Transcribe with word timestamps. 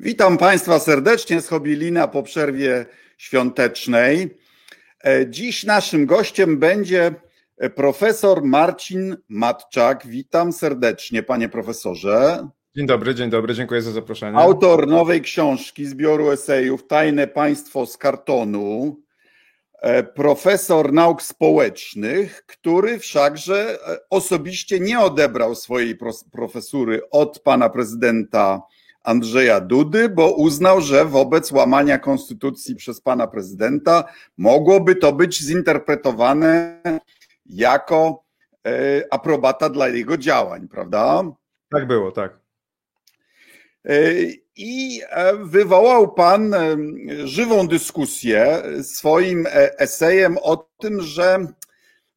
Witam 0.00 0.38
Państwa 0.38 0.78
serdecznie 0.78 1.40
z 1.40 1.48
Hobilina 1.48 2.08
po 2.08 2.22
przerwie 2.22 2.86
świątecznej. 3.18 4.38
E, 5.04 5.26
dziś 5.30 5.64
naszym 5.64 6.06
gościem 6.06 6.58
będzie 6.58 7.14
profesor 7.74 8.42
Marcin 8.42 9.16
Matczak. 9.28 10.06
Witam 10.06 10.52
serdecznie, 10.52 11.22
panie 11.22 11.48
profesorze. 11.48 12.48
Dzień 12.76 12.86
dobry, 12.86 13.14
dzień 13.14 13.30
dobry, 13.30 13.54
dziękuję 13.54 13.82
za 13.82 13.92
zaproszenie. 13.92 14.38
Autor 14.38 14.86
nowej 14.86 15.20
książki, 15.20 15.86
zbioru 15.86 16.30
esejów 16.30 16.86
Tajne 16.86 17.26
Państwo 17.26 17.86
z 17.86 17.96
kartonu. 17.96 18.96
E, 19.80 20.02
profesor 20.02 20.92
nauk 20.92 21.22
społecznych, 21.22 22.46
który 22.46 22.98
wszakże 22.98 23.78
e, 23.86 23.98
osobiście 24.10 24.80
nie 24.80 25.00
odebrał 25.00 25.54
swojej 25.54 25.98
profesury 26.32 27.10
od 27.10 27.40
pana 27.40 27.70
prezydenta 27.70 28.62
Andrzeja 29.04 29.60
Dudy, 29.60 30.08
bo 30.08 30.32
uznał, 30.32 30.80
że 30.80 31.04
wobec 31.04 31.52
łamania 31.52 31.98
konstytucji 31.98 32.76
przez 32.76 33.00
pana 33.00 33.26
prezydenta 33.26 34.04
mogłoby 34.38 34.96
to 34.96 35.12
być 35.12 35.42
zinterpretowane 35.42 36.80
jako 37.46 38.24
e, 38.66 38.70
aprobata 39.10 39.68
dla 39.68 39.88
jego 39.88 40.16
działań, 40.16 40.68
prawda? 40.68 41.22
Tak 41.70 41.86
było, 41.86 42.12
tak. 42.12 42.38
E, 43.84 44.12
I 44.56 45.00
e, 45.10 45.36
wywołał 45.36 46.14
pan 46.14 46.54
żywą 47.24 47.68
dyskusję 47.68 48.62
swoim 48.82 49.46
esejem 49.78 50.38
o 50.42 50.68
tym, 50.78 51.00
że 51.00 51.46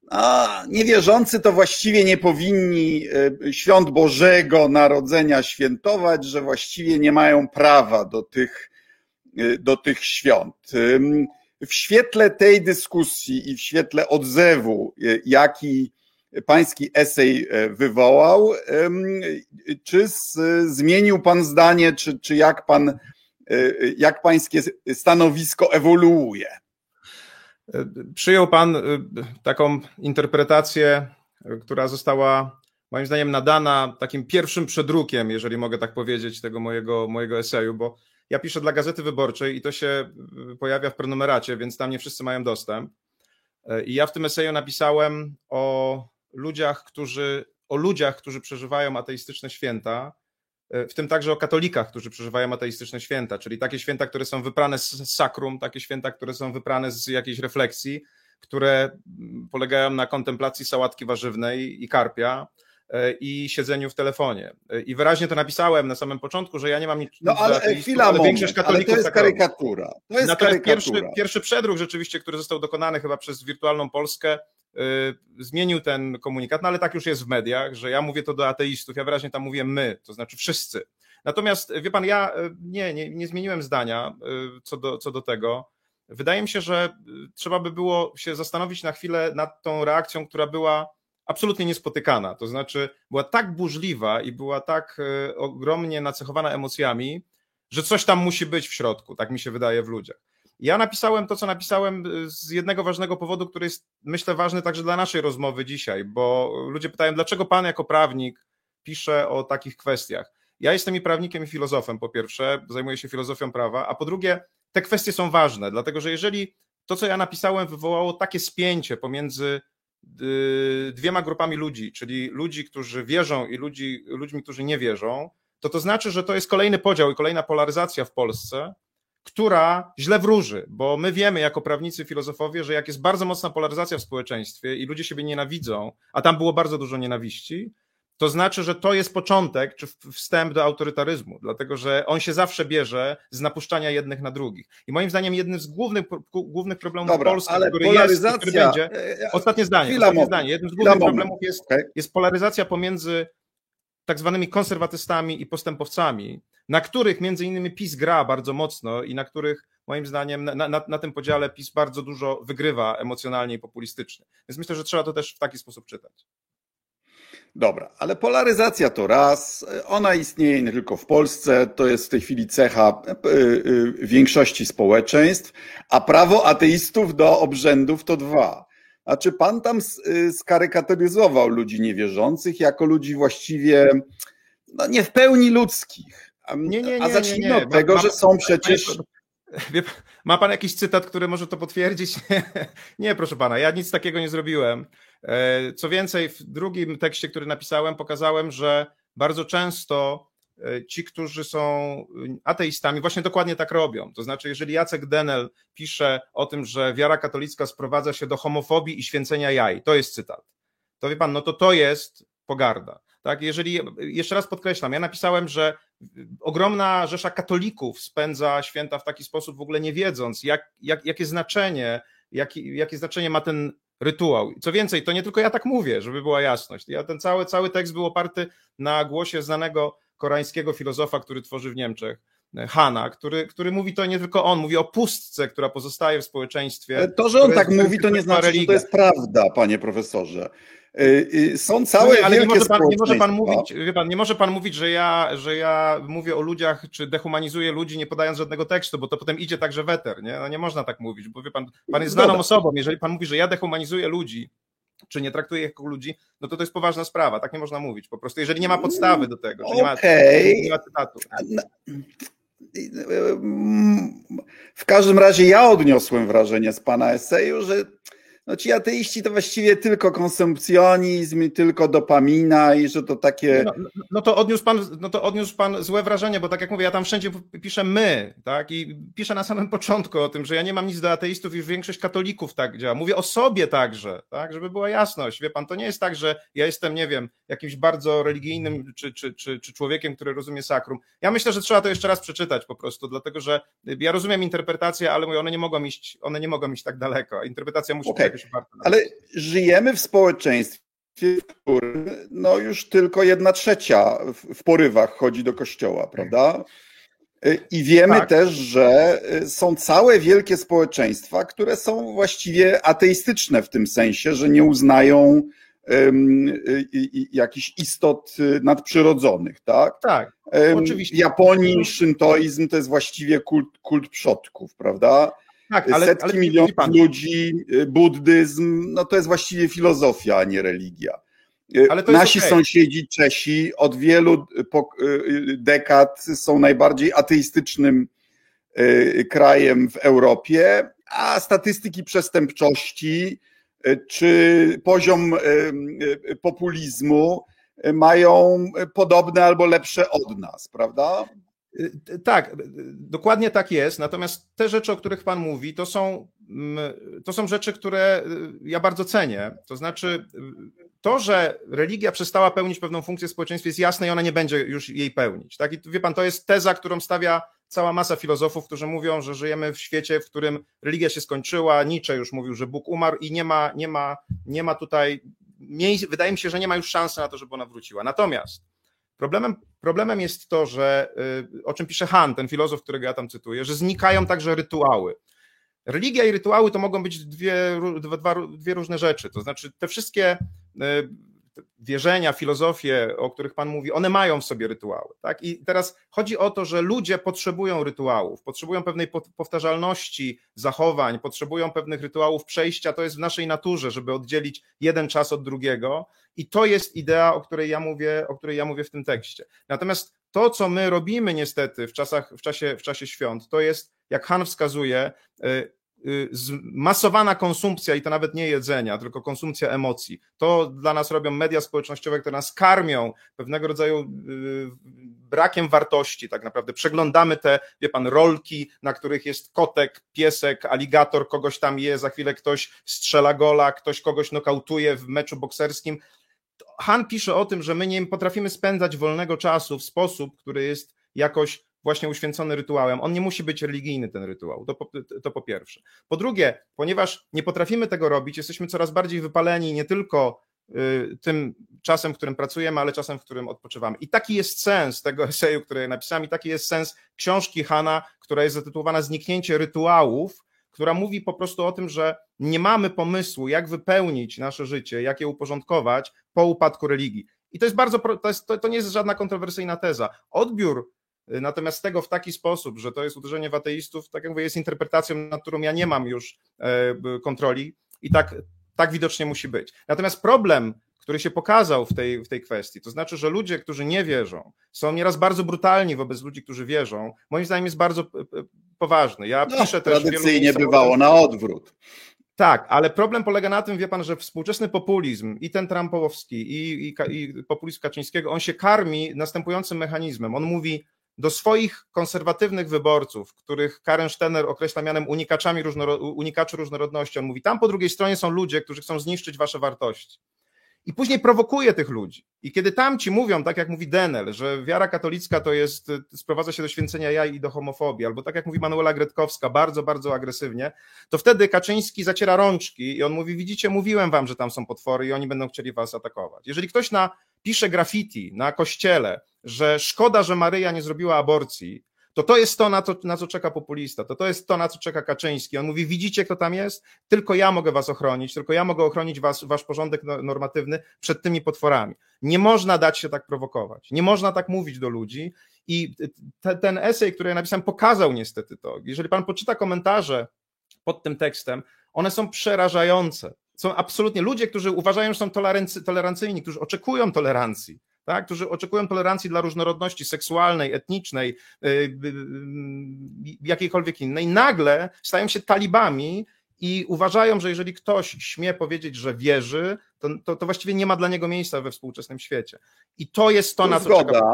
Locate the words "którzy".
46.84-47.46, 48.18-48.42, 51.90-52.10, 122.66-123.06, 124.44-124.64, 201.04-201.44, 368.66-368.88, 483.60-483.86, 486.44-486.66, 508.62-508.82, 554.48-554.72, 556.42-556.60, 558.26-558.50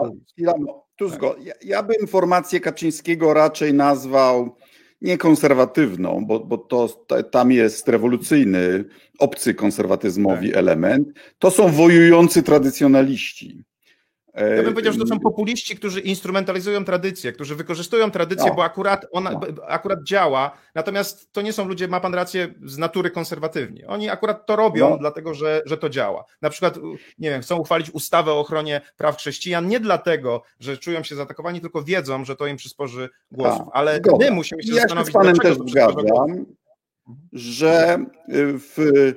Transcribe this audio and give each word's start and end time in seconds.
Tu 0.96 1.10
tak. 1.10 1.16
zgoda. 1.18 1.42
Ja, 1.42 1.54
ja 1.62 1.84
bym 1.84 2.08
formację 2.08 2.60
Kaczyńskiego 2.60 3.34
raczej 3.34 3.74
nazwał 3.74 4.56
nie 5.04 5.18
konserwatywną, 5.18 6.26
bo, 6.26 6.40
bo 6.40 6.58
to 6.58 7.06
tam 7.32 7.52
jest 7.52 7.88
rewolucyjny, 7.88 8.86
obcy 9.20 9.54
konserwatyzmowi 9.54 10.50
tak. 10.50 10.58
element. 10.58 11.08
To 11.40 11.52
są 11.52 11.70
wojujący 11.70 12.44
tradycjonaliści. 12.44 13.64
Ja 14.34 14.64
bym 14.64 14.74
powiedział, 14.74 14.94
że 14.94 15.00
to 15.00 15.08
są 15.08 15.20
populiści, 15.20 15.76
którzy 15.76 16.00
instrumentalizują 16.00 16.86
tradycję, 16.86 17.32
którzy 17.32 17.56
wykorzystują 17.56 18.12
tradycję, 18.12 18.50
no. 18.50 18.56
bo 18.56 18.64
akurat 18.64 19.06
ona 19.12 19.32
no. 19.32 19.42
akurat 19.68 20.04
działa. 20.04 20.58
Natomiast 20.76 21.32
to 21.32 21.42
nie 21.42 21.54
są 21.54 21.68
ludzie, 21.68 21.88
ma 21.88 22.00
pan 22.00 22.14
rację, 22.14 22.54
z 22.64 22.78
natury 22.78 23.12
konserwatywni. 23.12 23.86
Oni 23.86 24.10
akurat 24.10 24.46
to 24.46 24.56
robią, 24.56 24.90
no. 24.90 24.98
dlatego 24.98 25.34
że, 25.34 25.62
że 25.66 25.78
to 25.78 25.90
działa. 25.90 26.26
Na 26.42 26.50
przykład, 26.50 26.80
nie 27.20 27.30
wiem, 27.30 27.42
chcą 27.42 27.58
uchwalić 27.58 27.90
ustawę 27.90 28.32
o 28.32 28.40
ochronie 28.40 28.82
praw 28.98 29.18
chrześcijan 29.18 29.68
nie 29.68 29.80
dlatego, 29.80 30.44
że 30.60 30.78
czują 30.78 31.04
się 31.04 31.16
zaatakowani, 31.16 31.62
tylko 31.62 31.84
wiedzą, 31.84 32.26
że 32.26 32.36
to 32.36 32.48
im 32.48 32.58
przysporzy 32.58 33.10
głosów. 33.32 33.68
Ale 33.74 33.98
zgoda. 33.98 34.26
my 34.26 34.32
musimy 34.32 34.64
się 34.64 34.74
ja 34.74 34.82
zastanowić, 34.82 35.08
się 35.08 35.12
z 35.12 35.14
panem 35.14 35.36
też 35.36 35.58
zgadzam, 35.68 36.46
że 37.34 37.98
w 38.60 39.14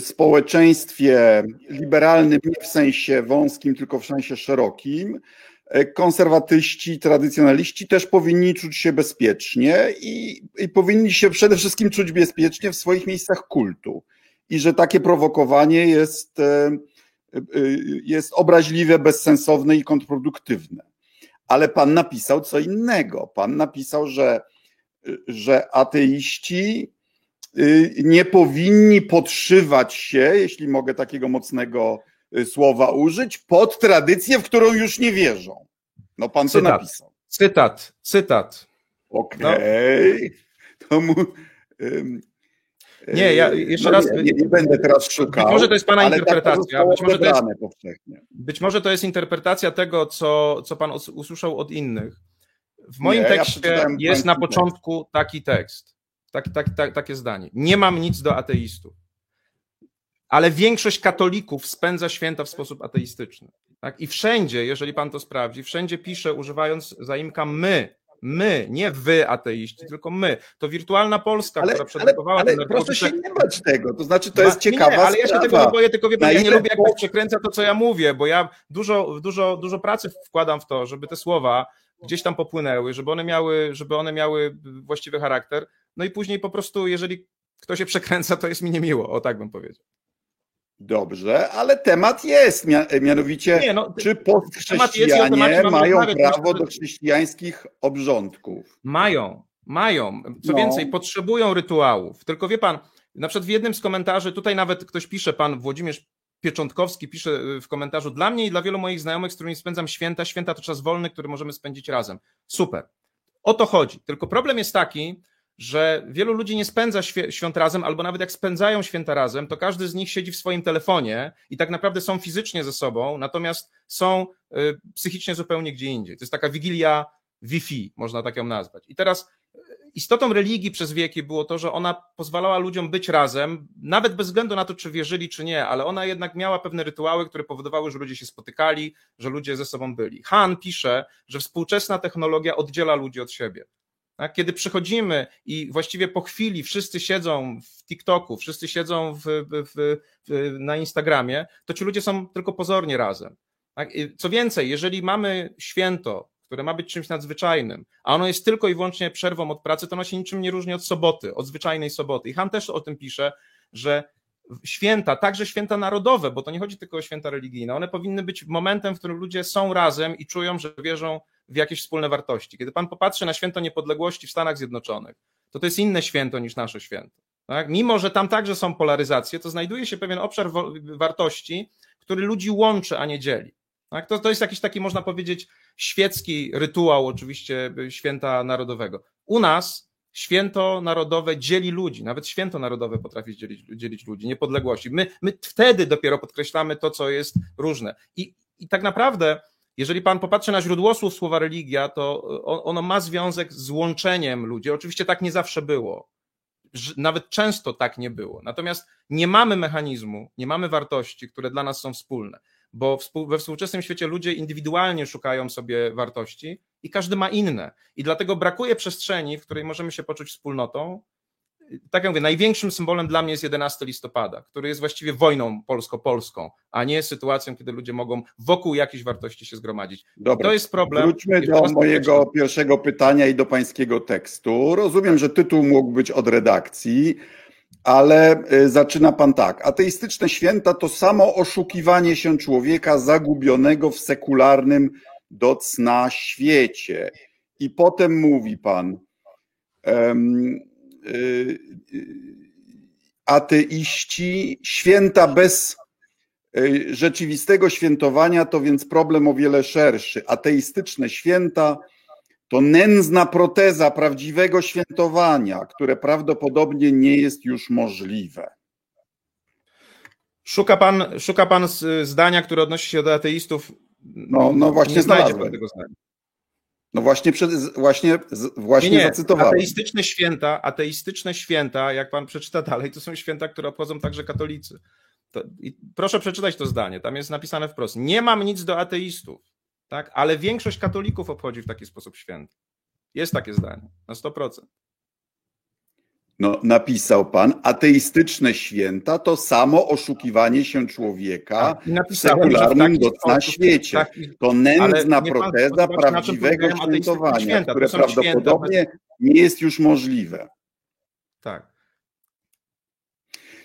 społeczeństwie 0.00 1.42
liberalnym 1.68 2.40
nie 2.44 2.64
w 2.64 2.66
sensie 2.66 3.22
wąskim, 3.22 3.74
tylko 3.74 3.98
w 4.00 4.06
sensie 4.06 4.36
szerokim, 4.36 5.20
e, 5.66 5.84
konserwatyści, 5.84 6.98
tradycjonaliści 6.98 7.88
też 7.88 8.06
powinni 8.06 8.54
czuć 8.54 8.76
się 8.76 8.92
bezpiecznie 8.92 9.94
i, 10.00 10.42
i, 10.58 10.68
powinni 10.68 11.12
się 11.12 11.30
przede 11.30 11.56
wszystkim 11.56 11.90
czuć 11.90 12.12
bezpiecznie 12.12 12.72
w 12.72 12.76
swoich 12.76 13.06
miejscach 13.06 13.48
kultu. 13.48 14.02
I 14.50 14.58
że 14.58 14.74
takie 14.74 15.00
prowokowanie 15.00 15.86
jest, 15.86 16.40
e, 16.40 16.70
jest 18.04 18.32
obraźliwe, 18.34 18.98
bezsensowne 18.98 19.76
i 19.76 19.84
kontrproduktywne. 19.84 20.84
Ale 21.48 21.68
pan 21.68 21.94
napisał 21.94 22.40
co 22.40 22.58
innego. 22.58 23.26
Pan 23.34 23.56
napisał, 23.56 24.06
że, 24.06 24.40
że 25.28 25.74
ateiści 25.74 26.88
Y, 26.88 26.95
nie 28.04 28.24
powinni 28.24 29.02
podszywać 29.02 29.94
się, 29.94 30.32
jeśli 30.34 30.68
mogę 30.68 30.94
takiego 30.94 31.28
mocnego 31.28 31.98
y, 32.38 32.44
słowa 32.44 32.90
użyć, 32.90 33.38
pod 33.38 33.78
tradycję, 33.78 34.38
w 34.38 34.42
którą 34.42 34.74
już 34.74 34.98
nie 34.98 35.12
wierzą. 35.12 35.66
No 36.18 36.28
pan 36.28 36.48
cytat, 36.48 36.62
co 36.62 36.70
napisał? 36.70 37.12
Cytat, 37.28 37.92
cytat. 38.02 38.66
Okej. 39.08 40.32
Okay. 40.90 41.00
No. 41.08 41.14
nie, 43.14 43.34
ja 43.34 43.52
jeszcze 43.52 43.90
no 43.90 43.92
raz. 43.92 44.10
Nie, 44.10 44.22
nie, 44.22 44.48
będę 44.48 44.78
teraz 44.78 45.10
szukał. 45.10 45.44
Być 45.44 45.52
może 45.52 45.68
to 45.68 45.74
jest 45.74 45.86
Pana 45.86 46.02
tak 46.02 46.18
interpretacja. 46.18 46.86
Być 46.86 47.02
może 47.02 47.18
to, 47.18 47.24
jest, 47.24 47.42
być 48.30 48.60
może 48.60 48.80
to 48.80 48.90
jest 48.90 49.04
interpretacja 49.04 49.70
tego, 49.70 50.06
co, 50.06 50.62
co 50.62 50.76
Pan 50.76 50.92
usłyszał 51.14 51.58
od 51.58 51.70
innych. 51.70 52.16
W 52.78 52.98
moim 53.00 53.22
nie, 53.22 53.28
tekście 53.28 53.68
ja 53.98 54.10
jest 54.10 54.24
na 54.24 54.34
początku 54.34 55.08
taki 55.12 55.42
tekst. 55.42 55.95
Tak, 56.36 56.48
tak, 56.48 56.66
tak, 56.76 56.92
takie 56.92 57.16
zdanie. 57.16 57.50
Nie 57.52 57.76
mam 57.76 58.00
nic 58.00 58.22
do 58.22 58.36
ateistów. 58.36 58.94
Ale 60.28 60.50
większość 60.50 61.00
katolików 61.00 61.66
spędza 61.66 62.08
święta 62.08 62.44
w 62.44 62.48
sposób 62.48 62.82
ateistyczny. 62.82 63.48
Tak? 63.80 64.00
I 64.00 64.06
wszędzie, 64.06 64.66
jeżeli 64.66 64.94
pan 64.94 65.10
to 65.10 65.20
sprawdzi, 65.20 65.62
wszędzie 65.62 65.98
pisze, 65.98 66.34
używając 66.34 66.96
zaimka 66.98 67.46
my, 67.46 67.96
my, 68.22 68.66
nie 68.70 68.90
wy 68.90 69.28
ateiści, 69.28 69.86
tylko 69.88 70.10
my. 70.10 70.36
To 70.58 70.68
wirtualna 70.68 71.18
Polska, 71.18 71.60
ale, 71.60 71.72
która 71.72 71.84
przedawała 71.84 72.40
ale, 72.40 72.52
ale 72.52 72.66
proszę 72.66 72.94
się 72.94 73.10
nie 73.10 73.34
bać 73.34 73.62
tego, 73.62 73.94
to 73.94 74.04
znaczy 74.04 74.32
to 74.32 74.42
jest 74.42 74.60
ciekawa 74.60 74.90
nie, 74.90 75.02
ale 75.02 75.18
ja 75.18 75.26
się 75.26 75.38
tego 75.40 75.64
nie 75.64 75.70
boję, 75.70 75.90
tylko 75.90 76.08
wie, 76.08 76.16
ja 76.20 76.42
nie 76.42 76.50
lubię 76.50 76.70
jak 76.70 76.78
ktoś 76.78 76.94
przekręca 76.96 77.40
to, 77.40 77.50
co 77.50 77.62
ja 77.62 77.74
mówię, 77.74 78.14
bo 78.14 78.26
ja 78.26 78.48
dużo, 78.70 79.20
dużo, 79.20 79.56
dużo 79.56 79.78
pracy 79.78 80.10
wkładam 80.26 80.60
w 80.60 80.66
to, 80.66 80.86
żeby 80.86 81.06
te 81.06 81.16
słowa 81.16 81.66
gdzieś 82.02 82.22
tam 82.22 82.34
popłynęły, 82.34 82.94
żeby 82.94 83.10
one 83.10 83.24
miały, 83.24 83.68
żeby 83.72 83.96
one 83.96 84.12
miały 84.12 84.56
właściwy 84.82 85.20
charakter, 85.20 85.66
no 85.96 86.04
i 86.04 86.10
później 86.10 86.40
po 86.40 86.50
prostu, 86.50 86.86
jeżeli 86.86 87.26
ktoś 87.60 87.78
się 87.78 87.86
przekręca, 87.86 88.36
to 88.36 88.48
jest 88.48 88.62
mi 88.62 88.70
niemiło, 88.70 89.10
o 89.10 89.20
tak 89.20 89.38
bym 89.38 89.50
powiedział. 89.50 89.84
Dobrze, 90.78 91.48
ale 91.48 91.76
temat 91.76 92.24
jest, 92.24 92.66
mianowicie, 93.00 93.60
nie, 93.62 93.72
no, 93.72 93.94
czy 93.98 94.14
postchrześcijanie 94.14 95.36
mają 95.70 95.70
prawo 96.16 96.54
do 96.54 96.66
chrześcijańskich 96.66 97.66
obrządków? 97.80 98.78
Mają, 98.84 99.42
mają. 99.66 100.22
Co 100.44 100.52
no. 100.52 100.58
więcej, 100.58 100.86
potrzebują 100.86 101.54
rytuałów. 101.54 102.24
Tylko 102.24 102.48
wie 102.48 102.58
pan, 102.58 102.78
na 103.14 103.28
przykład 103.28 103.44
w 103.44 103.48
jednym 103.48 103.74
z 103.74 103.80
komentarzy, 103.80 104.32
tutaj 104.32 104.56
nawet 104.56 104.84
ktoś 104.84 105.06
pisze, 105.06 105.32
pan 105.32 105.60
Włodzimierz 105.60 106.06
Pieczątkowski 106.40 107.08
pisze 107.08 107.30
y, 107.30 107.60
w 107.60 107.68
komentarzu, 107.68 108.10
dla 108.10 108.30
mnie 108.30 108.46
i 108.46 108.50
dla 108.50 108.62
wielu 108.62 108.78
moich 108.78 109.00
znajomych, 109.00 109.32
z 109.32 109.34
którymi 109.34 109.56
spędzam 109.56 109.88
święta, 109.88 110.24
święta 110.24 110.54
to 110.54 110.62
czas 110.62 110.80
wolny, 110.80 111.10
który 111.10 111.28
możemy 111.28 111.52
spędzić 111.52 111.88
razem. 111.88 112.18
Super. 112.46 112.88
O 113.42 113.54
to 113.54 113.66
chodzi. 113.66 114.00
Tylko 114.00 114.26
problem 114.26 114.58
jest 114.58 114.72
taki, 114.72 115.22
że 115.58 116.06
wielu 116.08 116.32
ludzi 116.32 116.56
nie 116.56 116.64
spędza 116.64 117.02
świąt 117.30 117.56
razem, 117.56 117.84
albo 117.84 118.02
nawet 118.02 118.20
jak 118.20 118.32
spędzają 118.32 118.82
święta 118.82 119.14
razem, 119.14 119.46
to 119.46 119.56
każdy 119.56 119.88
z 119.88 119.94
nich 119.94 120.10
siedzi 120.10 120.32
w 120.32 120.36
swoim 120.36 120.62
telefonie 120.62 121.32
i 121.50 121.56
tak 121.56 121.70
naprawdę 121.70 122.00
są 122.00 122.18
fizycznie 122.18 122.64
ze 122.64 122.72
sobą, 122.72 123.18
natomiast 123.18 123.70
są 123.86 124.26
y, 124.56 124.80
psychicznie 124.94 125.34
zupełnie 125.34 125.72
gdzie 125.72 125.86
indziej. 125.86 126.16
To 126.16 126.22
jest 126.22 126.32
taka 126.32 126.48
wigilia 126.48 127.06
Wi-Fi, 127.42 127.92
można 127.96 128.22
tak 128.22 128.36
ją 128.36 128.44
nazwać. 128.44 128.84
I 128.88 128.94
teraz 128.94 129.28
istotą 129.96 130.32
religii 130.32 130.70
przez 130.70 130.92
wieki 130.92 131.22
było 131.22 131.44
to, 131.44 131.58
że 131.58 131.72
ona 131.72 132.02
pozwalała 132.16 132.58
ludziom 132.58 132.90
być 132.90 133.08
razem, 133.08 133.68
nawet 133.82 134.14
bez 134.14 134.26
względu 134.26 134.56
na 134.56 134.64
to, 134.64 134.74
czy 134.74 134.90
wierzyli, 134.90 135.28
czy 135.28 135.44
nie, 135.44 135.66
ale 135.66 135.84
ona 135.84 136.04
jednak 136.04 136.34
miała 136.34 136.58
pewne 136.58 136.84
rytuały, 136.84 137.28
które 137.28 137.44
powodowały, 137.44 137.90
że 137.90 137.98
ludzie 137.98 138.16
się 138.16 138.26
spotykali, 138.26 138.94
że 139.18 139.28
ludzie 139.28 139.56
ze 139.56 139.64
sobą 139.64 139.96
byli. 139.96 140.22
Han 140.22 140.56
pisze, 140.56 141.04
że 141.28 141.40
współczesna 141.40 141.98
technologia 141.98 142.56
oddziela 142.56 142.94
ludzi 142.94 143.20
od 143.20 143.32
siebie. 143.32 143.64
Tak? 144.16 144.32
Kiedy 144.32 144.52
przychodzimy 144.52 145.26
i 145.44 145.72
właściwie 145.72 146.08
po 146.08 146.20
chwili 146.20 146.62
wszyscy 146.62 147.00
siedzą 147.00 147.60
w 147.60 147.84
TikToku, 147.84 148.36
wszyscy 148.36 148.68
siedzą 148.68 149.14
w, 149.14 149.24
w, 149.24 149.98
w, 150.28 150.56
na 150.58 150.76
Instagramie, 150.76 151.46
to 151.64 151.74
ci 151.74 151.84
ludzie 151.84 152.02
są 152.02 152.28
tylko 152.28 152.52
pozornie 152.52 152.96
razem. 152.96 153.36
Tak? 153.74 153.90
Co 154.18 154.30
więcej, 154.30 154.70
jeżeli 154.70 155.02
mamy 155.02 155.54
święto, 155.58 156.35
które 156.46 156.62
ma 156.62 156.74
być 156.74 156.92
czymś 156.92 157.08
nadzwyczajnym, 157.08 157.84
a 158.04 158.14
ono 158.14 158.26
jest 158.26 158.44
tylko 158.44 158.68
i 158.68 158.74
wyłącznie 158.74 159.10
przerwą 159.10 159.50
od 159.50 159.62
pracy, 159.62 159.88
to 159.88 159.92
ono 159.96 160.04
się 160.04 160.16
niczym 160.16 160.40
nie 160.40 160.50
różni 160.50 160.72
od 160.72 160.86
soboty, 160.86 161.34
od 161.34 161.46
zwyczajnej 161.46 161.90
soboty. 161.90 162.28
I 162.28 162.32
Han 162.32 162.50
też 162.50 162.70
o 162.70 162.80
tym 162.80 162.96
pisze, 162.96 163.32
że 163.72 164.04
święta, 164.64 165.16
także 165.16 165.46
święta 165.46 165.76
narodowe, 165.76 166.30
bo 166.30 166.42
to 166.42 166.50
nie 166.50 166.58
chodzi 166.58 166.78
tylko 166.78 166.96
o 166.96 167.02
święta 167.02 167.30
religijne, 167.30 167.74
one 167.74 167.88
powinny 167.88 168.22
być 168.22 168.44
momentem, 168.46 168.94
w 168.94 168.98
którym 168.98 169.16
ludzie 169.16 169.44
są 169.44 169.74
razem 169.74 170.16
i 170.16 170.26
czują, 170.26 170.58
że 170.58 170.74
wierzą 170.84 171.20
w 171.48 171.56
jakieś 171.56 171.80
wspólne 171.80 172.08
wartości. 172.08 172.58
Kiedy 172.58 172.72
pan 172.72 172.88
popatrzy 172.88 173.26
na 173.26 173.34
święto 173.34 173.60
niepodległości 173.60 174.26
w 174.26 174.30
Stanach 174.30 174.58
Zjednoczonych, 174.58 175.16
to 175.50 175.60
to 175.60 175.66
jest 175.66 175.78
inne 175.78 176.02
święto 176.02 176.38
niż 176.38 176.56
nasze 176.56 176.80
święto. 176.80 177.22
Tak? 177.46 177.68
Mimo, 177.68 177.98
że 177.98 178.10
tam 178.10 178.28
także 178.28 178.56
są 178.56 178.74
polaryzacje, 178.74 179.38
to 179.38 179.50
znajduje 179.50 179.86
się 179.86 179.96
pewien 179.96 180.18
obszar 180.18 180.50
wartości, 180.82 181.70
który 182.00 182.26
ludzi 182.26 182.50
łączy, 182.50 182.98
a 182.98 183.06
nie 183.06 183.18
dzieli. 183.18 183.54
Tak? 183.88 184.08
To, 184.08 184.18
to 184.18 184.28
jest 184.28 184.40
jakiś 184.40 184.60
taki, 184.60 184.80
można 184.80 185.02
powiedzieć, 185.02 185.48
świecki 185.76 186.50
rytuał, 186.54 187.06
oczywiście, 187.06 187.74
święta 187.88 188.44
narodowego. 188.44 189.04
U 189.26 189.40
nas 189.40 189.90
święto 190.12 190.80
narodowe 190.80 191.36
dzieli 191.36 191.70
ludzi, 191.70 192.04
nawet 192.04 192.26
święto 192.28 192.58
narodowe 192.58 192.98
potrafi 192.98 193.36
dzielić, 193.36 193.66
dzielić 193.76 194.06
ludzi, 194.06 194.26
niepodległości. 194.26 194.90
My, 194.90 195.06
my 195.22 195.38
wtedy 195.42 195.86
dopiero 195.86 196.18
podkreślamy 196.18 196.76
to, 196.76 196.90
co 196.90 197.10
jest 197.10 197.34
różne. 197.58 197.94
I, 198.16 198.34
i 198.58 198.68
tak 198.68 198.82
naprawdę 198.82 199.40
jeżeli 199.76 200.02
pan 200.02 200.18
popatrzy 200.18 200.52
na 200.52 200.62
źródło 200.62 200.94
słów 200.94 201.14
słowa 201.14 201.38
religia, 201.38 201.88
to 201.88 202.22
ono 202.64 202.82
ma 202.82 203.00
związek 203.00 203.52
z 203.52 203.70
łączeniem 203.70 204.46
ludzi. 204.46 204.70
Oczywiście 204.70 205.04
tak 205.04 205.22
nie 205.22 205.32
zawsze 205.32 205.62
było. 205.62 206.08
Nawet 206.96 207.30
często 207.30 207.72
tak 207.72 207.98
nie 207.98 208.10
było. 208.10 208.40
Natomiast 208.44 208.88
nie 209.10 209.26
mamy 209.26 209.56
mechanizmu, 209.56 210.30
nie 210.38 210.46
mamy 210.46 210.68
wartości, 210.68 211.28
które 211.28 211.50
dla 211.50 211.62
nas 211.62 211.80
są 211.80 211.94
wspólne. 211.94 212.38
Bo 212.72 212.98
we 213.28 213.38
współczesnym 213.38 213.82
świecie 213.82 214.06
ludzie 214.06 214.32
indywidualnie 214.32 215.06
szukają 215.06 215.48
sobie 215.48 215.90
wartości 215.94 216.60
i 216.82 216.90
każdy 216.90 217.16
ma 217.16 217.28
inne. 217.28 217.72
I 217.96 218.02
dlatego 218.02 218.36
brakuje 218.36 218.76
przestrzeni, 218.76 219.38
w 219.38 219.42
której 219.42 219.64
możemy 219.64 219.92
się 219.92 220.02
poczuć 220.02 220.28
wspólnotą. 220.28 221.02
Tak 221.90 222.04
jak 222.04 222.10
mówię, 222.10 222.20
największym 222.20 222.70
symbolem 222.70 223.08
dla 223.08 223.22
mnie 223.22 223.30
jest 223.30 223.42
11 223.42 223.86
listopada, 223.86 224.42
który 224.42 224.68
jest 224.68 224.80
właściwie 224.80 225.12
wojną 225.12 225.62
polsko-polską, 225.62 226.50
a 226.70 226.84
nie 226.84 227.02
sytuacją, 227.02 227.56
kiedy 227.56 227.72
ludzie 227.72 227.92
mogą 227.92 228.22
wokół 228.38 228.74
jakichś 228.74 229.04
wartości 229.04 229.46
się 229.46 229.56
zgromadzić. 229.56 230.04
Dobra, 230.16 230.48
to 230.48 230.52
jest 230.52 230.70
problem. 230.70 231.02
Wróćmy 231.02 231.40
do 231.40 231.62
mojego 231.62 232.26
pierwszego 232.26 232.78
pytania 232.78 233.26
i 233.26 233.34
do 233.34 233.46
pańskiego 233.46 234.00
tekstu. 234.00 234.76
Rozumiem, 234.76 235.18
że 235.18 235.30
tytuł 235.30 235.62
mógł 235.62 235.92
być 235.92 236.10
od 236.10 236.28
redakcji 236.28 237.16
ale 237.86 238.42
y, 238.52 238.68
zaczyna 238.68 239.12
pan 239.12 239.34
tak. 239.34 239.66
Ateistyczne 239.66 240.28
święta 240.28 240.74
to 240.74 240.88
samo 240.88 241.34
oszukiwanie 241.34 242.16
się 242.16 242.38
człowieka 242.38 242.98
zagubionego 242.98 243.90
w 243.90 243.98
sekularnym 243.98 244.90
do 245.30 245.56
cna 245.56 246.10
świecie. 246.10 247.10
I 247.60 247.70
potem 247.70 248.20
mówi 248.20 248.58
pan, 248.58 248.98
um, 249.86 250.60
y, 251.06 251.58
ateiści, 253.26 254.60
święta 254.62 255.28
bez 255.28 255.76
y, 256.58 256.94
rzeczywistego 256.94 257.70
świętowania 257.70 258.44
to 258.44 258.60
więc 258.60 258.88
problem 258.88 259.28
o 259.28 259.34
wiele 259.34 259.62
szerszy. 259.62 260.26
Ateistyczne 260.26 261.08
święta 261.08 261.78
to 262.48 262.60
nędzna 262.60 263.26
proteza 263.26 263.90
prawdziwego 263.90 264.62
świętowania, 264.62 265.66
które 265.74 265.96
prawdopodobnie 265.96 266.92
nie 266.92 267.16
jest 267.16 267.44
już 267.44 267.70
możliwe. 267.70 268.48
Szuka 270.44 270.76
pan, 270.76 271.04
szuka 271.20 271.46
pan 271.46 271.68
zdania, 272.02 272.42
które 272.42 272.62
odnosi 272.62 272.90
się 272.90 273.02
do 273.02 273.14
ateistów. 273.14 273.72
No, 274.04 274.52
no 274.52 274.72
właśnie 274.72 275.02
znalazłem. 275.02 275.52
Tego 275.52 275.68
zdania. 275.68 275.94
No 276.94 277.02
właśnie, 277.02 277.32
przed, 277.32 277.50
właśnie, 277.74 278.18
właśnie 278.56 278.90
nie, 278.90 278.96
nie. 278.96 279.02
zacytowałem. 279.02 279.54
Ateistyczne 279.54 280.04
święta, 280.04 280.62
ateistyczne 280.62 281.34
święta, 281.34 281.92
jak 281.92 282.10
pan 282.10 282.26
przeczyta 282.26 282.62
dalej, 282.62 282.90
to 282.90 283.00
są 283.00 283.14
święta, 283.14 283.48
które 283.48 283.68
obchodzą 283.68 284.00
także 284.00 284.24
katolicy. 284.24 284.78
To, 285.30 285.42
proszę 285.94 286.20
przeczytać 286.20 286.56
to 286.56 286.66
zdanie. 286.66 287.00
Tam 287.00 287.16
jest 287.16 287.30
napisane 287.30 287.68
wprost. 287.68 287.96
Nie 287.96 288.22
mam 288.22 288.42
nic 288.42 288.64
do 288.64 288.78
ateistów 288.78 289.55
tak? 289.88 290.10
ale 290.14 290.38
większość 290.38 290.78
katolików 290.78 291.30
obchodzi 291.30 291.62
w 291.62 291.66
taki 291.66 291.86
sposób 291.86 292.16
święty. 292.16 292.56
Jest 293.14 293.32
takie 293.32 293.54
zdanie, 293.54 293.88
na 294.08 294.14
100%. 294.14 294.50
No, 296.38 296.60
napisał 296.62 297.30
pan, 297.30 297.54
ateistyczne 297.62 298.54
święta 298.54 299.18
to 299.18 299.36
samo 299.36 299.88
oszukiwanie 299.88 300.64
się 300.64 300.86
człowieka 300.86 301.74
tak, 301.96 302.08
w 302.10 302.16
sekularnym 302.16 302.96
na 303.26 303.40
świecie. 303.40 303.98
Tak, 303.98 304.12
to 304.38 304.52
nędzna 304.52 305.22
proteza 305.22 305.88
prawdziwego 305.88 306.76
świętowania, 306.76 307.40
święta. 307.40 307.70
które 307.70 307.88
prawdopodobnie 307.88 308.76
święta, 308.78 308.98
nie 309.20 309.40
jest 309.40 309.60
już 309.60 309.78
możliwe. 309.78 310.48
Tak. 311.40 311.72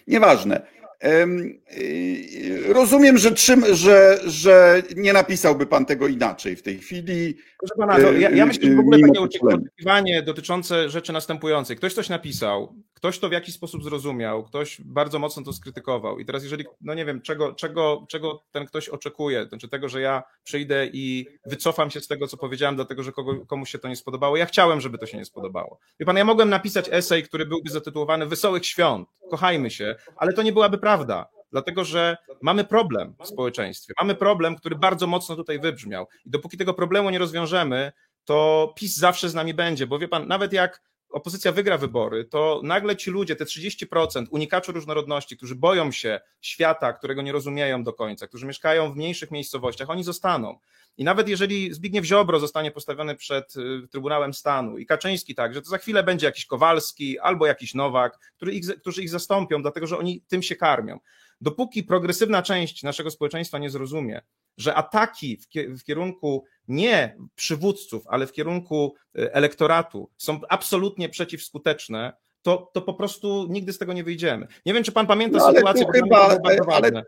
Nieważne. 0.08 0.68
Y, 1.04 2.74
rozumiem, 2.74 3.18
że, 3.18 3.32
czym, 3.32 3.76
że, 3.76 4.20
że 4.26 4.84
nie 4.96 5.14
napisałby 5.14 5.66
pan 5.66 5.86
tego 5.86 6.08
inaczej 6.08 6.56
w 6.56 6.62
tej 6.62 6.78
chwili. 6.78 7.38
Proszę 7.60 7.74
pana, 7.78 8.00
ja, 8.00 8.30
ja 8.30 8.46
myślę, 8.46 8.70
że 8.70 8.76
w 8.76 8.80
ogóle 8.80 9.00
takie 9.00 9.22
oczekiwanie 9.22 10.22
dotyczące 10.22 10.90
rzeczy 10.90 11.14
następującej. 11.14 11.78
Ktoś 11.78 11.94
coś 11.94 12.10
napisał, 12.10 12.76
ktoś 13.02 13.20
to 13.20 13.30
w 13.30 13.32
jakiś 13.32 13.56
sposób 13.56 13.84
zrozumiał, 13.84 14.44
ktoś 14.44 14.82
bardzo 14.82 15.20
mocno 15.20 15.44
to 15.44 15.54
skrytykował. 15.54 16.20
I 16.20 16.26
teraz, 16.26 16.44
jeżeli, 16.44 16.66
no 16.82 16.94
nie 16.94 17.06
wiem, 17.06 17.22
czego, 17.22 17.54
czego, 17.54 18.06
czego 18.10 18.44
ten 18.52 18.66
ktoś 18.66 18.90
oczekuje, 18.90 19.46
znaczy 19.46 19.70
tego, 19.70 19.90
że 19.90 20.02
ja 20.02 20.24
przyjdę 20.44 20.88
i 20.94 21.28
wycofam 21.46 21.92
się 21.92 22.02
z 22.02 22.08
tego, 22.08 22.28
co 22.28 22.38
powiedziałem, 22.38 22.76
dlatego, 22.76 23.04
że 23.04 23.12
kogo, 23.12 23.46
komuś 23.46 23.72
się 23.72 23.80
to 23.80 23.88
nie 23.88 23.96
spodobało. 23.96 24.38
Ja 24.38 24.46
chciałem, 24.46 24.82
żeby 24.82 24.98
to 24.98 25.06
się 25.06 25.18
nie 25.18 25.26
spodobało. 25.26 25.80
Wie 26.00 26.06
pan, 26.06 26.18
ja 26.18 26.26
mogłem 26.26 26.50
napisać 26.50 26.90
esej, 26.92 27.24
który 27.24 27.46
byłby 27.46 27.70
zatytułowany 27.70 28.26
Wesołych 28.26 28.66
Świąt, 28.66 29.10
kochajmy 29.30 29.72
się, 29.72 29.96
ale 30.18 30.34
to 30.34 30.42
nie 30.42 30.54
byłaby 30.54 30.78
prawda 30.78 31.30
dlatego 31.52 31.84
że 31.84 32.18
mamy 32.42 32.64
problem 32.64 33.16
w 33.24 33.28
społeczeństwie. 33.28 33.94
Mamy 34.00 34.16
problem, 34.16 34.56
który 34.56 34.76
bardzo 34.76 35.08
mocno 35.08 35.36
tutaj 35.36 35.60
wybrzmiał. 35.60 36.08
I 36.26 36.30
dopóki 36.30 36.58
tego 36.58 36.74
problemu 36.74 37.10
nie 37.10 37.20
rozwiążemy, 37.20 37.92
to 38.26 38.74
PiS 38.76 38.98
zawsze 38.98 39.30
z 39.30 39.34
nami 39.34 39.54
będzie, 39.54 39.88
bo 39.88 40.00
wie 40.00 40.08
pan, 40.08 40.28
nawet 40.28 40.54
jak 40.54 40.82
opozycja 41.12 41.52
wygra 41.52 41.78
wybory, 41.78 42.26
to 42.26 42.62
nagle 42.64 42.96
ci 42.96 43.12
ludzie, 43.12 43.36
te 43.36 43.46
30% 43.46 44.26
unikaczy 44.30 44.72
różnorodności, 44.72 45.38
którzy 45.38 45.56
boją 45.56 45.92
się 45.92 46.20
świata, 46.42 46.94
którego 46.94 47.22
nie 47.22 47.32
rozumieją 47.32 47.84
do 47.84 47.94
końca, 47.94 48.28
którzy 48.28 48.46
mieszkają 48.46 48.94
w 48.94 48.96
mniejszych 48.96 49.32
miejscowościach, 49.32 49.90
oni 49.90 50.04
zostaną. 50.04 50.60
I 50.98 51.04
nawet 51.04 51.30
jeżeli 51.30 51.74
Zbigniew 51.74 52.06
Ziobro 52.06 52.40
zostanie 52.40 52.72
postawiony 52.72 53.16
przed 53.16 53.56
y, 53.56 53.88
Trybunałem 53.88 54.34
Stanu 54.34 54.78
i 54.78 54.86
Kaczyński 54.86 55.36
także, 55.36 55.62
to 55.62 55.70
za 55.70 55.78
chwilę 55.78 56.04
będzie 56.04 56.26
jakiś 56.26 56.46
Kowalski 56.46 57.20
albo 57.20 57.46
jakiś 57.46 57.74
Nowak, 57.74 58.20
który 58.36 58.54
ich, 58.54 58.66
którzy 58.80 59.04
ich 59.04 59.10
zastąpią, 59.10 59.62
dlatego 59.62 59.88
że 59.88 59.98
oni 59.98 60.22
tym 60.28 60.44
się 60.44 60.56
karmią. 60.56 61.00
Dopóki 61.42 61.84
progresywna 61.84 62.42
część 62.42 62.84
naszego 62.84 63.12
społeczeństwa 63.12 63.58
nie 63.58 63.70
zrozumie, 63.70 64.22
że 64.58 64.76
ataki 64.76 65.40
w 65.80 65.84
kierunku 65.84 66.44
nie 66.68 67.18
przywódców, 67.36 68.04
ale 68.08 68.28
w 68.28 68.32
kierunku 68.32 68.96
e, 69.18 69.34
elektoratu 69.34 70.10
są 70.18 70.40
absolutnie 70.50 71.10
przeciwskuteczne, 71.10 72.14
to, 72.42 72.72
to 72.74 72.82
po 72.82 72.94
prostu 72.94 73.48
nigdy 73.50 73.74
z 73.74 73.78
tego 73.78 73.94
nie 73.94 74.04
wyjdziemy. 74.04 74.48
Nie 74.66 74.74
wiem, 74.74 74.84
czy 74.84 74.92
pan 74.92 75.08
pamięta 75.08 75.38
no, 75.38 75.54
sytuację, 75.54 75.86
bo 75.86 75.92
chyba, 75.92 76.38
ale, 76.72 77.04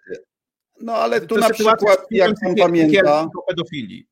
no 0.81 0.93
ale 0.93 1.21
tu 1.21 1.37
na 1.37 1.49
przykład, 1.49 2.05
jak 2.11 2.31
pan 2.43 2.55
pamięta... 2.55 3.27
pedofilii. 3.47 4.07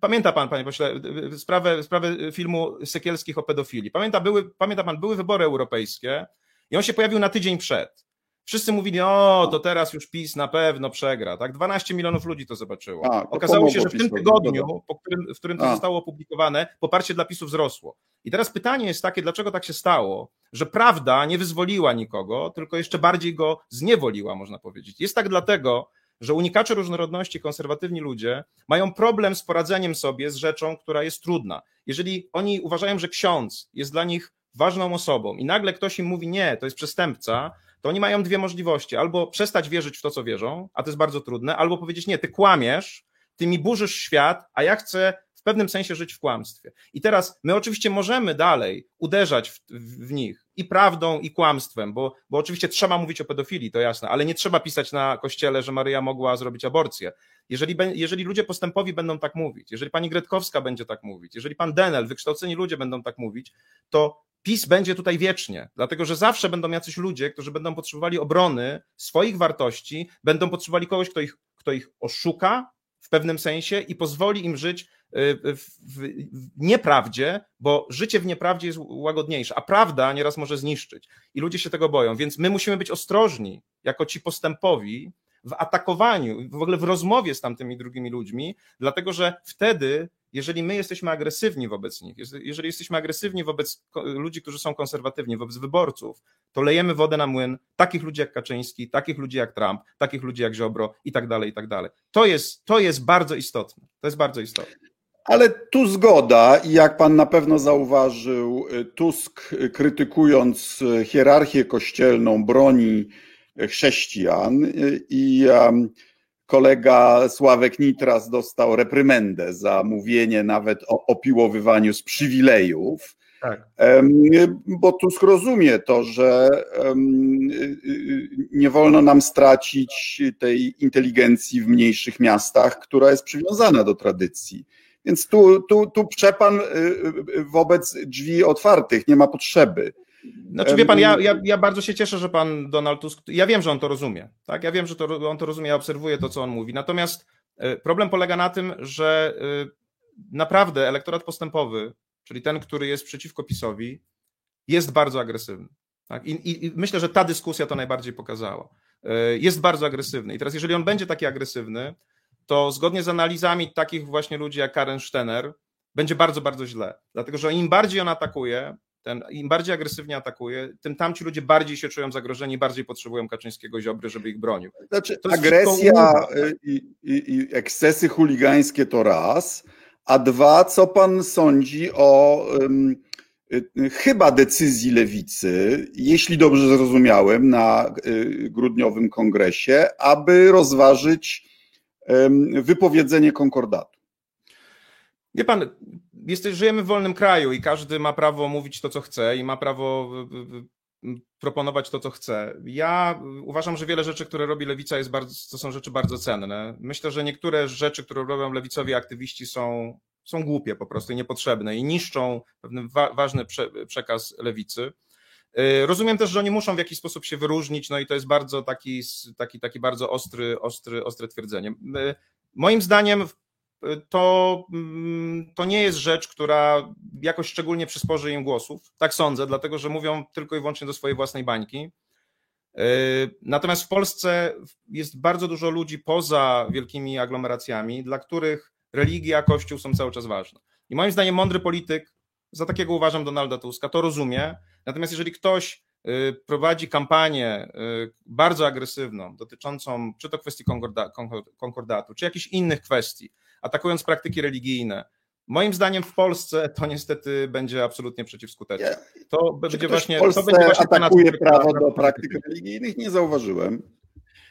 Pamięta 0.00 0.32
pan, 0.32 0.48
panie 0.48 0.64
pośle, 0.64 1.00
sprawę, 1.38 1.82
sprawę 1.82 2.32
filmu 2.32 2.86
Sekielskich 2.86 3.38
o 3.38 3.42
pedofilii. 3.42 3.90
Pamięta, 3.90 4.20
były, 4.20 4.50
pamięta 4.50 4.84
pan, 4.84 5.00
były 5.00 5.16
wybory 5.16 5.44
europejskie 5.44 6.26
i 6.70 6.76
on 6.76 6.82
się 6.82 6.94
pojawił 6.94 7.18
na 7.18 7.28
tydzień 7.28 7.58
przed. 7.58 8.07
Wszyscy 8.48 8.72
mówili, 8.72 9.00
o, 9.00 9.48
to 9.50 9.58
teraz 9.58 9.92
już 9.92 10.06
PiS 10.06 10.36
na 10.36 10.48
pewno 10.48 10.90
przegra. 10.90 11.36
Tak, 11.36 11.52
12 11.52 11.94
milionów 11.94 12.24
ludzi 12.24 12.46
to 12.46 12.56
zobaczyło. 12.56 13.14
A, 13.14 13.20
to 13.20 13.30
Okazało 13.30 13.70
się, 13.70 13.80
że 13.80 13.88
w 13.88 13.98
tym 13.98 14.10
tygodniu, 14.10 14.82
którym, 15.00 15.34
w 15.34 15.38
którym 15.38 15.58
to 15.58 15.66
A. 15.66 15.70
zostało 15.70 15.98
opublikowane, 15.98 16.66
poparcie 16.80 17.14
dla 17.14 17.24
PiSu 17.24 17.46
wzrosło. 17.46 17.96
I 18.24 18.30
teraz 18.30 18.50
pytanie 18.50 18.86
jest 18.86 19.02
takie, 19.02 19.22
dlaczego 19.22 19.50
tak 19.50 19.64
się 19.64 19.72
stało, 19.72 20.30
że 20.52 20.66
prawda 20.66 21.24
nie 21.24 21.38
wyzwoliła 21.38 21.92
nikogo, 21.92 22.50
tylko 22.50 22.76
jeszcze 22.76 22.98
bardziej 22.98 23.34
go 23.34 23.60
zniewoliła, 23.68 24.34
można 24.34 24.58
powiedzieć. 24.58 25.00
Jest 25.00 25.14
tak 25.14 25.28
dlatego, 25.28 25.90
że 26.20 26.34
unikacze 26.34 26.74
różnorodności, 26.74 27.40
konserwatywni 27.40 28.00
ludzie 28.00 28.44
mają 28.68 28.94
problem 28.94 29.34
z 29.34 29.42
poradzeniem 29.42 29.94
sobie 29.94 30.30
z 30.30 30.36
rzeczą, 30.36 30.76
która 30.76 31.02
jest 31.02 31.22
trudna. 31.22 31.62
Jeżeli 31.86 32.28
oni 32.32 32.60
uważają, 32.60 32.98
że 32.98 33.08
ksiądz 33.08 33.70
jest 33.74 33.92
dla 33.92 34.04
nich 34.04 34.32
ważną 34.54 34.94
osobą 34.94 35.36
i 35.36 35.44
nagle 35.44 35.72
ktoś 35.72 35.98
im 35.98 36.06
mówi 36.06 36.28
nie, 36.28 36.56
to 36.56 36.66
jest 36.66 36.76
przestępca, 36.76 37.50
to 37.80 37.88
oni 37.88 38.00
mają 38.00 38.22
dwie 38.22 38.38
możliwości. 38.38 38.96
Albo 38.96 39.26
przestać 39.26 39.68
wierzyć 39.68 39.98
w 39.98 40.02
to, 40.02 40.10
co 40.10 40.24
wierzą, 40.24 40.68
a 40.74 40.82
to 40.82 40.88
jest 40.88 40.98
bardzo 40.98 41.20
trudne, 41.20 41.56
albo 41.56 41.78
powiedzieć 41.78 42.06
nie, 42.06 42.18
ty 42.18 42.28
kłamiesz, 42.28 43.04
ty 43.36 43.46
mi 43.46 43.58
burzysz 43.58 43.94
świat, 43.94 44.44
a 44.54 44.62
ja 44.62 44.76
chcę 44.76 45.14
w 45.34 45.42
pewnym 45.42 45.68
sensie 45.68 45.94
żyć 45.94 46.12
w 46.12 46.18
kłamstwie. 46.18 46.72
I 46.92 47.00
teraz 47.00 47.40
my 47.42 47.54
oczywiście 47.54 47.90
możemy 47.90 48.34
dalej 48.34 48.88
uderzać 48.98 49.50
w, 49.50 49.60
w, 50.06 50.12
nich 50.12 50.46
i 50.56 50.64
prawdą, 50.64 51.20
i 51.20 51.30
kłamstwem, 51.30 51.92
bo, 51.92 52.14
bo 52.30 52.38
oczywiście 52.38 52.68
trzeba 52.68 52.98
mówić 52.98 53.20
o 53.20 53.24
pedofilii, 53.24 53.70
to 53.70 53.80
jasne, 53.80 54.08
ale 54.08 54.24
nie 54.24 54.34
trzeba 54.34 54.60
pisać 54.60 54.92
na 54.92 55.18
kościele, 55.22 55.62
że 55.62 55.72
Maryja 55.72 56.00
mogła 56.00 56.36
zrobić 56.36 56.64
aborcję. 56.64 57.12
Jeżeli, 57.48 57.76
jeżeli 57.94 58.24
ludzie 58.24 58.44
postępowi 58.44 58.92
będą 58.92 59.18
tak 59.18 59.34
mówić, 59.34 59.72
jeżeli 59.72 59.90
pani 59.90 60.10
Gretkowska 60.10 60.60
będzie 60.60 60.84
tak 60.84 61.02
mówić, 61.02 61.34
jeżeli 61.34 61.54
pan 61.54 61.74
Denel, 61.74 62.06
wykształceni 62.06 62.54
ludzie 62.54 62.76
będą 62.76 63.02
tak 63.02 63.18
mówić, 63.18 63.52
to 63.90 64.22
PiS 64.42 64.66
będzie 64.66 64.94
tutaj 64.94 65.18
wiecznie, 65.18 65.68
dlatego 65.76 66.04
że 66.04 66.16
zawsze 66.16 66.48
będą 66.48 66.70
jacyś 66.70 66.96
ludzie, 66.96 67.30
którzy 67.30 67.50
będą 67.50 67.74
potrzebowali 67.74 68.18
obrony 68.18 68.82
swoich 68.96 69.36
wartości, 69.36 70.10
będą 70.24 70.50
potrzebowali 70.50 70.86
kogoś, 70.86 71.10
kto 71.10 71.20
ich, 71.20 71.36
kto 71.54 71.72
ich 71.72 71.88
oszuka 72.00 72.70
w 73.00 73.08
pewnym 73.08 73.38
sensie 73.38 73.80
i 73.80 73.94
pozwoli 73.94 74.44
im 74.44 74.56
żyć 74.56 74.82
y, 74.82 74.86
w, 75.82 76.08
nieprawdzie, 76.56 77.40
bo 77.60 77.86
życie 77.90 78.20
w 78.20 78.26
nieprawdzie 78.26 78.66
jest 78.66 78.78
łagodniejsze, 78.82 79.54
a 79.58 79.60
prawda 79.60 80.12
nieraz 80.12 80.36
może 80.36 80.58
zniszczyć. 80.58 81.08
I 81.34 81.40
ludzie 81.40 81.58
się 81.58 81.70
tego 81.70 81.88
boją, 81.88 82.16
więc 82.16 82.38
my 82.38 82.50
musimy 82.50 82.76
być 82.76 82.90
ostrożni 82.90 83.62
jako 83.84 84.06
ci 84.06 84.20
postępowi 84.20 85.12
w 85.44 85.52
atakowaniu, 85.58 86.48
w 86.50 86.62
ogóle 86.62 86.76
w 86.76 86.84
rozmowie 86.84 87.34
z 87.34 87.40
tamtymi 87.40 87.76
drugimi 87.76 88.10
ludźmi, 88.10 88.56
dlatego 88.80 89.12
że 89.12 89.34
wtedy 89.44 90.08
jeżeli 90.32 90.62
my 90.62 90.74
jesteśmy 90.74 91.10
agresywni 91.10 91.68
wobec 91.68 92.02
nich, 92.02 92.16
jeżeli 92.42 92.66
jesteśmy 92.66 92.96
agresywni 92.96 93.44
wobec 93.44 93.84
ludzi, 93.94 94.42
którzy 94.42 94.58
są 94.58 94.74
konserwatywni, 94.74 95.36
wobec 95.36 95.56
wyborców, 95.56 96.22
to 96.52 96.62
lejemy 96.62 96.94
wodę 96.94 97.16
na 97.16 97.26
młyn 97.26 97.58
takich 97.76 98.02
ludzi 98.02 98.20
jak 98.20 98.32
Kaczyński, 98.32 98.90
takich 98.90 99.18
ludzi 99.18 99.36
jak 99.36 99.54
Trump, 99.54 99.80
takich 99.98 100.22
ludzi 100.22 100.42
jak 100.42 100.54
Ziobro 100.54 100.94
i 101.04 101.12
tak 101.12 101.28
dalej, 101.28 101.50
i 101.50 101.52
tak 101.52 101.66
dalej. 101.66 101.90
To 102.10 102.26
jest, 102.26 102.64
to 102.64 102.78
jest 102.78 103.04
bardzo 103.04 103.34
istotne. 103.34 103.86
To 104.00 104.06
jest 104.06 104.16
bardzo 104.16 104.40
istotne. 104.40 104.74
Ale 105.24 105.50
tu 105.50 105.86
zgoda 105.86 106.56
i 106.56 106.72
jak 106.72 106.96
pan 106.96 107.16
na 107.16 107.26
pewno 107.26 107.58
zauważył, 107.58 108.66
Tusk 108.94 109.54
krytykując 109.72 110.84
hierarchię 111.04 111.64
kościelną 111.64 112.44
broni 112.44 113.08
chrześcijan 113.68 114.72
i 115.08 115.46
kolega 116.48 117.28
Sławek 117.28 117.78
Nitras 117.78 118.30
dostał 118.30 118.76
reprymendę 118.76 119.54
za 119.54 119.82
mówienie 119.84 120.42
nawet 120.42 120.84
o 120.88 121.06
opiłowywaniu 121.06 121.94
z 121.94 122.02
przywilejów. 122.02 123.16
Tak. 123.40 123.68
Bo 124.66 124.92
Tusk 124.92 125.22
rozumie 125.22 125.78
to, 125.78 126.04
że 126.04 126.48
nie 128.52 128.70
wolno 128.70 129.02
nam 129.02 129.22
stracić 129.22 130.22
tej 130.38 130.84
inteligencji 130.84 131.60
w 131.60 131.68
mniejszych 131.68 132.20
miastach, 132.20 132.78
która 132.78 133.10
jest 133.10 133.24
przywiązana 133.24 133.84
do 133.84 133.94
tradycji. 133.94 134.64
Więc 135.04 135.26
tu, 135.26 135.62
tu, 135.62 135.90
tu 135.90 136.06
przepan 136.06 136.60
y, 136.60 136.62
y, 137.38 137.44
wobec 137.44 137.96
drzwi 138.06 138.44
otwartych, 138.44 139.08
nie 139.08 139.16
ma 139.16 139.26
potrzeby. 139.28 139.92
Znaczy 140.50 140.76
wie 140.76 140.86
pan, 140.86 140.98
ja, 140.98 141.20
ja, 141.20 141.40
ja 141.44 141.58
bardzo 141.58 141.80
się 141.80 141.94
cieszę, 141.94 142.18
że 142.18 142.28
pan 142.28 142.70
Donald 142.70 143.00
Tusk, 143.00 143.20
ja 143.26 143.46
wiem, 143.46 143.62
że 143.62 143.70
on 143.70 143.80
to 143.80 143.88
rozumie, 143.88 144.28
tak? 144.46 144.64
Ja 144.64 144.72
wiem, 144.72 144.86
że 144.86 144.96
to, 144.96 145.30
on 145.30 145.38
to 145.38 145.46
rozumie, 145.46 145.68
ja 145.68 145.74
obserwuję 145.74 146.18
to, 146.18 146.28
co 146.28 146.42
on 146.42 146.50
mówi. 146.50 146.74
Natomiast 146.74 147.26
y, 147.62 147.76
problem 147.76 148.10
polega 148.10 148.36
na 148.36 148.50
tym, 148.50 148.74
że 148.78 149.34
naprawdę 150.32 150.88
elektorat 150.88 151.24
postępowy, 151.24 151.92
czyli 152.24 152.42
ten, 152.42 152.60
który 152.60 152.86
jest 152.86 153.04
przeciwko 153.04 153.44
PiSowi, 153.44 154.02
jest 154.68 154.92
bardzo 154.92 155.20
agresywny. 155.20 155.68
Tak? 156.08 156.26
I, 156.26 156.66
I, 156.66 156.72
myślę, 156.76 157.00
że 157.00 157.08
ta 157.08 157.24
dyskusja 157.24 157.66
to 157.66 157.74
najbardziej 157.74 158.12
pokazała. 158.12 158.68
Jest 159.38 159.60
bardzo 159.60 159.86
agresywny. 159.86 160.34
I 160.34 160.38
teraz, 160.38 160.54
jeżeli 160.54 160.74
on 160.74 160.84
będzie 160.84 161.06
taki 161.06 161.26
agresywny, 161.26 161.94
to 162.46 162.72
zgodnie 162.72 163.02
z 163.02 163.08
analizami 163.08 163.72
takich 163.72 164.06
właśnie 164.06 164.38
ludzi 164.38 164.58
jak 164.58 164.72
Karen 164.72 165.00
Stener, 165.00 165.54
będzie 165.94 166.14
bardzo, 166.14 166.40
bardzo 166.40 166.66
źle. 166.66 166.94
Dlatego, 167.14 167.38
że 167.38 167.52
im 167.52 167.68
bardziej 167.68 168.00
on 168.00 168.08
atakuje, 168.08 168.76
ten, 169.08 169.24
im 169.30 169.48
bardziej 169.48 169.74
agresywnie 169.74 170.16
atakuje, 170.16 170.68
tym 170.80 170.96
tamci 170.96 171.24
ludzie 171.24 171.42
bardziej 171.42 171.76
się 171.76 171.88
czują 171.88 172.12
zagrożeni, 172.12 172.58
bardziej 172.58 172.84
potrzebują 172.84 173.28
Kaczyńskiego 173.28 173.80
Ziobry, 173.80 174.08
żeby 174.08 174.28
ich 174.28 174.40
bronił. 174.40 174.70
Znaczy, 174.88 175.18
agresja 175.32 176.26
i, 176.62 176.94
i, 177.02 177.34
i, 177.34 177.54
ekscesy 177.54 178.08
chuligańskie 178.08 178.86
to 178.86 179.02
raz, 179.02 179.64
a 180.04 180.18
dwa, 180.18 180.64
co 180.64 180.86
pan 180.86 181.24
sądzi 181.24 181.92
o 181.92 182.42
um, 182.60 182.96
chyba 183.92 184.30
decyzji 184.30 184.90
lewicy, 184.90 185.86
jeśli 185.94 186.38
dobrze 186.38 186.68
zrozumiałem, 186.68 187.50
na 187.50 187.94
y, 188.06 188.50
grudniowym 188.50 189.10
kongresie, 189.10 189.88
aby 189.98 190.52
rozważyć 190.52 191.48
wypowiedzenie 192.62 193.32
konkordatu. 193.32 193.98
Wie 195.34 195.44
pan, 195.44 195.70
jesteś, 196.28 196.54
żyjemy 196.56 196.82
w 196.82 196.86
wolnym 196.86 197.14
kraju 197.14 197.52
i 197.52 197.60
każdy 197.60 197.98
ma 197.98 198.12
prawo 198.12 198.48
mówić 198.48 198.80
to, 198.80 198.88
co 198.88 199.00
chce 199.00 199.36
i 199.36 199.44
ma 199.44 199.56
prawo 199.56 200.10
proponować 201.38 201.90
to, 201.90 202.00
co 202.00 202.10
chce. 202.10 202.54
Ja 202.64 203.20
uważam, 203.44 203.76
że 203.76 203.86
wiele 203.86 204.04
rzeczy, 204.04 204.26
które 204.26 204.46
robi 204.46 204.66
lewica, 204.66 204.98
jest 204.98 205.10
bardzo, 205.10 205.34
to 205.50 205.58
są 205.58 205.72
rzeczy 205.72 205.90
bardzo 205.90 206.18
cenne. 206.18 206.76
Myślę, 206.80 207.10
że 207.10 207.24
niektóre 207.24 207.68
rzeczy, 207.68 208.04
które 208.04 208.24
robią 208.24 208.52
lewicowi 208.52 208.94
aktywiści, 208.94 209.46
są, 209.46 209.98
są 210.24 210.44
głupie 210.44 210.76
po 210.76 210.86
prostu 210.86 211.12
i 211.12 211.16
niepotrzebne 211.16 211.76
i 211.76 211.84
niszczą 211.84 212.40
pewien 212.60 212.88
wa 212.88 213.12
ważny 213.12 213.44
prze, 213.44 213.70
przekaz 213.86 214.34
lewicy. 214.38 214.92
Y, 215.58 215.86
rozumiem 215.86 216.18
też, 216.18 216.30
że 216.30 216.38
oni 216.38 216.50
muszą 216.50 216.74
w 216.74 216.78
jakiś 216.78 216.98
sposób 216.98 217.24
się 217.24 217.36
wyróżnić, 217.36 217.90
no 217.90 217.98
i 217.98 218.06
to 218.06 218.14
jest 218.14 218.26
bardzo 218.26 218.62
taki, 218.62 219.02
taki, 219.36 219.60
taki 219.60 219.80
bardzo 219.80 220.10
ostry, 220.10 220.60
ostry, 220.60 221.04
ostre 221.04 221.28
twierdzenie. 221.28 221.68
Y, 221.70 222.14
moim 222.54 222.82
zdaniem 222.82 223.22
y, 223.22 223.26
to, 224.08 224.64
mm, 224.72 225.52
to 225.54 225.64
nie 225.64 225.82
jest 225.82 225.98
rzecz, 225.98 226.28
która 226.28 226.94
jakoś 227.22 227.48
szczególnie 227.48 227.86
przysporzy 227.86 228.32
im 228.32 228.44
głosów. 228.44 228.92
Tak 228.98 229.14
sądzę, 229.14 229.46
dlatego 229.46 229.78
że 229.78 229.88
mówią 229.88 230.24
tylko 230.32 230.56
i 230.56 230.60
wyłącznie 230.60 230.86
do 230.86 230.92
swojej 230.92 231.16
własnej 231.16 231.44
bańki. 231.44 231.90
Natomiast 233.42 233.82
w 233.82 233.88
Polsce 233.88 234.54
jest 234.88 235.20
bardzo 235.20 235.48
dużo 235.48 235.70
ludzi 235.70 235.98
poza 235.98 236.66
wielkimi 236.70 237.18
aglomeracjami, 237.18 238.04
dla 238.04 238.18
których 238.18 238.72
religia, 238.92 239.42
kościół 239.42 239.78
są 239.78 239.94
cały 239.94 240.10
czas 240.10 240.26
ważne. 240.26 240.60
I 240.90 240.96
moim 240.96 241.12
zdaniem 241.12 241.34
mądry 241.34 241.60
polityk, 241.60 242.14
za 242.52 242.66
takiego 242.66 242.94
uważam 242.94 243.24
Donalda 243.24 243.58
Tuska, 243.58 243.88
to 243.88 244.00
rozumie, 244.00 244.54
Natomiast 244.88 245.12
jeżeli 245.12 245.32
ktoś 245.32 245.84
y, 246.08 246.42
prowadzi 246.46 246.88
kampanię 246.88 247.68
y, 247.74 248.14
bardzo 248.26 248.66
agresywną, 248.66 249.36
dotyczącą 249.36 250.12
czy 250.18 250.28
to 250.28 250.38
kwestii 250.38 250.64
konkordatu, 251.58 252.14
czy 252.14 252.24
jakichś 252.24 252.46
innych 252.46 252.80
kwestii, 252.80 253.32
atakując 253.62 254.04
praktyki 254.04 254.42
religijne, 254.42 255.04
Moim 255.48 255.74
zdaniem 255.74 256.02
w 256.02 256.14
Polsce 256.14 256.68
to 256.68 256.86
niestety 256.86 257.48
będzie 257.48 257.84
absolutnie 257.84 258.24
przeciwskuteczne. 258.24 258.96
To 259.28 259.52
będzie 259.52 259.88
właśnie. 259.88 260.18
To 260.18 260.42
będzie 260.42 260.64
właśnie 260.64 260.86
atakuje 260.90 261.32
prawo 261.32 261.72
do 261.72 261.92
praktyk 261.92 262.30
religijnych? 262.46 262.98
Nie 262.98 263.10
zauważyłem. 263.10 263.82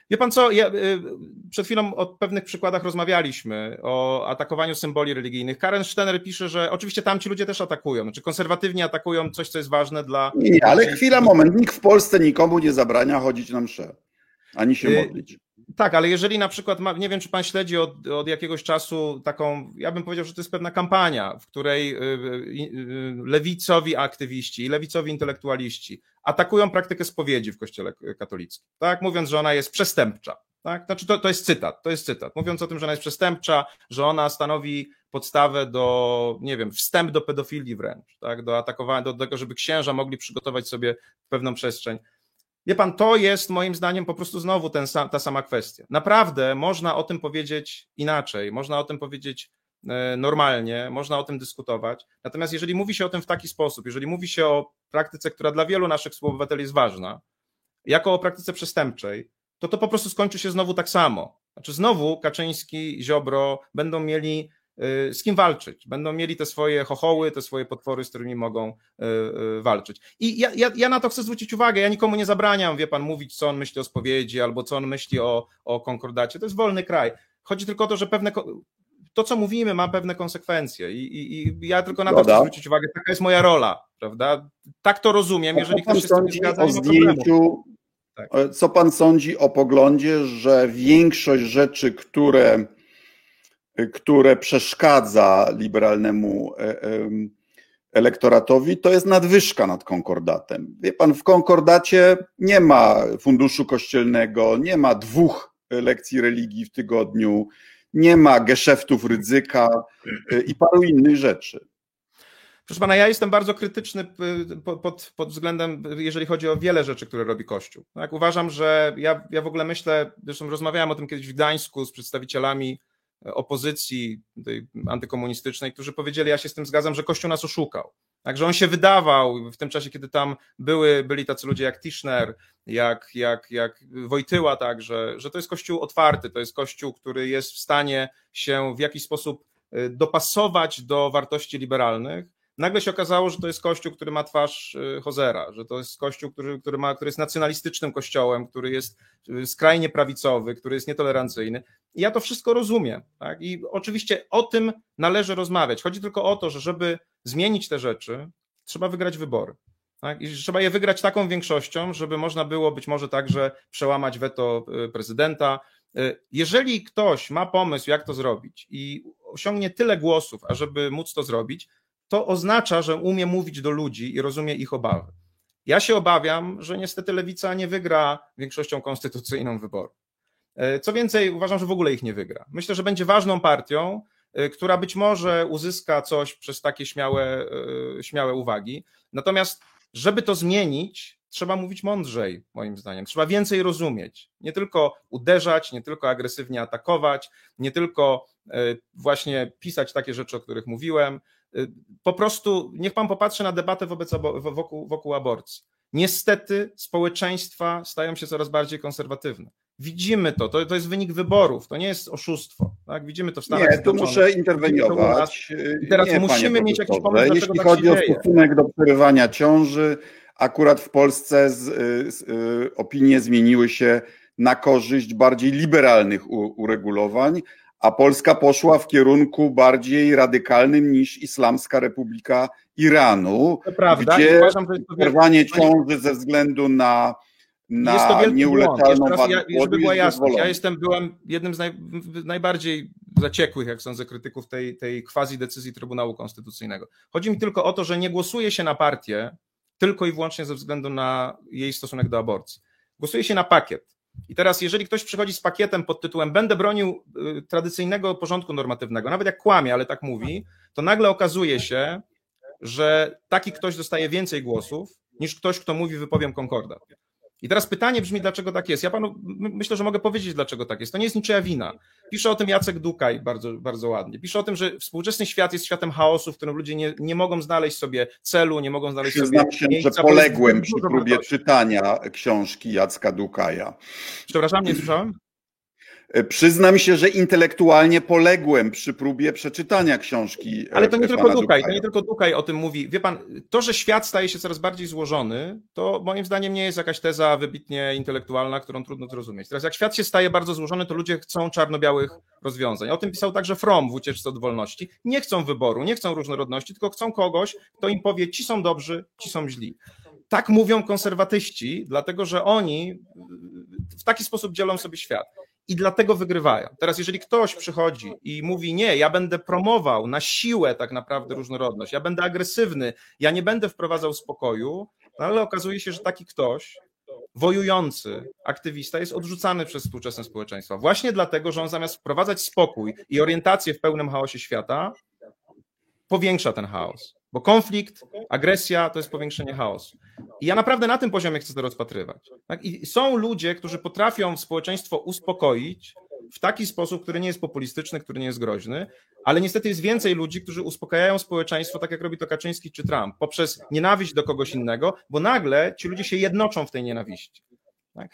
Wie 0.10 0.18
pan 0.18 0.32
co, 0.32 0.52
ja, 0.52 0.68
y, 0.68 1.02
przed 1.50 1.66
chwilą 1.66 1.96
o 1.96 2.06
pewnych 2.06 2.44
przykładach 2.44 2.84
rozmawialiśmy, 2.84 3.78
o 3.82 4.28
atakowaniu 4.28 4.76
symboli 4.76 5.14
religijnych. 5.14 5.58
Karen 5.58 5.84
Stener 5.84 6.24
pisze, 6.24 6.50
że 6.50 6.72
oczywiście 6.72 7.02
tamci 7.02 7.30
ludzie 7.30 7.46
też 7.46 7.62
atakują, 7.62 8.04
znaczy 8.04 8.22
konserwatywni 8.22 8.82
atakują 8.82 9.30
coś, 9.30 9.50
co 9.50 9.58
jest 9.58 9.70
ważne 9.70 10.04
dla... 10.04 10.32
Nie, 10.36 10.66
ale 10.66 10.88
chwila, 10.88 11.22
moment, 11.22 11.56
nikt 11.56 11.76
w 11.76 11.80
Polsce 11.80 12.20
nikomu 12.20 12.60
nie 12.60 12.74
zabrania 12.74 13.20
chodzić 13.20 13.50
na 13.50 13.62
mszę, 13.62 13.96
ani 14.56 14.76
się 14.76 14.90
y, 14.90 15.06
modlić. 15.06 15.38
Tak, 15.76 15.94
ale 15.94 16.10
jeżeli 16.10 16.40
na 16.40 16.48
przykład, 16.48 16.80
ma, 16.80 16.94
nie 16.94 17.10
wiem, 17.10 17.20
czy 17.20 17.30
pan 17.30 17.44
śledzi 17.44 17.78
od, 17.78 18.08
od, 18.08 18.28
jakiegoś 18.28 18.64
czasu 18.64 19.22
taką, 19.26 19.74
ja 19.78 19.92
bym 19.92 20.04
powiedział, 20.04 20.26
że 20.26 20.34
to 20.34 20.42
jest 20.42 20.52
pewna 20.52 20.72
kampania, 20.72 21.38
w 21.40 21.48
której 21.48 21.96
y, 21.96 22.00
y, 22.00 23.16
lewicowi 23.26 23.96
aktywiści 23.96 24.66
i 24.66 24.70
lewicowi 24.70 25.12
intelektualiści 25.12 26.02
atakują 26.24 26.70
praktykę 26.70 27.06
spowiedzi 27.06 27.52
w 27.52 27.58
kościele 27.58 27.94
katolickim, 28.20 28.68
tak, 28.80 29.02
mówiąc, 29.02 29.30
że 29.30 29.40
ona 29.40 29.54
jest 29.54 29.72
przestępcza. 29.72 30.38
Tak? 30.64 30.86
Znaczy 30.86 31.06
to, 31.06 31.20
to 31.20 31.28
jest 31.28 31.46
cytat, 31.46 31.84
to 31.84 31.90
jest 31.90 32.06
cytat. 32.06 32.36
Mówiąc 32.36 32.62
o 32.62 32.68
tym, 32.68 32.80
że 32.80 32.86
ona 32.86 32.94
jest 32.94 33.02
przestępcza, 33.02 33.66
że 33.90 34.06
ona 34.06 34.30
stanowi 34.30 34.92
podstawę 35.12 35.66
do, 35.66 36.38
nie 36.42 36.58
wiem, 36.58 36.72
wstęp 36.72 37.12
do 37.12 37.22
pedofilii 37.22 37.76
wręcz, 37.76 38.18
tak? 38.20 38.44
do 38.44 38.58
atakowania, 38.58 39.02
do 39.02 39.14
tego, 39.14 39.38
żeby 39.38 39.56
księża 39.56 39.94
mogli 39.94 40.18
przygotować 40.18 40.68
sobie 40.68 40.96
pewną 41.30 41.54
przestrzeń. 41.54 42.00
Wie 42.68 42.76
pan, 42.76 42.94
to 42.94 43.16
jest 43.16 43.50
moim 43.50 43.76
zdaniem 43.76 44.06
po 44.06 44.14
prostu 44.14 44.40
znowu 44.40 44.70
ten, 44.70 44.86
ta 45.12 45.20
sama 45.20 45.44
kwestia. 45.44 45.84
Naprawdę 45.90 46.56
można 46.56 46.96
o 46.96 47.04
tym 47.04 47.20
powiedzieć 47.20 47.88
inaczej, 47.98 48.52
można 48.52 48.80
o 48.80 48.84
tym 48.84 49.00
powiedzieć 49.00 49.52
e, 49.90 50.18
normalnie, 50.18 50.90
można 50.92 51.20
o 51.20 51.24
tym 51.24 51.38
dyskutować. 51.38 52.06
Natomiast 52.24 52.54
jeżeli 52.54 52.76
mówi 52.76 52.94
się 52.94 53.06
o 53.06 53.10
tym 53.10 53.22
w 53.22 53.26
taki 53.26 53.48
sposób, 53.48 53.86
jeżeli 53.86 54.08
mówi 54.08 54.28
się 54.28 54.46
o 54.46 54.72
praktyce, 54.92 55.32
która 55.32 55.52
dla 55.52 55.66
wielu 55.66 55.88
naszych 55.88 56.14
współobywateli 56.14 56.62
jest 56.62 56.74
ważna, 56.74 57.22
jako 57.86 58.14
o 58.14 58.20
praktyce 58.20 58.54
przestępczej, 58.54 59.30
to 59.60 59.68
to 59.68 59.78
po 59.78 59.88
prostu 59.88 60.10
skończy 60.10 60.40
się 60.40 60.52
znowu 60.52 60.74
tak 60.74 60.90
samo. 60.90 61.40
Znaczy 61.54 61.74
znowu 61.74 62.20
Kaczyński, 62.20 63.04
Ziobro 63.04 63.60
będą 63.74 64.00
mieli 64.00 64.50
z 65.12 65.24
kim 65.24 65.36
walczyć. 65.36 65.88
Będą 65.88 66.14
mieli 66.14 66.36
te 66.36 66.46
swoje 66.46 66.84
chochoły, 66.84 67.32
te 67.32 67.42
swoje 67.42 67.66
potwory, 67.66 68.04
z 68.04 68.10
którymi 68.10 68.36
mogą 68.36 68.70
y, 68.70 69.06
y, 69.60 69.62
walczyć. 69.62 70.02
I 70.20 70.40
ja, 70.40 70.52
ja, 70.56 70.72
ja 70.76 70.90
na 70.90 71.00
to 71.00 71.10
chcę 71.10 71.24
zwrócić 71.24 71.54
uwagę. 71.54 71.82
Ja 71.82 71.90
nikomu 71.90 72.16
nie 72.16 72.26
zabraniam, 72.26 72.78
wie 72.78 72.88
pan, 72.88 73.02
mówić, 73.02 73.36
co 73.36 73.50
on 73.50 73.58
myśli 73.58 73.82
o 73.82 73.84
spowiedzi 73.84 74.42
albo 74.42 74.64
co 74.64 74.78
on 74.78 74.88
myśli 74.88 75.20
o, 75.20 75.48
o 75.66 75.80
konkordacie. 75.80 76.40
To 76.40 76.46
jest 76.46 76.56
wolny 76.56 76.84
kraj. 76.84 77.12
Chodzi 77.44 77.66
tylko 77.66 77.84
o 77.84 77.88
to, 77.88 77.98
że 77.98 78.08
pewne. 78.08 78.32
To, 79.14 79.24
co 79.24 79.36
mówimy, 79.36 79.74
ma 79.74 79.88
pewne 79.88 80.16
konsekwencje, 80.16 80.92
i, 80.92 81.06
i, 81.06 81.48
i 81.48 81.68
ja 81.68 81.84
tylko 81.84 82.04
na 82.04 82.14
to 82.14 82.24
chcę 82.24 82.38
zwrócić 82.38 82.68
uwagę. 82.68 82.88
Taka 82.96 83.12
jest 83.12 83.22
moja 83.22 83.42
rola, 83.42 83.84
prawda? 84.00 84.50
Tak 84.82 85.00
to 85.00 85.12
rozumiem, 85.12 85.58
jeżeli 85.58 85.82
ktoś 85.82 86.02
się 86.02 86.08
z 86.08 86.10
tym 86.10 86.26
nie 86.26 86.32
zgadza. 86.32 86.64
O 86.64 86.72
zdjęciu, 86.72 87.64
tak. 88.16 88.30
Co 88.52 88.70
pan 88.70 88.92
sądzi 88.92 89.38
o 89.38 89.50
poglądzie, 89.50 90.26
że 90.26 90.68
większość 90.68 91.44
rzeczy, 91.44 91.92
które 91.92 92.68
które 93.94 94.36
przeszkadza 94.36 95.50
liberalnemu 95.58 96.54
e, 96.58 96.82
elektoratowi, 97.94 98.78
to 98.78 98.90
jest 98.90 99.06
nadwyżka 99.06 99.68
nad 99.68 99.84
konkordatem. 99.84 100.76
Wie 100.80 100.94
pan, 100.94 101.14
w 101.14 101.24
konkordacie 101.24 102.18
nie 102.40 102.60
ma 102.60 102.96
funduszu 103.20 103.66
kościelnego, 103.66 104.58
nie 104.58 104.78
ma 104.78 104.96
dwóch 104.96 105.56
lekcji 105.72 106.22
religii 106.22 106.66
w 106.66 106.72
tygodniu, 106.72 107.48
nie 107.94 108.18
ma 108.18 108.40
geszeftów 108.40 109.06
ryzyka 109.06 109.70
e, 110.32 110.42
i 110.42 110.56
paru 110.56 110.84
innych 110.84 111.16
rzeczy. 111.16 111.68
Proszę 112.66 112.80
pana, 112.80 112.96
ja 112.96 113.08
jestem 113.08 113.30
bardzo 113.30 113.54
krytyczny 113.54 114.06
pod, 114.84 115.14
pod, 115.16 115.30
względem, 115.30 115.84
jeżeli 115.98 116.26
chodzi 116.26 116.50
o 116.50 116.58
wiele 116.58 116.84
rzeczy, 116.84 117.06
które 117.06 117.24
robi 117.24 117.46
Kościół. 117.46 117.86
Tak, 117.94 118.14
uważam, 118.14 118.50
że 118.50 118.94
ja, 118.98 119.28
ja 119.32 119.42
w 119.42 119.48
ogóle 119.48 119.66
myślę, 119.66 120.12
zresztą 120.24 120.50
rozmawiałem 120.50 120.92
o 120.92 120.96
tym 120.96 121.08
kiedyś 121.08 121.28
w 121.28 121.34
Gdańsku 121.34 121.86
z 121.86 121.92
przedstawicielami 121.92 122.80
opozycji 123.26 124.22
tej 124.46 124.68
antykomunistycznej, 124.88 125.74
którzy 125.74 125.94
powiedzieli, 125.94 126.30
ja 126.30 126.38
się 126.38 126.50
z 126.50 126.54
tym 126.54 126.66
zgadzam, 126.66 126.96
że 126.96 127.04
Kościół 127.04 127.30
nas 127.30 127.46
oszukał. 127.46 127.94
Także 128.24 128.46
on 128.46 128.54
się 128.54 128.68
wydawał 128.68 129.52
w 129.52 129.58
tym 129.58 129.70
czasie, 129.70 129.90
kiedy 129.90 130.10
tam 130.10 130.36
były, 130.60 131.04
byli 131.04 131.26
tacy 131.26 131.48
ludzie 131.48 131.64
jak 131.64 131.82
Tischner, 131.82 132.36
jak, 132.66 133.10
jak, 133.14 133.52
jak 133.52 133.84
Wojtyła 134.08 134.56
także, 134.56 135.14
że 135.18 135.32
to 135.32 135.38
jest 135.38 135.50
Kościół 135.50 135.80
otwarty, 135.80 136.30
to 136.30 136.40
jest 136.40 136.56
Kościół, 136.56 136.94
który 136.94 137.28
jest 137.28 137.52
w 137.52 137.58
stanie 137.58 138.10
się 138.34 138.76
w 138.76 138.80
jakiś 138.80 139.04
sposób 139.04 139.44
y, 139.78 139.90
dopasować 139.90 140.82
do 140.82 141.12
wartości 141.12 141.58
liberalnych, 141.58 142.26
nagle 142.58 142.82
się 142.82 142.92
okazało, 142.92 143.30
że 143.30 143.38
to 143.38 143.48
jest 143.48 143.62
kościół, 143.62 143.92
który 143.92 144.12
ma 144.12 144.24
twarz 144.24 144.76
y, 144.76 145.02
Hozera, 145.02 145.54
że 145.54 145.66
to 145.66 145.78
jest 145.78 146.00
kościół, 146.00 146.32
który, 146.32 146.60
który, 146.60 146.78
ma, 146.78 146.96
który 146.96 147.10
jest 147.10 147.18
nacjonalistycznym 147.18 147.94
kościołem, 147.94 148.48
który 148.48 148.72
jest 148.72 149.00
y, 149.30 149.48
skrajnie 149.48 149.90
prawicowy, 149.90 150.56
który 150.56 150.76
jest 150.76 150.88
nietolerancyjny. 150.88 151.64
I 151.96 152.02
ja 152.02 152.12
to 152.12 152.20
wszystko 152.20 152.54
rozumiem. 152.54 153.02
Tak? 153.20 153.42
I 153.42 153.62
oczywiście 153.72 154.26
o 154.30 154.44
tym 154.44 154.74
należy 154.98 155.36
rozmawiać. 155.36 155.84
Chodzi 155.84 156.02
tylko 156.02 156.24
o 156.24 156.36
to, 156.36 156.50
że 156.50 156.60
żeby 156.60 157.00
zmienić 157.24 157.70
te 157.70 157.80
rzeczy, 157.80 158.30
trzeba 158.66 158.90
wygrać 158.90 159.18
wybory. 159.18 159.54
Tak? 160.02 160.22
I 160.22 160.36
trzeba 160.36 160.62
je 160.62 160.70
wygrać 160.70 161.02
taką 161.02 161.28
większością, 161.28 161.94
żeby 161.94 162.18
można 162.18 162.46
było 162.46 162.72
być 162.72 162.88
może 162.88 163.10
także 163.10 163.52
przełamać 163.72 164.20
weto 164.20 164.66
y, 164.86 164.90
prezydenta. 164.90 165.60
Jeżeli 166.32 166.84
ktoś 166.84 167.30
ma 167.30 167.46
pomysł, 167.46 167.90
jak 167.90 168.06
to 168.06 168.14
zrobić 168.14 168.68
i 168.70 169.04
osiągnie 169.26 169.70
tyle 169.70 169.98
głosów, 169.98 170.42
ażeby 170.44 170.92
móc 170.92 171.14
to 171.14 171.24
zrobić, 171.24 171.70
to 172.08 172.28
oznacza, 172.28 172.82
że 172.82 172.96
umie 172.96 173.26
mówić 173.26 173.62
do 173.62 173.72
ludzi 173.72 174.16
i 174.16 174.22
rozumie 174.22 174.56
ich 174.56 174.74
obawy. 174.74 175.12
Ja 175.66 175.80
się 175.80 175.96
obawiam, 175.96 176.62
że 176.62 176.78
niestety 176.78 177.14
lewica 177.14 177.54
nie 177.54 177.68
wygra 177.68 178.20
większością 178.38 178.82
konstytucyjną 178.82 179.60
wyboru. 179.60 179.90
E, 180.56 180.80
co 180.80 180.94
więcej, 180.94 181.30
uważam, 181.30 181.60
że 181.60 181.66
w 181.66 181.72
ogóle 181.72 181.94
ich 181.94 182.04
nie 182.04 182.14
wygra. 182.14 182.46
Myślę, 182.52 182.76
że 182.76 182.84
będzie 182.84 183.06
ważną 183.06 183.40
partią, 183.40 184.02
e, 184.34 184.50
która 184.50 184.78
być 184.78 184.96
może 184.96 185.46
uzyska 185.50 186.02
coś 186.02 186.34
przez 186.34 186.62
takie 186.62 186.86
śmiałe, 186.86 187.46
e, 188.00 188.04
śmiałe 188.04 188.34
uwagi. 188.34 188.86
Natomiast, 189.14 189.64
żeby 189.94 190.22
to 190.22 190.36
zmienić, 190.36 191.20
trzeba 191.30 191.56
mówić 191.56 191.84
mądrzej, 191.84 192.44
moim 192.54 192.78
zdaniem. 192.78 193.06
Trzeba 193.06 193.26
więcej 193.26 193.64
rozumieć. 193.64 194.32
Nie 194.42 194.52
tylko 194.52 194.94
uderzać, 195.10 195.72
nie 195.72 195.82
tylko 195.82 196.10
agresywnie 196.10 196.62
atakować, 196.62 197.30
nie 197.60 197.72
tylko 197.72 198.26
właśnie 198.94 199.52
pisać 199.60 199.94
takie 199.94 200.14
rzeczy, 200.14 200.38
o 200.38 200.40
których 200.40 200.68
mówiłem, 200.68 201.22
po 202.04 202.14
prostu 202.14 202.72
niech 202.74 202.94
pan 202.94 203.08
popatrzy 203.08 203.44
na 203.44 203.52
debatę 203.52 203.86
wobec, 203.86 204.12
wokół, 204.42 204.88
wokół 204.88 205.14
aborcji. 205.14 205.64
Niestety 205.94 206.72
społeczeństwa 206.76 207.86
stają 207.86 208.16
się 208.16 208.28
coraz 208.28 208.50
bardziej 208.50 208.80
konserwatywne. 208.80 209.50
Widzimy 209.80 210.34
to, 210.34 210.50
to, 210.50 210.66
to 210.66 210.76
jest 210.76 210.90
wynik 210.90 211.14
wyborów, 211.14 211.68
to 211.68 211.78
nie 211.78 211.88
jest 211.88 212.08
oszustwo. 212.08 212.76
Tak? 212.86 213.06
Widzimy 213.06 213.32
to 213.32 213.42
w 213.42 213.46
Stanach 213.46 213.72
Nie, 213.72 213.78
tu 213.78 213.94
muszę 213.94 214.32
interweniować. 214.32 215.54
I 215.84 215.88
teraz 215.88 216.08
nie, 216.08 216.20
musimy 216.20 216.62
mieć 216.62 216.80
jakiś 216.80 217.00
pomysł, 217.00 217.34
Jeśli 217.34 217.58
tak 217.58 217.68
chodzi 217.68 217.90
o 217.90 217.96
stosunek 217.98 218.56
do 218.56 218.64
przerywania 218.64 219.28
ciąży, 219.28 219.98
akurat 220.36 220.80
w 220.82 220.90
Polsce 220.90 221.50
z, 221.50 221.64
z, 222.16 222.22
y, 222.22 222.76
opinie 222.76 223.20
zmieniły 223.20 223.70
się 223.70 224.02
na 224.38 224.56
korzyść 224.56 225.14
bardziej 225.14 225.52
liberalnych 225.52 226.32
u, 226.32 226.54
uregulowań, 226.62 227.42
a 227.80 227.92
Polska 227.92 228.36
poszła 228.36 228.80
w 228.80 228.88
kierunku 228.88 229.50
bardziej 229.50 230.16
radykalnym 230.16 230.92
niż 230.92 231.18
Islamska 231.18 231.80
Republika 231.80 232.50
Iranu, 232.78 233.60
to 233.66 233.72
prawda. 233.72 234.16
gdzie 234.16 234.42
przerwanie 234.98 235.46
ciąży 235.46 236.00
ze 236.00 236.14
względu 236.14 236.70
na 236.70 237.16
na 237.70 237.94
jest 237.94 238.08
to 238.08 238.30
nieuleczalną 238.30 239.18
wadę 239.18 239.34
ja, 239.50 239.60
żeby 239.62 239.78
była 239.78 239.96
jasność, 239.96 240.38
ja 240.38 240.48
jestem, 240.48 240.80
byłem 240.80 241.18
jednym 241.26 241.54
z 241.54 241.58
naj, 241.58 241.74
najbardziej 242.26 242.92
zaciekłych, 243.20 243.68
jak 243.68 243.82
sądzę, 243.82 244.06
krytyków 244.06 244.48
tej, 244.48 244.78
tej 244.78 245.04
quasi 245.04 245.38
decyzji 245.38 245.74
Trybunału 245.74 246.14
Konstytucyjnego. 246.14 246.88
Chodzi 247.10 247.32
mi 247.32 247.38
tylko 247.38 247.64
o 247.64 247.74
to, 247.74 247.84
że 247.84 247.98
nie 247.98 248.10
głosuje 248.10 248.52
się 248.52 248.64
na 248.64 248.76
partię 248.76 249.38
tylko 249.78 250.06
i 250.06 250.12
wyłącznie 250.12 250.46
ze 250.46 250.56
względu 250.56 250.90
na 250.90 251.38
jej 251.52 251.74
stosunek 251.74 252.10
do 252.10 252.18
aborcji. 252.18 252.62
Głosuje 253.00 253.24
się 253.24 253.36
na 253.36 253.44
pakiet. 253.44 253.97
I 254.30 254.36
teraz, 254.36 254.62
jeżeli 254.62 254.86
ktoś 254.86 255.04
przychodzi 255.04 255.34
z 255.34 255.42
pakietem 255.42 255.84
pod 255.84 256.02
tytułem 256.02 256.32
Będę 256.32 256.56
bronił 256.56 257.04
y, 257.38 257.42
tradycyjnego 257.42 258.16
porządku 258.16 258.54
normatywnego, 258.54 259.10
nawet 259.10 259.26
jak 259.26 259.38
kłamie, 259.38 259.74
ale 259.74 259.86
tak 259.86 260.04
mówi, 260.04 260.46
to 260.74 260.82
nagle 260.82 261.10
okazuje 261.10 261.60
się, 261.60 262.02
że 262.62 263.20
taki 263.30 263.52
ktoś 263.52 263.76
dostaje 263.76 264.10
więcej 264.10 264.44
głosów 264.44 264.90
niż 265.20 265.36
ktoś, 265.36 265.60
kto 265.60 265.74
mówi 265.74 265.98
wypowiem 265.98 266.34
konkordat. 266.34 266.80
I 267.42 267.50
teraz 267.50 267.68
pytanie 267.68 268.02
brzmi, 268.02 268.22
dlaczego 268.22 268.52
tak 268.52 268.70
jest. 268.70 268.84
Ja 268.84 268.90
panu 268.90 269.16
myślę, 269.38 269.78
że 269.78 269.84
mogę 269.84 270.00
powiedzieć, 270.00 270.34
dlaczego 270.34 270.66
tak 270.66 270.80
jest. 270.80 270.92
To 270.92 270.98
nie 270.98 271.04
jest 271.04 271.16
niczyja 271.16 271.42
wina. 271.42 271.74
Pisze 272.12 272.30
o 272.30 272.36
tym 272.36 272.50
Jacek 272.50 272.80
Dukaj 272.80 273.20
bardzo, 273.20 273.54
bardzo 273.54 273.90
ładnie. 273.90 274.20
Pisze 274.20 274.40
o 274.40 274.44
tym, 274.44 274.56
że 274.56 274.78
współczesny 274.80 275.26
świat 275.26 275.54
jest 275.54 275.66
światem 275.66 275.92
chaosu, 275.92 276.34
w 276.34 276.38
którym 276.38 276.56
ludzie 276.56 276.76
nie, 276.76 276.94
nie 277.00 277.16
mogą 277.16 277.42
znaleźć 277.42 277.78
sobie 277.78 278.08
celu, 278.22 278.60
nie 278.60 278.72
mogą 278.72 278.92
znaleźć 278.92 279.16
Przyznam 279.18 279.46
sobie. 279.46 279.58
się, 279.58 279.68
miejsca, 279.68 279.90
że 279.98 280.04
poległem 280.04 280.62
przy 280.62 280.74
próbie 280.82 281.18
czytania 281.18 281.98
książki 282.14 282.74
Jacka 282.74 283.12
Dukaja. 283.12 283.74
Przepraszam, 284.28 284.64
nie 284.64 284.76
słyszałem? 284.76 285.14
E, 286.14 286.24
przyznam 286.24 286.80
się, 286.80 286.98
że 286.98 287.10
intelektualnie 287.10 288.02
poległem 288.02 288.72
przy 288.72 288.94
próbie 288.94 289.34
przeczytania 289.34 289.98
książki. 289.98 290.66
E, 290.72 290.76
Ale 290.76 290.88
to 290.88 290.98
nie 290.98 291.08
tylko 291.08 291.30
Dukaj, 291.30 291.64
to 291.64 291.70
nie 291.70 291.82
tylko 291.82 292.02
Dukaj 292.02 292.34
o 292.34 292.44
tym 292.44 292.56
mówi. 292.56 292.90
Wie 292.90 293.00
pan, 293.00 293.18
to, 293.50 293.62
że 293.62 293.74
świat 293.74 294.08
staje 294.08 294.30
się 294.30 294.40
coraz 294.40 294.58
bardziej 294.58 294.88
złożony, 294.88 295.62
to 295.74 296.02
moim 296.06 296.26
zdaniem 296.26 296.54
nie 296.54 296.64
jest 296.64 296.78
jakaś 296.78 297.00
teza 297.00 297.38
wybitnie 297.38 297.94
intelektualna, 297.96 298.60
którą 298.60 298.84
trudno 298.84 299.08
zrozumieć. 299.08 299.50
Teraz 299.50 299.64
jak 299.64 299.74
świat 299.74 299.96
się 299.96 300.04
staje 300.04 300.30
bardzo 300.30 300.54
złożony, 300.54 300.86
to 300.86 300.94
ludzie 300.94 301.20
chcą 301.20 301.50
czarno-białych 301.50 302.12
rozwiązań. 302.44 302.90
O 302.90 302.98
tym 302.98 303.12
pisał 303.12 303.32
także 303.32 303.56
Fromm 303.56 303.90
w 303.90 303.94
Ucieczce 303.94 304.30
od 304.30 304.40
wolności. 304.40 304.90
Nie 305.06 305.22
chcą 305.22 305.44
wyboru, 305.44 305.84
nie 305.84 305.96
chcą 305.96 306.14
różnorodności, 306.14 306.74
tylko 306.74 306.90
chcą 306.90 307.12
kogoś, 307.12 307.56
kto 307.78 307.88
im 307.90 308.02
powie, 308.02 308.30
ci 308.30 308.44
są 308.44 308.64
dobrzy, 308.64 309.06
ci 309.20 309.30
są 309.30 309.50
źli. 309.50 309.78
Tak 310.30 310.50
mówią 310.50 310.84
konserwatyści, 310.84 311.86
dlatego 311.88 312.26
że 312.26 312.44
oni 312.44 313.00
w 314.00 314.04
taki 314.04 314.24
sposób 314.24 314.54
dzielą 314.54 314.78
sobie 314.78 314.98
świat 314.98 315.37
i 315.68 315.76
dlatego 315.76 316.16
wygrywają. 316.16 316.68
Teraz, 316.80 316.98
jeżeli 316.98 317.20
ktoś 317.20 317.56
przychodzi 317.56 318.14
i 318.24 318.44
mówi, 318.44 318.74
nie, 318.74 318.98
ja 318.98 319.10
będę 319.10 319.40
promował 319.40 320.08
na 320.08 320.20
siłę 320.20 320.76
tak 320.76 320.92
naprawdę 320.92 321.36
różnorodność, 321.36 321.94
ja 321.94 322.00
będę 322.00 322.24
agresywny, 322.24 322.94
ja 323.20 323.32
nie 323.32 323.44
będę 323.44 323.70
wprowadzał 323.70 324.14
spokoju, 324.14 324.88
no 325.20 325.26
ale 325.26 325.42
okazuje 325.42 325.80
się, 325.80 325.92
że 325.92 326.00
taki 326.00 326.26
ktoś, 326.26 326.78
wojujący 327.36 328.30
aktywista 328.46 329.00
jest 329.00 329.14
odrzucany 329.14 329.66
przez 329.66 329.84
współczesne 329.84 330.24
społeczeństwa. 330.24 330.78
Właśnie 330.78 331.12
dlatego, 331.12 331.52
że 331.52 331.62
on 331.62 331.70
zamiast 331.70 331.96
wprowadzać 331.96 332.42
spokój 332.42 332.94
i 333.10 333.22
orientację 333.22 333.74
w 333.74 333.80
pełnym 333.80 334.10
chaosie 334.10 334.40
świata, 334.40 334.94
powiększa 336.08 336.54
ten 336.54 336.66
chaos. 336.66 337.16
Bo 337.34 337.42
konflikt, 337.42 338.04
agresja 338.30 338.90
to 338.90 339.00
jest 339.00 339.12
powiększenie 339.12 339.54
chaosu. 339.54 339.98
I 340.42 340.46
ja 340.46 340.56
naprawdę 340.56 340.88
na 340.88 340.98
tym 340.98 341.12
poziomie 341.12 341.40
chcę 341.40 341.54
to 341.54 341.62
rozpatrywać. 341.62 342.30
Tak? 342.48 342.64
I 342.64 342.86
są 342.86 343.18
ludzie, 343.18 343.56
którzy 343.56 343.80
potrafią 343.80 344.38
społeczeństwo 344.38 344.98
uspokoić 344.98 345.96
w 346.34 346.40
taki 346.40 346.66
sposób, 346.66 347.04
który 347.04 347.20
nie 347.20 347.28
jest 347.28 347.42
populistyczny, 347.42 348.00
który 348.00 348.20
nie 348.20 348.26
jest 348.26 348.40
groźny, 348.40 348.88
ale 349.26 349.42
niestety 349.42 349.70
jest 349.70 349.82
więcej 349.82 350.16
ludzi, 350.16 350.42
którzy 350.42 350.62
uspokajają 350.62 351.20
społeczeństwo, 351.20 351.80
tak 351.80 351.92
jak 351.92 352.02
robi 352.02 352.18
to 352.18 352.28
Kaczyński 352.28 352.72
czy 352.72 352.88
Trump, 352.88 353.16
poprzez 353.20 353.62
nienawiść 353.72 354.14
do 354.14 354.24
kogoś 354.24 354.56
innego, 354.56 354.94
bo 355.10 355.20
nagle 355.20 355.76
ci 355.78 355.88
ludzie 355.88 356.04
się 356.04 356.16
jednoczą 356.16 356.66
w 356.66 356.72
tej 356.72 356.84
nienawiści. 356.84 357.47
Tak? 357.98 358.12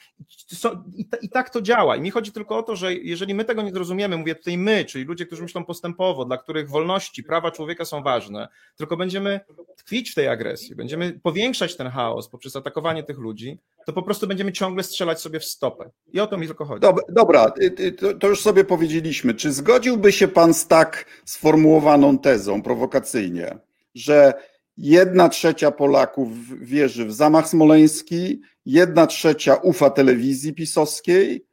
I, 1.21 1.29
tak 1.29 1.49
to 1.49 1.61
działa. 1.61 1.95
I 1.95 2.01
mi 2.01 2.11
chodzi 2.11 2.31
tylko 2.31 2.57
o 2.57 2.63
to, 2.63 2.75
że 2.75 2.93
jeżeli 2.93 3.33
my 3.33 3.45
tego 3.45 3.61
nie 3.61 3.71
zrozumiemy, 3.71 4.17
mówię 4.17 4.35
tutaj 4.35 4.57
my, 4.57 4.85
czyli 4.85 5.03
ludzie, 5.05 5.25
którzy 5.25 5.43
myślą 5.43 5.65
postępowo, 5.65 6.25
dla 6.25 6.37
których 6.37 6.69
wolności, 6.69 7.23
prawa 7.23 7.51
człowieka 7.51 7.85
są 7.85 8.03
ważne, 8.03 8.47
tylko 8.77 8.97
będziemy 8.97 9.39
tkwić 9.77 10.11
w 10.11 10.15
tej 10.15 10.27
agresji, 10.27 10.75
będziemy 10.75 11.19
powiększać 11.23 11.75
ten 11.75 11.87
chaos 11.87 12.29
poprzez 12.29 12.55
atakowanie 12.55 13.03
tych 13.03 13.17
ludzi, 13.17 13.59
to 13.85 13.93
po 13.93 14.03
prostu 14.03 14.27
będziemy 14.27 14.51
ciągle 14.51 14.83
strzelać 14.83 15.21
sobie 15.21 15.39
w 15.39 15.45
stopę. 15.45 15.89
I 16.13 16.19
o 16.19 16.27
to 16.27 16.37
mi 16.37 16.47
tylko 16.47 16.65
chodzi. 16.65 16.81
Dobra, 16.81 17.03
dobra 17.09 17.53
to 18.19 18.27
już 18.27 18.41
sobie 18.41 18.63
powiedzieliśmy. 18.63 19.33
Czy 19.33 19.51
zgodziłby 19.51 20.11
się 20.11 20.27
pan 20.27 20.53
z 20.53 20.67
tak 20.67 21.05
sformułowaną 21.25 22.19
tezą 22.19 22.61
prowokacyjnie, 22.61 23.57
że 23.95 24.33
jedna 24.77 25.29
trzecia 25.29 25.71
Polaków 25.71 26.29
wierzy 26.61 27.05
w 27.05 27.13
zamach 27.13 27.47
smoleński, 27.49 28.41
jedna 28.65 29.07
trzecia 29.07 29.55
ufa 29.55 29.89
telewizji 29.89 30.53
pisowskiej, 30.53 31.45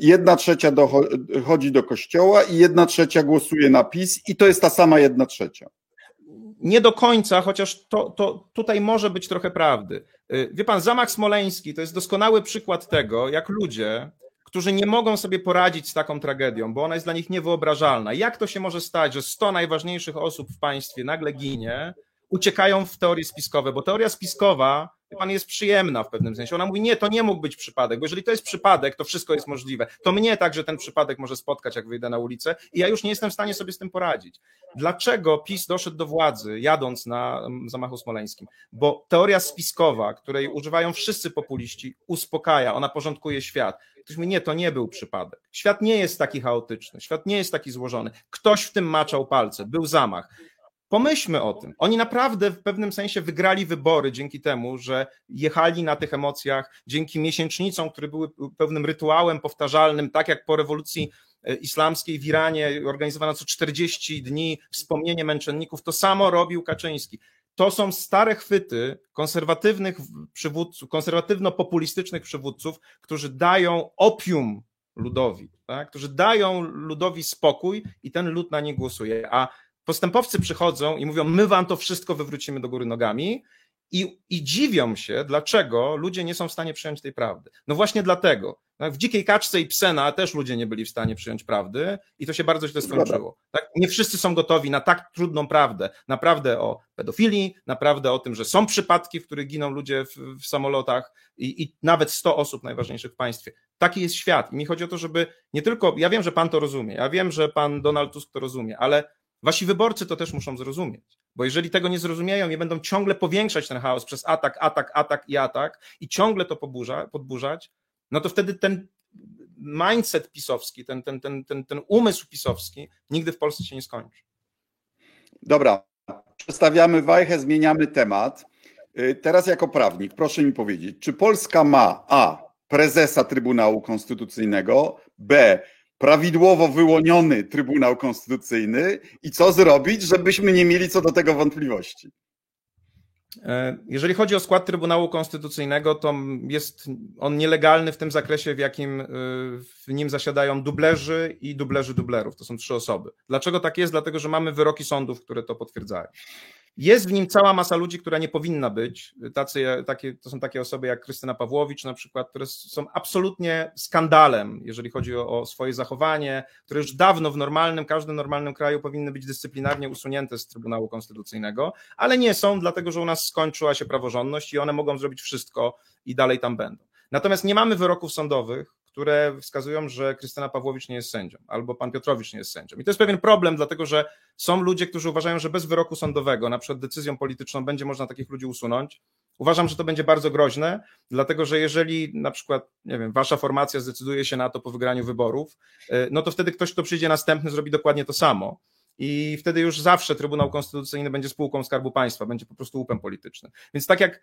jedna 0.00 0.36
trzecia 0.36 0.72
chodzi 1.44 1.72
do 1.72 1.82
kościoła 1.82 2.42
i 2.42 2.56
jedna 2.56 2.86
trzecia 2.86 3.22
głosuje 3.22 3.70
na 3.70 3.84
PiS 3.84 4.28
i 4.28 4.36
to 4.36 4.46
jest 4.46 4.62
ta 4.62 4.70
sama 4.70 4.98
jedna 4.98 5.26
trzecia. 5.26 5.66
Nie 6.60 6.80
do 6.80 6.92
końca, 6.92 7.40
chociaż 7.40 7.86
to, 7.88 8.10
to 8.10 8.48
tutaj 8.52 8.80
może 8.80 9.10
być 9.10 9.28
trochę 9.28 9.50
prawdy. 9.50 10.04
Y, 10.32 10.50
wie 10.52 10.64
pan, 10.64 10.80
zamach 10.80 11.10
smoleński 11.10 11.74
to 11.74 11.80
jest 11.80 11.94
doskonały 11.94 12.42
przykład 12.42 12.88
tego, 12.88 13.28
jak 13.28 13.48
ludzie, 13.48 14.10
którzy 14.44 14.72
nie 14.72 14.86
mogą 14.86 15.16
sobie 15.16 15.38
poradzić 15.38 15.88
z 15.88 15.94
taką 15.94 16.20
tragedią, 16.20 16.74
bo 16.74 16.84
ona 16.84 16.94
jest 16.94 17.06
dla 17.06 17.12
nich 17.12 17.30
niewyobrażalna. 17.30 18.12
Jak 18.12 18.36
to 18.36 18.46
się 18.46 18.60
może 18.60 18.80
stać, 18.80 19.14
że 19.14 19.22
100 19.22 19.52
najważniejszych 19.52 20.16
osób 20.16 20.48
w 20.48 20.58
państwie 20.58 21.04
nagle 21.04 21.32
ginie, 21.32 21.94
uciekają 22.30 22.86
w 22.86 22.98
teorie 22.98 23.24
spiskowe, 23.24 23.72
bo 23.72 23.82
teoria 23.82 24.08
spiskowa 24.08 24.88
pan 25.18 25.30
jest 25.30 25.46
przyjemna 25.46 26.02
w 26.02 26.10
pewnym 26.10 26.36
sensie. 26.36 26.54
Ona 26.54 26.66
mówi, 26.66 26.80
nie, 26.80 26.96
to 26.96 27.08
nie 27.08 27.22
mógł 27.22 27.40
być 27.40 27.56
przypadek, 27.56 28.00
bo 28.00 28.04
jeżeli 28.04 28.22
to 28.22 28.30
jest 28.30 28.44
przypadek, 28.44 28.96
to 28.96 29.04
wszystko 29.04 29.34
jest 29.34 29.46
możliwe. 29.46 29.86
To 30.04 30.12
mnie 30.12 30.36
także 30.36 30.64
ten 30.64 30.76
przypadek 30.76 31.18
może 31.18 31.36
spotkać, 31.36 31.76
jak 31.76 31.88
wyjdę 31.88 32.08
na 32.08 32.18
ulicę 32.18 32.56
i 32.72 32.80
ja 32.80 32.88
już 32.88 33.02
nie 33.02 33.10
jestem 33.10 33.30
w 33.30 33.32
stanie 33.32 33.54
sobie 33.54 33.72
z 33.72 33.78
tym 33.78 33.90
poradzić. 33.90 34.40
Dlaczego 34.76 35.38
PiS 35.38 35.66
doszedł 35.66 35.96
do 35.96 36.06
władzy, 36.06 36.60
jadąc 36.60 37.06
na 37.06 37.42
mm, 37.46 37.68
zamachu 37.68 37.96
smoleńskim? 37.96 38.48
Bo 38.72 39.06
teoria 39.08 39.40
spiskowa, 39.40 40.14
której 40.14 40.48
używają 40.48 40.92
wszyscy 40.92 41.30
populiści, 41.30 41.96
uspokaja, 42.06 42.74
ona 42.74 42.88
porządkuje 42.88 43.42
świat. 43.42 43.78
Ktoś 44.04 44.16
mówi, 44.16 44.28
nie, 44.28 44.40
to 44.40 44.54
nie 44.54 44.72
był 44.72 44.88
przypadek. 44.88 45.40
Świat 45.52 45.82
nie 45.82 45.96
jest 45.96 46.18
taki 46.18 46.40
chaotyczny, 46.40 47.00
świat 47.00 47.26
nie 47.26 47.36
jest 47.36 47.52
taki 47.52 47.70
złożony. 47.70 48.10
Ktoś 48.30 48.64
w 48.64 48.72
tym 48.72 48.84
maczał 48.84 49.26
palce, 49.26 49.64
był 49.66 49.86
zamach 49.86 50.28
Pomyślmy 50.94 51.42
o 51.42 51.54
tym. 51.54 51.74
Oni 51.78 51.96
naprawdę 51.96 52.50
w 52.50 52.62
pewnym 52.62 52.92
sensie 52.92 53.20
wygrali 53.20 53.66
wybory 53.66 54.12
dzięki 54.12 54.40
temu, 54.40 54.78
że 54.78 55.06
jechali 55.28 55.82
na 55.82 55.96
tych 55.96 56.14
emocjach, 56.14 56.82
dzięki 56.86 57.20
miesięcznicom, 57.20 57.90
które 57.90 58.08
były 58.08 58.28
pewnym 58.56 58.86
rytuałem 58.86 59.40
powtarzalnym, 59.40 60.10
tak 60.10 60.28
jak 60.28 60.44
po 60.44 60.56
rewolucji 60.56 61.10
e, 61.42 61.54
islamskiej 61.54 62.18
w 62.18 62.26
Iranie 62.26 62.82
organizowano 62.86 63.34
co 63.34 63.44
40 63.44 64.22
dni 64.22 64.60
wspomnienie 64.72 65.24
męczenników, 65.24 65.82
to 65.82 65.92
samo 65.92 66.30
robił 66.30 66.62
Kaczyński. 66.62 67.18
To 67.54 67.70
są 67.70 67.92
stare 67.92 68.34
chwyty 68.34 68.98
konserwatywnych 69.12 69.98
przywódców, 70.32 70.88
konserwatywno-populistycznych 70.88 72.22
przywódców, 72.22 72.80
którzy 73.00 73.28
dają 73.28 73.90
opium 73.96 74.62
ludowi, 74.96 75.48
tak? 75.66 75.90
którzy 75.90 76.08
dają 76.08 76.60
ludowi 76.60 77.22
spokój 77.22 77.84
i 78.02 78.10
ten 78.10 78.28
lud 78.28 78.50
na 78.50 78.60
nie 78.60 78.74
głosuje. 78.74 79.34
A 79.34 79.48
postępowcy 79.84 80.40
przychodzą 80.40 80.96
i 80.96 81.06
mówią: 81.06 81.24
My 81.24 81.46
wam 81.46 81.66
to 81.66 81.76
wszystko 81.76 82.14
wywrócimy 82.14 82.60
do 82.60 82.68
góry 82.68 82.86
nogami. 82.86 83.44
I, 83.90 84.20
I 84.30 84.44
dziwią 84.44 84.96
się, 84.96 85.24
dlaczego 85.24 85.96
ludzie 85.96 86.24
nie 86.24 86.34
są 86.34 86.48
w 86.48 86.52
stanie 86.52 86.74
przyjąć 86.74 87.00
tej 87.00 87.12
prawdy. 87.12 87.50
No 87.66 87.74
właśnie 87.74 88.02
dlatego. 88.02 88.60
Tak? 88.76 88.92
W 88.92 88.96
dzikiej 88.96 89.24
kaczce 89.24 89.60
i 89.60 89.66
psena 89.66 90.12
też 90.12 90.34
ludzie 90.34 90.56
nie 90.56 90.66
byli 90.66 90.84
w 90.84 90.88
stanie 90.88 91.14
przyjąć 91.14 91.44
prawdy 91.44 91.98
i 92.18 92.26
to 92.26 92.32
się 92.32 92.44
bardzo 92.44 92.68
źle 92.68 92.82
skończyło. 92.82 93.38
Tak? 93.50 93.68
Nie 93.76 93.88
wszyscy 93.88 94.18
są 94.18 94.34
gotowi 94.34 94.70
na 94.70 94.80
tak 94.80 95.10
trudną 95.14 95.48
prawdę. 95.48 95.90
Naprawdę 96.08 96.60
o 96.60 96.78
pedofilii, 96.94 97.54
naprawdę 97.66 98.12
o 98.12 98.18
tym, 98.18 98.34
że 98.34 98.44
są 98.44 98.66
przypadki, 98.66 99.20
w 99.20 99.26
których 99.26 99.46
giną 99.46 99.70
ludzie 99.70 100.04
w, 100.04 100.42
w 100.42 100.46
samolotach 100.46 101.12
i, 101.36 101.62
i 101.62 101.76
nawet 101.82 102.10
100 102.10 102.36
osób 102.36 102.62
najważniejszych 102.62 103.12
w 103.12 103.16
państwie. 103.16 103.52
Taki 103.78 104.00
jest 104.00 104.14
świat. 104.14 104.52
I 104.52 104.56
mi 104.56 104.66
chodzi 104.66 104.84
o 104.84 104.88
to, 104.88 104.98
żeby 104.98 105.26
nie 105.52 105.62
tylko. 105.62 105.94
Ja 105.98 106.10
wiem, 106.10 106.22
że 106.22 106.32
pan 106.32 106.48
to 106.48 106.60
rozumie, 106.60 106.94
ja 106.94 107.10
wiem, 107.10 107.32
że 107.32 107.48
pan 107.48 107.82
Donald 107.82 108.12
Tusk 108.12 108.32
to 108.32 108.40
rozumie, 108.40 108.78
ale 108.78 109.04
Wasi 109.44 109.66
wyborcy 109.66 110.06
to 110.06 110.16
też 110.16 110.32
muszą 110.32 110.56
zrozumieć, 110.56 111.18
bo 111.36 111.44
jeżeli 111.44 111.70
tego 111.70 111.88
nie 111.88 111.98
zrozumieją 111.98 112.50
i 112.50 112.56
będą 112.56 112.80
ciągle 112.80 113.14
powiększać 113.14 113.68
ten 113.68 113.78
chaos 113.78 114.04
przez 114.04 114.28
atak, 114.28 114.56
atak, 114.60 114.90
atak 114.94 115.24
i 115.28 115.36
atak 115.36 115.80
i 116.00 116.08
ciągle 116.08 116.44
to 116.44 116.56
poburza, 116.56 117.06
podburzać, 117.06 117.72
no 118.10 118.20
to 118.20 118.28
wtedy 118.28 118.54
ten 118.54 118.88
mindset 119.56 120.32
pisowski, 120.32 120.84
ten, 120.84 121.02
ten, 121.02 121.20
ten, 121.20 121.44
ten, 121.44 121.64
ten 121.64 121.80
umysł 121.88 122.28
pisowski 122.28 122.88
nigdy 123.10 123.32
w 123.32 123.38
Polsce 123.38 123.64
się 123.64 123.76
nie 123.76 123.82
skończy. 123.82 124.22
Dobra, 125.42 125.82
przestawiamy 126.36 127.02
wajchę, 127.02 127.38
zmieniamy 127.38 127.86
temat. 127.86 128.46
Y, 128.98 129.14
teraz 129.14 129.46
jako 129.46 129.68
prawnik, 129.68 130.14
proszę 130.14 130.42
mi 130.42 130.52
powiedzieć, 130.52 130.96
czy 131.00 131.12
Polska 131.12 131.64
ma 131.64 132.04
A. 132.08 132.42
prezesa 132.68 133.24
Trybunału 133.24 133.82
Konstytucyjnego, 133.82 135.00
B 135.18 135.60
prawidłowo 135.98 136.68
wyłoniony 136.68 137.44
Trybunał 137.44 137.96
Konstytucyjny 137.96 138.98
i 139.22 139.30
co 139.30 139.52
zrobić, 139.52 140.02
żebyśmy 140.02 140.52
nie 140.52 140.64
mieli 140.64 140.88
co 140.88 141.00
do 141.00 141.12
tego 141.12 141.34
wątpliwości. 141.34 142.10
E, 143.42 143.78
jeżeli 143.86 144.14
chodzi 144.14 144.34
o 144.34 144.40
skład 144.40 144.66
Trybunału 144.66 145.08
Konstytucyjnego, 145.08 145.94
to 145.94 146.14
jest 146.48 146.86
on 147.18 147.36
nielegalny 147.36 147.92
w 147.92 147.96
tym 147.96 148.10
zakresie, 148.10 148.54
w 148.54 148.58
jakim 148.58 149.00
e, 149.00 149.06
w 149.84 149.88
nim 149.88 150.10
zasiadają 150.10 150.62
dublerzy 150.62 151.36
i 151.40 151.56
dublerzy 151.56 151.94
dublerów. 151.94 152.36
To 152.36 152.44
są 152.44 152.56
trzy 152.56 152.74
osoby. 152.74 153.10
Dlaczego 153.28 153.60
tak 153.60 153.78
jest? 153.78 153.92
Dlatego, 153.92 154.18
że 154.18 154.28
mamy 154.28 154.52
wyroki 154.52 154.84
sądów, 154.84 155.20
które 155.20 155.42
to 155.42 155.54
potwierdzają. 155.54 156.06
Jest 156.76 157.08
w 157.08 157.12
nim 157.12 157.26
cała 157.26 157.52
masa 157.52 157.76
ludzi, 157.76 157.98
która 157.98 158.18
nie 158.18 158.28
powinna 158.28 158.70
być. 158.70 159.14
Tacy, 159.34 159.66
takie, 159.86 160.14
to 160.14 160.30
są 160.30 160.40
takie 160.40 160.60
osoby 160.60 160.86
jak 160.86 161.00
Krystyna 161.00 161.34
Pawłowicz 161.34 161.84
na 161.84 161.94
przykład, 161.94 162.30
które 162.30 162.46
są 162.46 162.86
absolutnie 162.92 163.72
skandalem, 163.76 164.60
jeżeli 164.64 164.90
chodzi 164.90 165.16
o, 165.16 165.40
o, 165.40 165.46
swoje 165.46 165.72
zachowanie, 165.72 166.44
które 166.64 166.80
już 166.80 166.94
dawno 166.94 167.30
w 167.30 167.36
normalnym, 167.36 167.84
każdym 167.84 168.16
normalnym 168.16 168.54
kraju 168.54 168.80
powinny 168.80 169.12
być 169.12 169.26
dyscyplinarnie 169.26 169.88
usunięte 169.88 170.38
z 170.38 170.46
Trybunału 170.46 170.88
Konstytucyjnego, 170.88 171.72
ale 171.96 172.18
nie 172.18 172.34
są, 172.34 172.60
dlatego 172.60 172.92
że 172.92 173.00
u 173.00 173.04
nas 173.04 173.26
skończyła 173.26 173.74
się 173.74 173.84
praworządność 173.84 174.52
i 174.52 174.58
one 174.58 174.72
mogą 174.72 174.98
zrobić 174.98 175.20
wszystko 175.20 175.78
i 176.06 176.14
dalej 176.14 176.38
tam 176.38 176.56
będą. 176.56 176.84
Natomiast 177.10 177.44
nie 177.44 177.54
mamy 177.54 177.76
wyroków 177.76 178.12
sądowych, 178.12 178.74
które 178.94 179.36
wskazują, 179.40 179.88
że 179.88 180.14
Krystyna 180.14 180.48
Pawłowicz 180.48 180.88
nie 180.88 180.94
jest 180.94 181.10
sędzią, 181.10 181.38
albo 181.46 181.74
pan 181.74 181.92
Piotrowicz 181.92 182.32
nie 182.32 182.38
jest 182.38 182.52
sędzią. 182.52 182.76
I 182.76 182.84
to 182.84 182.90
jest 182.90 182.98
pewien 182.98 183.18
problem, 183.18 183.56
dlatego 183.56 183.86
że 183.86 184.04
są 184.36 184.60
ludzie, 184.60 184.86
którzy 184.86 185.10
uważają, 185.10 185.38
że 185.38 185.50
bez 185.50 185.64
wyroku 185.64 185.96
sądowego, 185.96 186.48
na 186.48 186.58
przykład 186.58 186.78
decyzją 186.78 187.18
polityczną, 187.18 187.64
będzie 187.64 187.84
można 187.84 188.06
takich 188.06 188.30
ludzi 188.30 188.46
usunąć. 188.46 189.02
Uważam, 189.38 189.68
że 189.68 189.76
to 189.76 189.84
będzie 189.84 190.04
bardzo 190.04 190.30
groźne, 190.30 190.84
dlatego 191.10 191.44
że 191.44 191.58
jeżeli 191.58 192.10
na 192.14 192.30
przykład, 192.30 192.70
nie 192.84 192.98
wiem, 192.98 193.12
wasza 193.12 193.36
formacja 193.36 193.80
zdecyduje 193.80 194.24
się 194.24 194.36
na 194.36 194.50
to 194.50 194.60
po 194.60 194.70
wygraniu 194.70 195.04
wyborów, 195.04 195.56
y, 195.90 196.08
no 196.10 196.22
to 196.22 196.30
wtedy 196.30 196.52
ktoś, 196.52 196.72
kto 196.72 196.82
przyjdzie 196.82 197.08
następny, 197.08 197.50
zrobi 197.50 197.70
dokładnie 197.70 198.04
to 198.04 198.12
samo. 198.12 198.60
I 198.98 199.36
wtedy 199.40 199.60
już 199.60 199.80
zawsze 199.80 200.14
Trybunał 200.14 200.50
Konstytucyjny 200.50 201.10
będzie 201.10 201.28
spółką 201.28 201.64
Skarbu 201.64 201.90
Państwa, 201.90 202.26
będzie 202.26 202.46
po 202.46 202.54
prostu 202.54 202.78
łupem 202.78 203.00
politycznym. 203.00 203.52
Więc 203.74 203.86
tak 203.86 204.00
jak 204.00 204.20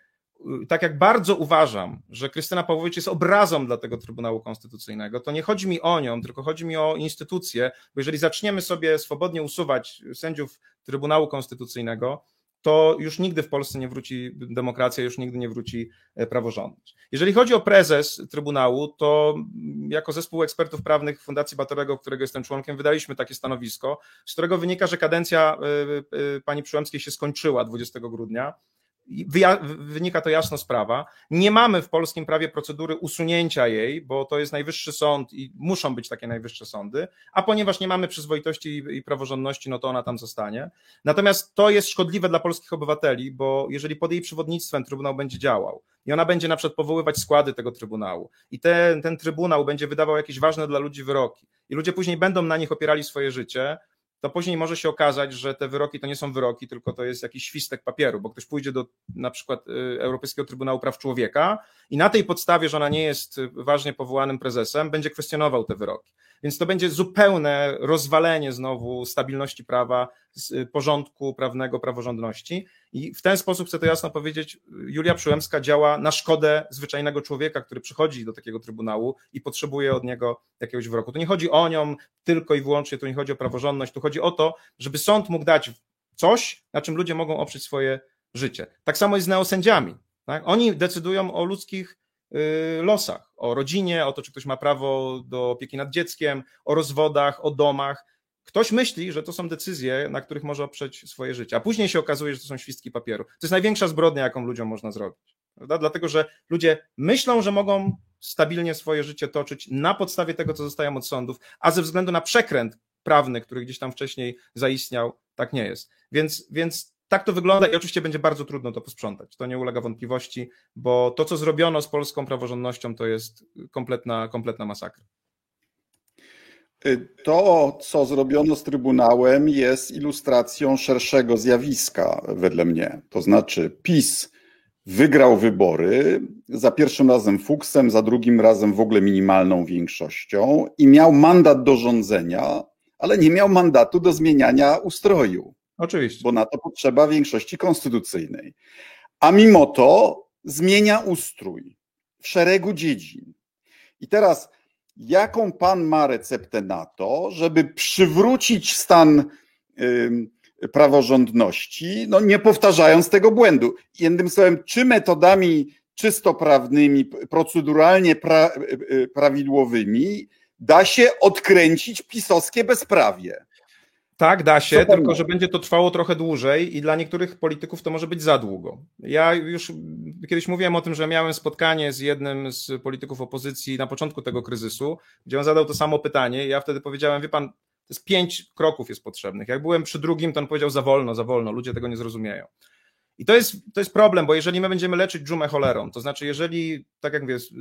tak 0.69 0.82
jak 0.82 0.97
bardzo 0.97 1.36
uważam, 1.36 2.01
że 2.10 2.30
Krystyna 2.30 2.63
Pawłowicz 2.63 2.95
jest 2.95 3.08
obrazą 3.08 3.65
dla 3.65 3.77
tego 3.77 3.97
Trybunału 3.97 4.41
Konstytucyjnego, 4.41 5.19
to 5.19 5.32
nie 5.32 5.41
chodzi 5.41 5.67
mi 5.67 5.82
o 5.82 5.99
nią, 5.99 6.21
tylko 6.21 6.43
chodzi 6.43 6.65
mi 6.65 6.77
o 6.77 6.95
instytucję, 6.95 7.71
bo 7.95 7.99
jeżeli 7.99 8.17
zaczniemy 8.17 8.62
sobie 8.62 8.99
swobodnie 8.99 9.43
usuwać 9.43 10.04
sędziów 10.13 10.60
Trybunału 10.84 11.27
Konstytucyjnego, 11.27 12.23
to 12.62 12.95
już 12.99 13.19
nigdy 13.19 13.43
w 13.43 13.49
Polsce 13.49 13.80
nie 13.80 13.88
wróci 13.88 14.32
demokracja, 14.36 15.04
już 15.04 15.17
nigdy 15.17 15.38
nie 15.38 15.49
wróci 15.49 15.89
e, 16.15 16.27
praworządność. 16.27 16.95
Jeżeli 17.12 17.34
chodzi 17.34 17.54
o 17.54 17.62
prezes 17.62 18.21
Trybunału, 18.30 18.88
to 18.88 19.36
jako 19.88 20.12
zespół 20.12 20.43
ekspertów 20.43 20.82
prawnych 20.82 21.21
Fundacji 21.21 21.58
Batorego, 21.58 21.97
którego 21.97 22.23
jestem 22.23 22.43
członkiem, 22.43 22.77
wydaliśmy 22.77 23.15
takie 23.15 23.36
stanowisko, 23.36 23.99
z 24.25 24.32
którego 24.32 24.58
wynika, 24.58 24.88
że 24.88 24.97
kadencja 24.97 25.58
e, 25.58 26.38
e, 26.38 26.41
pani 26.41 26.63
Przyłębskiej 26.63 26.99
się 26.99 27.12
skończyła 27.12 27.65
20 27.65 27.99
grudnia 27.99 28.54
wynika 29.79 30.21
to 30.21 30.29
jasno 30.29 30.57
z 30.57 30.65
prawa. 30.65 31.05
Nie 31.31 31.51
mamy 31.51 31.81
w 31.81 31.89
polskim 31.89 32.25
prawie 32.25 32.49
procedury 32.49 32.95
usunięcia 32.95 33.67
jej, 33.67 34.01
bo 34.01 34.25
to 34.25 34.39
jest 34.39 34.51
najwyższy 34.51 34.91
sąd 34.91 35.33
i 35.33 35.51
muszą 35.55 35.95
być 35.95 36.09
takie 36.09 36.27
najwyższe 36.27 36.65
sądy, 36.65 37.07
a 37.33 37.43
ponieważ 37.43 37.79
nie 37.79 37.87
mamy 37.87 38.07
przyzwoitości 38.07 38.83
i 38.91 39.03
praworządności, 39.03 39.69
no 39.69 39.79
to 39.79 39.87
ona 39.87 40.03
tam 40.03 40.17
zostanie. 40.17 40.71
Natomiast 41.05 41.55
to 41.55 41.69
jest 41.69 41.89
szkodliwe 41.89 42.29
dla 42.29 42.39
polskich 42.39 42.73
obywateli, 42.73 43.31
bo 43.31 43.67
jeżeli 43.69 43.95
pod 43.95 44.11
jej 44.11 44.21
przewodnictwem 44.21 44.83
Trybunał 44.83 45.15
będzie 45.15 45.39
działał 45.39 45.83
i 46.05 46.13
ona 46.13 46.25
będzie 46.25 46.47
na 46.47 46.55
przykład 46.55 46.75
powoływać 46.75 47.17
składy 47.17 47.53
tego 47.53 47.71
Trybunału 47.71 48.29
i 48.51 48.59
ten, 48.59 49.01
ten 49.01 49.17
Trybunał 49.17 49.65
będzie 49.65 49.87
wydawał 49.87 50.17
jakieś 50.17 50.39
ważne 50.39 50.67
dla 50.67 50.79
ludzi 50.79 51.03
wyroki 51.03 51.47
i 51.69 51.75
ludzie 51.75 51.93
później 51.93 52.17
będą 52.17 52.41
na 52.41 52.57
nich 52.57 52.71
opierali 52.71 53.03
swoje 53.03 53.31
życie, 53.31 53.77
to 54.21 54.29
później 54.29 54.57
może 54.57 54.77
się 54.77 54.89
okazać, 54.89 55.34
że 55.34 55.55
te 55.55 55.67
wyroki 55.67 55.99
to 55.99 56.07
nie 56.07 56.15
są 56.15 56.34
wyroki, 56.34 56.67
tylko 56.67 56.93
to 56.93 57.03
jest 57.03 57.23
jakiś 57.23 57.45
świstek 57.45 57.84
papieru, 57.84 58.21
bo 58.21 58.29
ktoś 58.29 58.45
pójdzie 58.45 58.71
do 58.71 58.86
na 59.15 59.31
przykład 59.31 59.67
y, 59.67 60.01
Europejskiego 60.01 60.47
Trybunału 60.47 60.79
Praw 60.79 60.97
Człowieka 60.97 61.57
i 61.89 61.97
na 61.97 62.10
tej 62.10 62.23
podstawie, 62.23 62.69
że 62.69 62.77
ona 62.77 62.89
nie 62.89 63.03
jest 63.03 63.39
ważnie 63.53 63.93
powołanym 63.93 64.39
prezesem, 64.39 64.91
będzie 64.91 65.10
kwestionował 65.10 65.63
te 65.63 65.75
wyroki. 65.75 66.12
Więc 66.43 66.58
to 66.58 66.65
będzie 66.65 66.89
zupełne 66.89 67.77
rozwalenie 67.80 68.51
znowu 68.51 69.06
stabilności 69.06 69.65
prawa, 69.65 70.08
y, 70.51 70.65
porządku 70.65 71.34
prawnego, 71.34 71.80
praworządności. 71.80 72.67
I 72.93 73.13
w 73.13 73.21
ten 73.21 73.38
sposób 73.38 73.67
chcę 73.67 73.80
to 73.80 73.86
jasno 73.86 74.10
powiedzieć, 74.10 74.60
Julia 74.88 75.15
Przyłębska 75.15 75.62
działa 75.62 75.97
na 75.97 76.12
szkodę 76.12 76.67
zwyczajnego 76.69 77.21
człowieka, 77.21 77.62
który 77.62 77.82
przychodzi 77.82 78.25
do 78.25 78.34
takiego 78.34 78.60
trybunału 78.60 79.15
i 79.34 79.41
potrzebuje 79.41 79.95
od 79.95 80.04
niego 80.04 80.41
jakiegoś 80.60 80.88
wyroku. 80.88 81.12
Tu 81.12 81.19
nie 81.19 81.25
chodzi 81.25 81.51
o 81.51 81.69
nią 81.69 81.95
tylko 82.23 82.56
i 82.56 82.62
wyłącznie, 82.62 82.97
tu 82.97 83.08
nie 83.08 83.13
chodzi 83.13 83.32
o 83.32 83.36
praworządność, 83.36 83.93
tu 83.93 84.01
chodzi 84.01 84.21
o 84.21 84.32
to, 84.32 84.56
żeby 84.80 84.97
sąd 84.97 85.30
mógł 85.30 85.45
dać 85.45 85.71
coś, 86.15 86.65
na 86.73 86.82
czym 86.82 86.95
ludzie 86.95 87.15
mogą 87.15 87.38
oprzeć 87.38 87.63
swoje 87.63 87.99
życie. 88.34 88.67
Tak 88.84 88.97
samo 88.97 89.15
jest 89.15 89.25
z 89.25 89.30
neosędziami. 89.30 89.95
Tak? 90.25 90.43
Oni 90.45 90.75
decydują 90.75 91.34
o 91.34 91.45
ludzkich 91.45 91.97
losach, 92.81 93.31
o 93.37 93.53
rodzinie, 93.53 94.05
o 94.05 94.13
to, 94.13 94.21
czy 94.21 94.31
ktoś 94.31 94.45
ma 94.45 94.57
prawo 94.57 95.21
do 95.25 95.51
opieki 95.51 95.77
nad 95.77 95.89
dzieckiem, 95.89 96.43
o 96.65 96.75
rozwodach, 96.75 97.45
o 97.45 97.51
domach. 97.51 98.05
Ktoś 98.43 98.71
myśli, 98.71 99.11
że 99.11 99.23
to 99.23 99.33
są 99.33 99.49
decyzje, 99.49 100.07
na 100.09 100.21
których 100.21 100.43
może 100.43 100.63
oprzeć 100.63 101.09
swoje 101.09 101.35
życie, 101.35 101.55
a 101.55 101.59
później 101.59 101.89
się 101.89 101.99
okazuje, 101.99 102.33
że 102.33 102.39
to 102.39 102.47
są 102.47 102.57
świstki 102.57 102.91
papieru. 102.91 103.23
To 103.23 103.31
jest 103.41 103.51
największa 103.51 103.87
zbrodnia, 103.87 104.23
jaką 104.23 104.45
ludziom 104.45 104.67
można 104.67 104.91
zrobić. 104.91 105.37
Prawda? 105.55 105.77
Dlatego, 105.77 106.09
że 106.09 106.25
ludzie 106.49 106.87
myślą, 106.97 107.41
że 107.41 107.51
mogą 107.51 107.97
stabilnie 108.19 108.73
swoje 108.73 109.03
życie 109.03 109.27
toczyć 109.27 109.67
na 109.71 109.93
podstawie 109.93 110.33
tego, 110.33 110.53
co 110.53 110.63
zostają 110.63 110.97
od 110.97 111.07
sądów, 111.07 111.37
a 111.59 111.71
ze 111.71 111.81
względu 111.81 112.11
na 112.11 112.21
przekręt 112.21 112.77
prawny, 113.03 113.41
który 113.41 113.61
gdzieś 113.61 113.79
tam 113.79 113.91
wcześniej 113.91 114.37
zaistniał, 114.55 115.19
tak 115.35 115.53
nie 115.53 115.65
jest. 115.65 115.89
Więc, 116.11 116.47
więc 116.51 116.95
tak 117.12 117.24
to 117.24 117.34
wygląda 117.34 117.67
i 117.67 117.76
oczywiście 117.76 118.02
będzie 118.02 118.19
bardzo 118.19 118.45
trudno 118.45 118.71
to 118.71 118.82
posprzątać. 118.82 119.36
To 119.36 119.45
nie 119.45 119.58
ulega 119.58 119.82
wątpliwości, 119.82 120.50
bo 120.76 121.12
to, 121.12 121.26
co 121.26 121.38
zrobiono 121.38 121.82
z 121.82 121.88
polską 121.88 122.26
praworządnością, 122.26 122.95
to 122.95 123.06
jest 123.06 123.45
kompletna, 123.71 124.28
kompletna 124.28 124.65
masakra. 124.65 125.04
To, 127.24 127.78
co 127.82 128.05
zrobiono 128.05 128.55
z 128.55 128.64
Trybunałem, 128.64 129.49
jest 129.49 129.91
ilustracją 129.91 130.78
szerszego 130.78 131.38
zjawiska, 131.38 132.22
wedle 132.28 132.66
mnie. 132.66 133.01
To 133.09 133.22
znaczy, 133.22 133.78
PiS 133.84 134.32
wygrał 134.86 135.38
wybory 135.38 136.22
za 136.49 136.72
pierwszym 136.72 137.09
razem 137.09 137.39
fuksem, 137.39 137.91
za 137.91 138.01
drugim 138.01 138.41
razem 138.41 138.74
w 138.74 138.80
ogóle 138.80 139.01
minimalną 139.01 139.66
większością 139.66 140.66
i 140.78 140.88
miał 140.88 141.12
mandat 141.12 141.64
do 141.64 141.76
rządzenia, 141.76 142.64
ale 142.99 143.18
nie 143.18 143.30
miał 143.30 143.49
mandatu 143.49 143.99
do 143.99 144.14
zmieniania 144.14 144.78
ustroju. 144.78 145.53
Oczywiście. 145.82 146.23
Bo 146.23 146.32
na 146.32 146.45
to 146.45 146.57
potrzeba 146.57 147.07
większości 147.07 147.57
konstytucyjnej. 147.57 148.53
A 149.19 149.32
mimo 149.32 149.65
to 149.65 150.21
zmienia 150.43 150.99
ustrój 150.99 151.77
w 152.21 152.27
szeregu 152.27 152.73
dziedzin. 152.73 153.34
I 154.01 154.07
teraz, 154.07 154.49
jaką 154.97 155.51
pan 155.51 155.84
ma 155.84 156.07
receptę 156.07 156.61
na 156.61 156.86
to, 156.86 157.32
żeby 157.32 157.63
przywrócić 157.63 158.75
stan 158.77 159.25
praworządności, 160.73 162.05
no 162.07 162.19
nie 162.19 162.39
powtarzając 162.39 163.09
tego 163.09 163.32
błędu? 163.32 163.75
Jednym 163.99 164.29
słowem, 164.29 164.63
czy 164.65 164.86
metodami 164.86 165.75
czysto 165.95 166.34
prawnymi, 166.34 167.05
proceduralnie 167.05 168.15
pra, 168.15 168.51
prawidłowymi 169.13 170.27
da 170.59 170.86
się 170.86 171.09
odkręcić 171.21 172.01
pisowskie 172.01 172.63
bezprawie? 172.63 173.45
Tak, 174.22 174.43
da 174.43 174.59
się, 174.59 174.86
tylko 174.86 175.15
że 175.15 175.26
będzie 175.26 175.47
to 175.47 175.59
trwało 175.59 175.91
trochę 175.91 176.15
dłużej 176.15 176.78
i 176.78 176.82
dla 176.82 176.95
niektórych 176.95 177.39
polityków 177.39 177.82
to 177.82 177.89
może 177.89 178.07
być 178.07 178.22
za 178.22 178.38
długo. 178.38 178.78
Ja 178.99 179.34
już 179.34 179.72
kiedyś 180.30 180.47
mówiłem 180.47 180.76
o 180.76 180.82
tym, 180.82 180.95
że 180.95 181.07
miałem 181.07 181.34
spotkanie 181.34 181.93
z 181.93 181.99
jednym 181.99 182.51
z 182.51 182.82
polityków 182.84 183.22
opozycji 183.22 183.78
na 183.78 183.88
początku 183.88 184.22
tego 184.22 184.41
kryzysu, 184.41 184.97
gdzie 185.26 185.38
on 185.38 185.43
zadał 185.43 185.65
to 185.65 185.74
samo 185.74 185.99
pytanie. 185.99 186.45
I 186.45 186.49
ja 186.49 186.61
wtedy 186.61 186.82
powiedziałem, 186.82 187.22
wie 187.22 187.30
pan, 187.30 187.49
to 187.49 187.55
jest 187.89 188.05
pięć 188.05 188.51
kroków 188.55 188.89
jest 188.89 189.03
potrzebnych. 189.03 189.47
Jak 189.47 189.61
byłem 189.61 189.84
przy 189.84 189.99
drugim, 189.99 190.34
to 190.34 190.39
on 190.39 190.47
powiedział 190.47 190.69
za 190.69 190.82
wolno, 190.82 191.15
za 191.15 191.24
wolno, 191.24 191.51
ludzie 191.51 191.74
tego 191.74 191.88
nie 191.88 191.97
zrozumieją. 191.97 192.45
I 193.17 193.26
to 193.26 193.36
jest, 193.36 193.55
to 193.74 193.82
jest 193.82 193.93
problem, 193.93 194.26
bo 194.26 194.36
jeżeli 194.36 194.61
my 194.61 194.69
będziemy 194.69 194.97
leczyć 194.97 195.24
dżumę 195.24 195.47
cholerą, 195.47 195.91
to 195.91 196.01
znaczy 196.01 196.26
jeżeli, 196.26 196.86
tak 196.99 197.13
jak 197.13 197.28
wiesz, 197.28 197.53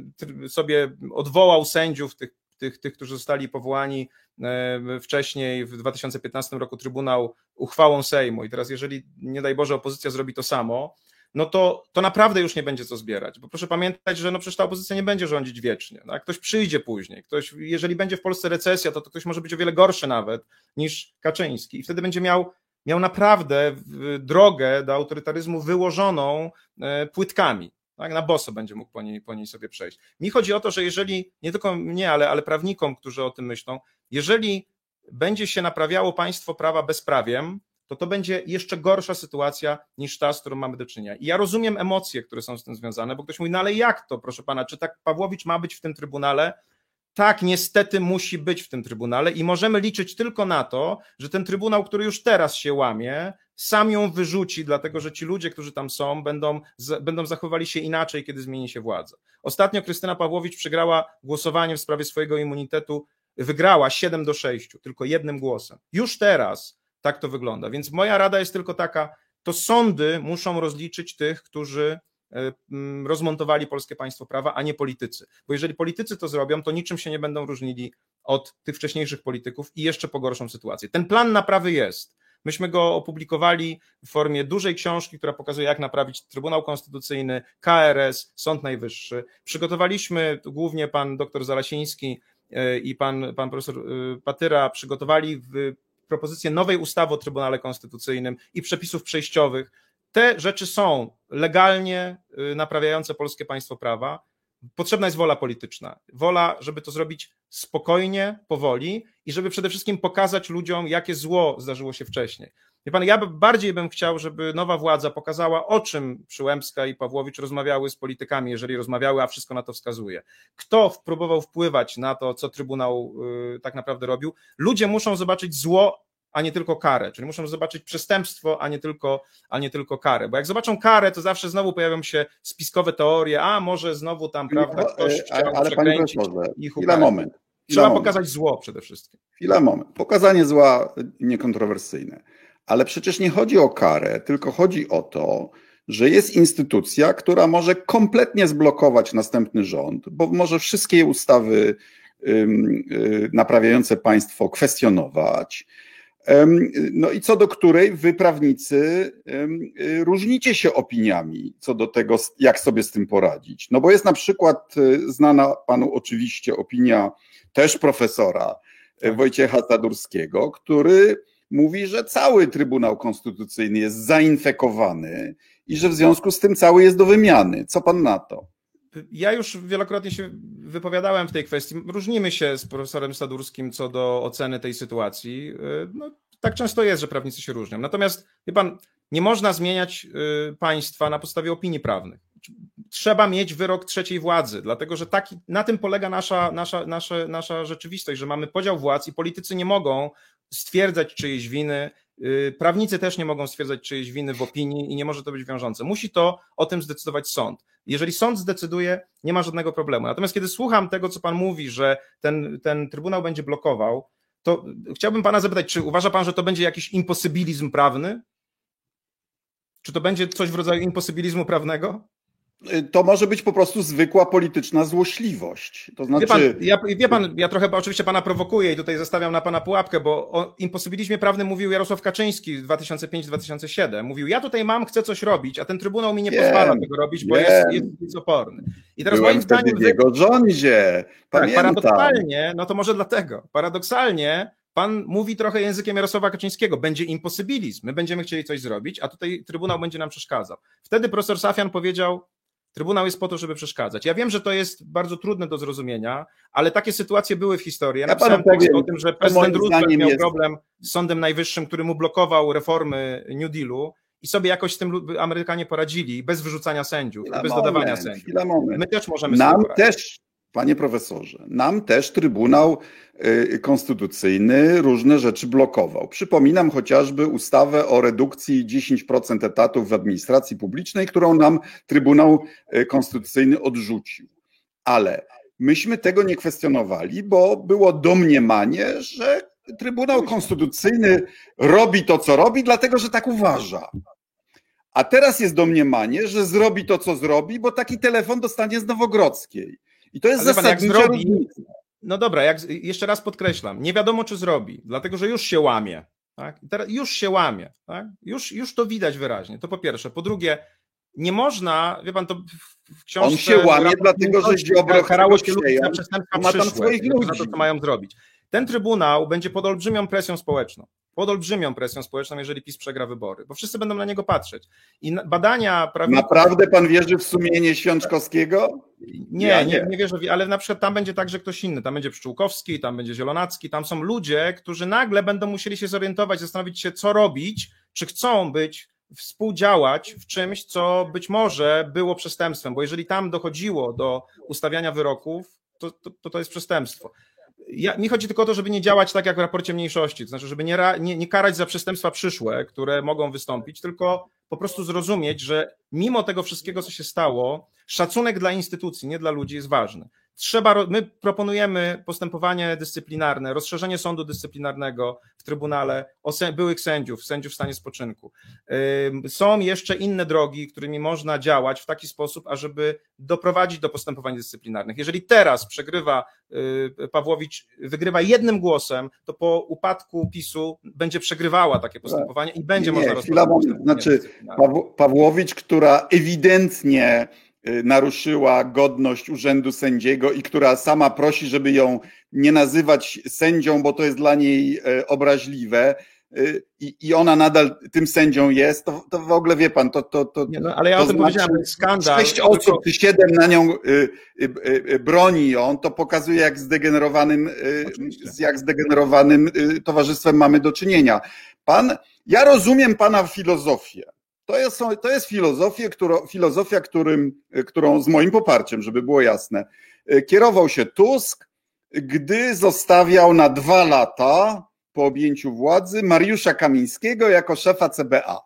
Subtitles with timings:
[0.48, 2.30] sobie odwołał sędziów tych
[2.61, 4.08] tych, tych, którzy zostali powołani
[4.42, 10.11] e, wcześniej, w 2015 roku Trybunał uchwałą Sejmu i teraz jeżeli, nie daj Boże, opozycja
[10.11, 10.94] zrobi to samo,
[11.34, 13.38] no to, to naprawdę już nie będzie co zbierać.
[13.38, 16.02] Bo proszę pamiętać, że no przecież ta opozycja nie będzie rządzić wiecznie.
[16.06, 16.22] Tak?
[16.22, 17.24] Ktoś przyjdzie później.
[17.24, 20.42] Ktoś, jeżeli będzie w Polsce recesja, to, to ktoś może być o wiele gorszy nawet
[20.76, 21.80] niż Kaczyński.
[21.80, 22.52] I wtedy będzie miał,
[22.86, 23.76] miał naprawdę
[24.18, 26.50] drogę do autorytaryzmu wyłożoną
[26.80, 29.98] e, płytkami tak, na boso będzie mógł po niej, po niej sobie przejść.
[30.20, 33.46] Mi chodzi o to, że jeżeli, nie tylko mnie, ale, ale prawnikom, którzy o tym
[33.46, 33.80] myślą,
[34.11, 34.68] jeżeli
[35.12, 40.40] będzie się naprawiało państwo prawa bezprawiem, to to będzie jeszcze gorsza sytuacja niż ta, z
[40.40, 41.16] którą mamy do czynienia.
[41.16, 44.07] I ja rozumiem emocje, które są z tym związane, bo ktoś mówi, no ale jak
[44.07, 46.53] to, proszę pana, czy tak Pawłowicz ma być w tym trybunale?
[47.14, 51.44] Tak, niestety musi być w tym trybunale i możemy liczyć tylko na to, że ten
[51.44, 55.90] trybunał, który już teraz się łamie, sam ją wyrzuci, dlatego że ci ludzie, którzy tam
[55.90, 56.61] są, będą,
[57.00, 59.16] będą zachowywali się inaczej, kiedy zmieni się władza.
[59.42, 63.06] Ostatnio Krystyna Pawłowicz przegrała głosowanie w sprawie swojego immunitetu,
[63.36, 65.78] wygrała 7 do 6, tylko jednym głosem.
[65.92, 67.70] Już teraz tak to wygląda.
[67.70, 71.98] Więc moja rada jest tylko taka: to sądy muszą rozliczyć tych, którzy
[73.04, 75.26] rozmontowali polskie państwo prawa, a nie politycy.
[75.46, 77.92] Bo jeżeli politycy to zrobią, to niczym się nie będą różnili
[78.24, 80.88] od tych wcześniejszych polityków i jeszcze pogorszą sytuację.
[80.88, 82.20] Ten plan naprawy jest.
[82.44, 88.62] Myśmy go opublikowali w formie dużej książki, która pokazuje, jak naprawić Trybunał Konstytucyjny, KRS, Sąd
[88.62, 89.24] Najwyższy.
[89.44, 92.20] Przygotowaliśmy, głównie pan doktor Zalasiński
[92.50, 93.82] e, i pan, pan profesor e,
[94.24, 95.42] Patyra przygotowali
[96.08, 99.70] propozycję nowej ustawy o Trybunale Konstytucyjnym i przepisów przejściowych.
[100.12, 102.16] Te rzeczy są legalnie
[102.52, 104.20] e, naprawiające polskie państwo prawa.
[104.74, 105.98] Potrzebna jest wola polityczna.
[106.12, 111.92] Wola, żeby to zrobić spokojnie, powoli i żeby przede wszystkim pokazać ludziom, jakie zło zdarzyło
[111.92, 112.52] się wcześniej.
[112.86, 117.38] Wie pan, ja bardziej bym chciał, żeby nowa władza pokazała, o czym Przyłębska i Pawłowicz
[117.38, 120.22] rozmawiały z politykami, jeżeli rozmawiały, a wszystko na to wskazuje.
[120.56, 123.14] Kto próbował wpływać na to, co Trybunał
[123.56, 124.34] y, tak naprawdę robił.
[124.58, 127.12] Ludzie muszą zobaczyć zło, a nie tylko karę.
[127.12, 130.28] Czyli muszą zobaczyć przestępstwo, a nie tylko, a nie tylko karę.
[130.28, 134.48] Bo jak zobaczą karę, to zawsze znowu pojawią się spiskowe teorie, a może znowu tam,
[134.48, 136.20] prawda, ktoś no, chciał ale przekręcić
[136.56, 137.38] ich Chwila, moment.
[137.68, 138.04] Trzeba moment.
[138.04, 139.20] pokazać zło przede wszystkim.
[139.34, 139.88] Chwila, moment.
[139.94, 142.22] Pokazanie zła niekontrowersyjne.
[142.66, 145.50] Ale przecież nie chodzi o karę, tylko chodzi o to,
[145.88, 151.76] że jest instytucja, która może kompletnie zblokować następny rząd, bo może wszystkie ustawy
[152.28, 155.66] y, naprawiające państwo kwestionować,
[156.92, 159.12] no i co do której wy, prawnicy,
[159.80, 163.70] y, różnicie się opiniami co do tego, jak sobie z tym poradzić.
[163.70, 167.10] No bo jest na przykład y, znana panu oczywiście opinia
[167.52, 168.54] też profesora
[168.96, 169.16] y, tak.
[169.16, 175.34] Wojciecha Zadurskiego, który mówi, że cały Trybunał Konstytucyjny jest zainfekowany
[175.66, 177.64] i że w związku z tym cały jest do wymiany.
[177.66, 178.46] Co pan na to?
[179.12, 181.74] Ja już wielokrotnie się wypowiadałem w tej kwestii.
[181.86, 185.53] Różnimy się z profesorem Sadurskim co do oceny tej sytuacji.
[185.95, 186.11] No,
[186.41, 187.78] tak często jest, że prawnicy się różnią.
[187.78, 188.78] Natomiast, wie pan,
[189.12, 190.07] nie można zmieniać
[190.51, 192.20] y, państwa na podstawie opinii prawnych.
[192.91, 197.64] Trzeba mieć wyrok trzeciej władzy, dlatego że taki, na tym polega nasza, nasza, nasza, nasza
[197.64, 200.11] rzeczywistość, że mamy podział władz i politycy nie mogą
[200.53, 202.09] stwierdzać czyjejś winy, y,
[202.58, 205.84] prawnicy też nie mogą stwierdzać czyjejś winy w opinii i nie może to być wiążące.
[205.84, 207.64] Musi to o tym zdecydować sąd.
[207.86, 210.06] Jeżeli sąd zdecyduje, nie ma żadnego problemu.
[210.06, 214.08] Natomiast kiedy słucham tego, co pan mówi, że ten, ten trybunał będzie blokował,
[214.42, 214.64] to
[214.94, 218.22] chciałbym pana zapytać, czy uważa pan, że to będzie jakiś imposybilizm prawny?
[219.82, 222.08] Czy to będzie coś w rodzaju imposybilizmu prawnego?
[222.92, 225.90] To może być po prostu zwykła polityczna złośliwość.
[225.96, 226.26] To znaczy...
[226.26, 229.61] Wie pan, ja, wie pan, ja trochę oczywiście pana prowokuję i tutaj zostawiam na pana
[229.61, 234.02] pułapkę, bo o imposybilizmie prawnym mówił Jarosław Kaczyński 2005-2007.
[234.02, 236.96] Mówił, ja tutaj mam, chcę coś robić, a ten Trybunał mi nie wiem, pozwala tego
[236.96, 238.62] robić, bo jest, jest, jest oporny.
[238.96, 239.78] I teraz Byłem moim zdaniem...
[239.78, 246.30] w jego rządzie, Tak, paradoksalnie, no to może dlatego, paradoksalnie pan mówi trochę językiem Jarosława
[246.30, 250.56] Kaczyńskiego, będzie imposybilizm, my będziemy chcieli coś zrobić, a tutaj Trybunał będzie nam przeszkadzał.
[250.82, 252.22] Wtedy profesor Safian powiedział,
[252.72, 254.04] Trybunał jest po to, żeby przeszkadzać.
[254.04, 258.00] Ja wiem, że to jest bardzo trudne do zrozumienia, ale takie sytuacje były w historii.
[258.00, 260.20] Ja, ja napisałem tekst o tym, że prezydent Roosevelt miał jest...
[260.20, 263.92] problem z Sądem Najwyższym, który mu blokował reformy New Dealu
[264.22, 268.34] i sobie jakoś z tym Amerykanie poradzili, bez wyrzucania sędziów, chwila bez moment, dodawania sędziów.
[268.78, 270.20] My też możemy Nam też
[270.53, 272.78] Panie profesorze, nam też Trybunał
[273.24, 276.09] y, Konstytucyjny różne rzeczy blokował.
[276.09, 282.44] Przypominam chociażby ustawę o redukcji 10% etatów w administracji publicznej, którą nam Trybunał
[282.74, 284.26] y, Konstytucyjny odrzucił.
[284.84, 285.26] Ale
[285.59, 289.40] myśmy tego nie kwestionowali, bo było domniemanie, że
[289.78, 291.22] Trybunał Konstytucyjny
[291.59, 293.90] robi to, co robi, dlatego że tak uważa.
[294.92, 299.78] A teraz jest domniemanie, że zrobi to, co zrobi, bo taki telefon dostanie z Nowogrodzkiej.
[300.12, 301.46] I to jest Ale zasadnicza pan, jak zrobi,
[302.02, 306.06] No dobra, jak, jeszcze raz podkreślam, nie wiadomo czy zrobi, dlatego że już się łamie.
[306.34, 306.61] Tak?
[306.70, 307.72] teraz już się łamie.
[307.86, 308.06] Tak?
[308.22, 309.58] Już, już to widać wyraźnie.
[309.58, 310.11] To po pierwsze.
[310.11, 310.58] Po drugie,
[311.16, 312.34] nie można, wie pan, to
[312.98, 313.30] w książce...
[313.30, 317.56] On się łamie, dlatego że Ziobro karało się ludzi za przestępstwa przyszłe, za to, co
[317.56, 318.16] mają zrobić.
[318.50, 323.44] Ten trybunał będzie pod olbrzymią presją społeczną pod olbrzymią presją społeczną, jeżeli PiS przegra wybory,
[323.46, 324.68] bo wszyscy będą na niego patrzeć.
[325.02, 326.14] I badania prawie...
[326.14, 328.80] Naprawdę pan wierzy w sumienie Świączkowskiego?
[329.30, 331.94] Nie, ja nie, nie, nie wierzę, ale na przykład tam będzie także ktoś inny, tam
[331.94, 336.80] będzie Pszczółkowski, tam będzie Zielonacki, tam są ludzie, którzy nagle będą musieli się zorientować, zastanowić
[336.80, 342.82] się, co robić, czy chcą być współdziałać w czymś, co być może było przestępstwem, bo
[342.82, 345.90] jeżeli tam dochodziło do ustawiania wyroków, to
[346.22, 347.12] to, to jest przestępstwo
[347.68, 350.28] ja, mi chodzi tylko o to, żeby nie działać tak jak w raporcie mniejszości, to
[350.28, 354.84] znaczy, żeby nie, nie, nie karać za przestępstwa przyszłe, które mogą wystąpić, tylko po prostu
[354.84, 359.68] zrozumieć, że mimo tego wszystkiego, co się stało, szacunek dla instytucji, nie dla ludzi jest
[359.68, 360.08] ważny.
[360.34, 367.54] Trzeba, my proponujemy postępowanie dyscyplinarne, rozszerzenie sądu dyscyplinarnego w Trybunale o byłych sędziów, sędziów w
[367.54, 368.32] stanie spoczynku.
[369.28, 374.98] Są jeszcze inne drogi, którymi można działać w taki sposób, ażeby doprowadzić do postępowań dyscyplinarnych.
[374.98, 382.00] Jeżeli teraz przegrywa y, Pawłowicz, wygrywa jednym głosem, to po upadku PiSu będzie przegrywała takie
[382.00, 383.64] postępowanie i będzie nie, można rozpocząć.
[383.82, 384.20] Znaczy,
[384.96, 387.28] Pawłowicz, która ewidentnie
[387.84, 392.00] naruszyła godność urzędu sędziego i która sama prosi, żeby ją
[392.32, 395.94] nie nazywać sędzią, bo to jest dla niej e, obraźliwe.
[396.38, 400.02] Y, I, i ona nadal tym sędzią jest, to, to w ogóle wie pan, to.
[400.02, 402.20] to, to nie, no, ale ja o tym znaczy, powiedziałem, skandal.
[402.20, 404.08] Sześć osób czy siedem na nią y,
[404.42, 407.50] y, broni ją, to pokazuje, jak zdegenerowanym,
[408.38, 409.50] jak zdegenerowanym
[409.84, 411.20] towarzystwem mamy do czynienia.
[411.64, 411.96] Pan,
[412.26, 414.02] ja rozumiem pana filozofię.
[414.51, 419.64] To jest, to jest filozofia, którą, filozofia którym, którą z moim poparciem, żeby było jasne,
[420.26, 421.48] kierował się Tusk,
[421.92, 428.38] gdy zostawiał na dwa lata po objęciu władzy Mariusza Kamińskiego jako szefa CBA.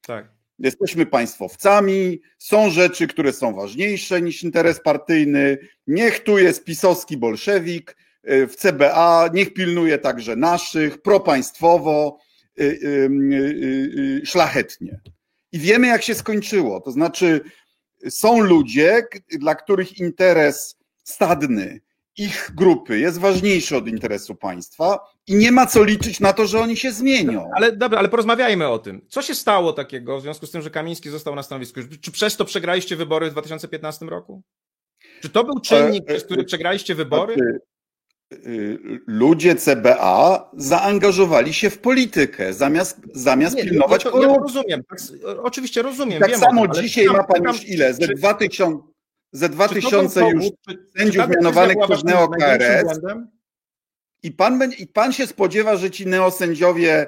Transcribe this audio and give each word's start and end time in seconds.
Tak. 0.00 0.28
Jesteśmy 0.58 1.06
państwowcami, 1.06 2.20
są 2.38 2.70
rzeczy, 2.70 3.06
które 3.06 3.32
są 3.32 3.54
ważniejsze 3.54 4.22
niż 4.22 4.42
interes 4.42 4.80
partyjny. 4.80 5.58
Niech 5.86 6.20
tu 6.20 6.38
jest 6.38 6.64
pisowski 6.64 7.16
bolszewik 7.16 7.96
w 8.24 8.52
CBA, 8.56 9.28
niech 9.34 9.54
pilnuje 9.54 9.98
także 9.98 10.36
naszych, 10.36 11.02
propaństwowo, 11.02 12.18
y, 12.60 14.22
szlachetnie. 14.24 15.00
I 15.52 15.58
wiemy, 15.58 15.86
jak 15.86 16.02
się 16.02 16.14
skończyło. 16.14 16.80
To 16.80 16.90
znaczy, 16.90 17.40
są 18.08 18.40
ludzie, 18.40 19.02
dla 19.38 19.54
których 19.54 19.98
interes 19.98 20.76
stadny 21.04 21.80
ich 22.16 22.50
grupy 22.54 22.98
jest 22.98 23.18
ważniejszy 23.18 23.76
od 23.76 23.88
interesu 23.88 24.34
państwa 24.34 24.98
i 25.26 25.34
nie 25.34 25.52
ma 25.52 25.66
co 25.66 25.84
liczyć 25.84 26.20
na 26.20 26.32
to, 26.32 26.46
że 26.46 26.60
oni 26.60 26.76
się 26.76 26.92
zmienią. 26.92 27.50
Ale 27.54 27.72
dobra, 27.72 27.98
ale 27.98 28.08
porozmawiajmy 28.08 28.68
o 28.68 28.78
tym. 28.78 29.06
Co 29.08 29.22
się 29.22 29.34
stało 29.34 29.72
takiego 29.72 30.18
w 30.18 30.22
związku 30.22 30.46
z 30.46 30.50
tym, 30.50 30.62
że 30.62 30.70
Kamiński 30.70 31.10
został 31.10 31.34
na 31.34 31.42
stanowisku? 31.42 31.80
Czy 32.00 32.12
przez 32.12 32.36
to 32.36 32.44
przegraliście 32.44 32.96
wybory 32.96 33.28
w 33.30 33.32
2015 33.32 34.06
roku? 34.06 34.42
Czy 35.22 35.28
to 35.28 35.44
był 35.44 35.60
czynnik, 35.60 36.02
e, 36.02 36.06
przez 36.06 36.24
który 36.24 36.44
przegraliście 36.44 36.94
wybory? 36.94 37.34
Znaczy, 37.34 37.60
ludzie 39.06 39.54
CBA 39.54 40.50
zaangażowali 40.56 41.54
się 41.54 41.70
w 41.70 41.78
politykę, 41.78 42.52
zamiast, 42.54 43.00
zamiast 43.14 43.56
nie, 43.56 43.64
pilnować 43.64 44.04
ja. 44.04 44.10
Ja 44.20 44.36
rozumiem, 44.38 44.82
tak, 44.88 44.98
oczywiście 45.42 45.82
rozumiem. 45.82 46.20
Tak 46.20 46.36
samo 46.36 46.68
tym, 46.68 46.82
dzisiaj 46.82 47.06
ma 47.06 47.24
pan 47.24 47.42
już 47.44 47.68
ile? 47.68 47.94
Ze 47.94 48.08
2000, 48.08 48.82
ze 49.32 49.48
2000 49.48 50.20
już 50.20 50.44
sędziów 50.96 51.28
mianowanych 51.28 51.76
przez 51.88 52.04
neo-KRS. 52.04 52.98
I 54.22 54.32
pan, 54.32 54.72
I 54.78 54.86
pan 54.86 55.12
się 55.12 55.26
spodziewa, 55.26 55.76
że 55.76 55.90
ci 55.90 56.06
neosędziowie 56.06 57.06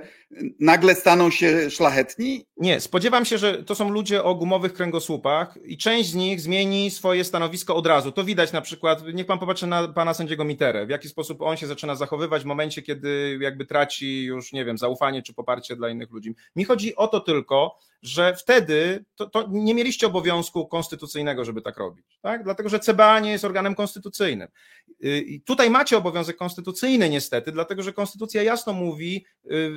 nagle 0.61 0.95
staną 0.95 1.31
się 1.31 1.71
szlachetni? 1.71 2.47
Nie, 2.57 2.81
spodziewam 2.81 3.25
się, 3.25 3.39
że 3.39 3.65
to 3.65 3.75
są 3.75 3.91
ludzie 3.91 4.25
o 4.25 4.35
gumowych 4.35 4.73
kręgosłupach 4.73 5.59
i 5.65 5.79
część 5.79 6.11
z 6.11 6.15
nich 6.15 6.41
zmieni 6.41 6.91
swoje 6.91 7.25
stanowisko 7.25 7.77
od 7.77 7.87
razu. 7.87 8.13
To 8.13 8.25
widać 8.25 8.53
na 8.53 8.61
przykład, 8.61 9.03
niech 9.15 9.27
pan 9.27 9.39
popatrzy 9.39 9.67
na 9.67 9.89
pana 9.89 10.15
sędziego 10.15 10.45
Miterę, 10.45 10.87
w 10.87 10.91
jaki 10.91 11.09
sposób 11.09 11.43
on 11.43 11.57
się 11.57 11.67
zaczyna 11.67 11.95
zachowywać 11.95 12.43
w 12.43 12.47
momencie, 12.47 12.83
kiedy 12.83 13.39
jakby 13.41 13.67
traci 13.67 14.25
już, 14.25 14.53
nie 14.53 14.65
wiem, 14.65 14.79
zaufanie 14.79 15.23
czy 15.23 15.35
poparcie 15.35 15.77
dla 15.77 15.89
innych 15.89 16.11
ludzi. 16.11 16.35
Mi 16.57 16.65
chodzi 16.65 16.97
o 16.97 17.09
to 17.09 17.21
tylko, 17.21 17.79
że 18.03 18.35
wtedy 18.35 19.05
to, 19.17 19.27
to, 19.27 19.49
nie 19.51 19.75
mieliście 19.75 20.07
obowiązku 20.07 20.67
konstytucyjnego, 20.67 21.45
żeby 21.45 21.63
tak 21.63 21.77
robić, 21.77 22.19
tak? 22.23 22.45
Dlatego, 22.45 22.69
że 22.69 22.79
CBA 22.79 23.21
nie 23.21 23.31
jest 23.31 23.45
organem 23.45 23.75
konstytucyjnym. 23.75 24.49
Y, 25.05 25.19
I 25.19 25.41
tutaj 25.41 25.71
macie 25.71 25.97
obowiązek 25.97 26.37
konstytucyjny 26.37 27.11
niestety, 27.11 27.53
dlatego, 27.53 27.83
że 27.83 27.93
konstytucja 27.93 28.43
jasno 28.43 28.73
mówi, 28.73 29.25
y, 29.51 29.73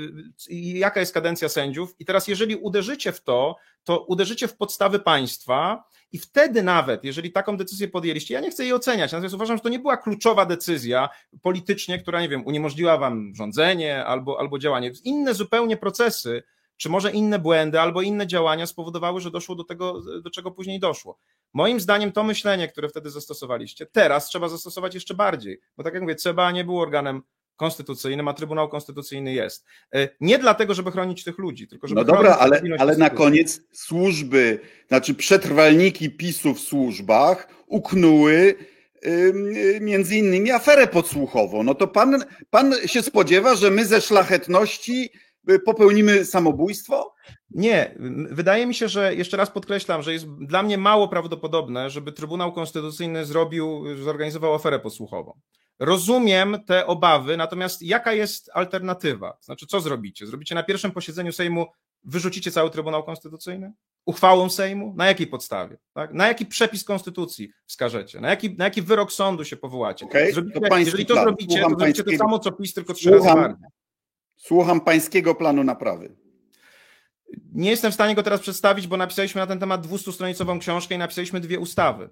jaka 0.49 0.99
jest 0.99 1.13
kadencja 1.13 1.49
sędziów 1.49 1.95
i 1.99 2.05
teraz 2.05 2.27
jeżeli 2.27 2.55
uderzycie 2.55 3.11
w 3.11 3.21
to, 3.21 3.55
to 3.83 4.05
uderzycie 4.05 4.47
w 4.47 4.57
podstawy 4.57 4.99
państwa 4.99 5.83
i 6.11 6.19
wtedy 6.19 6.63
nawet, 6.63 7.03
jeżeli 7.03 7.31
taką 7.31 7.57
decyzję 7.57 7.87
podjęliście, 7.87 8.33
ja 8.33 8.39
nie 8.39 8.51
chcę 8.51 8.63
jej 8.63 8.73
oceniać, 8.73 9.11
natomiast 9.11 9.35
uważam, 9.35 9.57
że 9.57 9.63
to 9.63 9.69
nie 9.69 9.79
była 9.79 9.97
kluczowa 9.97 10.45
decyzja 10.45 11.09
politycznie, 11.41 11.99
która, 11.99 12.21
nie 12.21 12.29
wiem, 12.29 12.47
uniemożliwiła 12.47 12.97
wam 12.97 13.35
rządzenie 13.35 14.05
albo, 14.05 14.39
albo 14.39 14.59
działanie. 14.59 14.91
Inne 15.03 15.33
zupełnie 15.33 15.77
procesy 15.77 16.43
czy 16.81 16.89
może 16.89 17.11
inne 17.11 17.39
błędy 17.39 17.79
albo 17.79 18.01
inne 18.01 18.27
działania 18.27 18.67
spowodowały, 18.67 19.21
że 19.21 19.31
doszło 19.31 19.55
do 19.55 19.63
tego, 19.63 20.01
do 20.21 20.29
czego 20.29 20.51
później 20.51 20.79
doszło. 20.79 21.19
Moim 21.53 21.79
zdaniem 21.79 22.11
to 22.11 22.23
myślenie, 22.23 22.67
które 22.67 22.89
wtedy 22.89 23.09
zastosowaliście, 23.09 23.85
teraz 23.85 24.27
trzeba 24.27 24.49
zastosować 24.49 24.93
jeszcze 24.93 25.13
bardziej, 25.13 25.59
bo 25.77 25.83
tak 25.83 25.93
jak 25.93 26.03
mówię, 26.03 26.15
CBA 26.15 26.51
nie 26.51 26.63
było 26.63 26.81
organem 26.81 27.21
konstytucyjnym, 27.61 28.27
a 28.27 28.33
Trybunał 28.33 28.69
Konstytucyjny 28.69 29.33
jest. 29.33 29.65
E, 29.95 30.09
nie 30.21 30.39
dlatego, 30.39 30.73
żeby 30.73 30.91
chronić 30.91 31.23
tych 31.23 31.37
ludzi, 31.37 31.67
tylko 31.67 31.87
żeby 31.87 32.01
No 32.01 32.05
dobra, 32.05 32.37
ale, 32.39 32.61
ale 32.79 32.97
na 32.97 33.09
koniec 33.09 33.61
służby, 33.71 34.59
znaczy 34.87 35.13
przetrwalniki 35.13 36.09
PiSu 36.09 36.53
w 36.53 36.59
służbach 36.59 37.47
uknęły 37.67 38.55
między 39.81 40.17
innymi 40.17 40.51
aferę 40.51 40.87
podsłuchową. 40.87 41.63
No 41.63 41.75
to 41.75 41.87
pan, 41.87 42.23
pan 42.49 42.73
się 42.85 43.01
spodziewa, 43.01 43.55
że 43.55 43.71
my 43.71 43.85
ze 43.85 44.01
szlachetności 44.01 45.09
y, 45.49 45.59
popełnimy 45.59 46.25
samobójstwo? 46.25 47.13
Nie, 47.51 47.95
wydaje 48.31 48.65
mi 48.65 48.73
się, 48.73 48.87
że 48.87 49.15
jeszcze 49.15 49.37
raz 49.37 49.51
podkreślam, 49.51 50.01
że 50.01 50.13
jest 50.13 50.25
dla 50.29 50.63
mnie 50.63 50.77
mało 50.77 51.07
prawdopodobne, 51.07 51.89
żeby 51.89 52.11
Trybunał 52.11 52.53
Konstytucyjny 52.53 53.25
zrobił, 53.25 53.83
zorganizował 54.03 54.53
aferę 54.53 54.79
podsłuchową. 54.79 55.39
Rozumiem 55.79 56.57
te 56.65 56.87
obawy, 56.87 57.37
natomiast 57.37 57.81
jaka 57.81 58.13
jest 58.13 58.49
alternatywa? 58.53 59.37
Znaczy, 59.41 59.67
co 59.67 59.81
zrobicie? 59.81 60.27
Zrobicie 60.27 60.55
na 60.55 60.63
pierwszym 60.63 60.91
posiedzeniu 60.91 61.31
Sejmu, 61.31 61.65
wyrzucicie 62.03 62.51
cały 62.51 62.69
Trybunał 62.69 63.03
Konstytucyjny? 63.03 63.73
Uchwałą 64.05 64.49
Sejmu? 64.49 64.93
Na 64.97 65.05
jakiej 65.05 65.27
podstawie? 65.27 65.77
Tak? 65.93 66.13
Na 66.13 66.27
jaki 66.27 66.45
przepis 66.45 66.83
Konstytucji 66.83 67.51
wskażecie? 67.65 68.21
Na 68.21 68.29
jaki, 68.29 68.57
na 68.57 68.65
jaki 68.65 68.81
wyrok 68.81 69.11
sądu 69.13 69.45
się 69.45 69.57
powołacie? 69.57 70.05
Okay, 70.05 70.31
zrobicie, 70.33 70.59
to 70.59 70.77
jeżeli 70.77 71.05
to 71.05 71.13
plan. 71.13 71.25
zrobicie, 71.25 71.53
Słucham 71.53 71.71
to 71.73 71.79
zrobicie 71.79 72.03
to 72.03 72.17
samo, 72.17 72.39
co 72.39 72.51
PiS, 72.51 72.73
tylko 72.73 72.93
trzy 72.93 73.09
Słucham, 73.09 73.37
razy 73.37 73.49
bardziej. 73.49 73.67
Słucham 74.35 74.81
pańskiego 74.81 75.35
planu 75.35 75.63
naprawy. 75.63 76.15
Nie 77.53 77.69
jestem 77.69 77.91
w 77.91 77.93
stanie 77.93 78.15
go 78.15 78.23
teraz 78.23 78.41
przedstawić, 78.41 78.87
bo 78.87 78.97
napisaliśmy 78.97 79.41
na 79.41 79.47
ten 79.47 79.59
temat 79.59 79.87
200-stronicową 79.87 80.59
książkę 80.59 80.95
i 80.95 80.97
napisaliśmy 80.97 81.39
dwie 81.39 81.59
ustawy. 81.59 82.09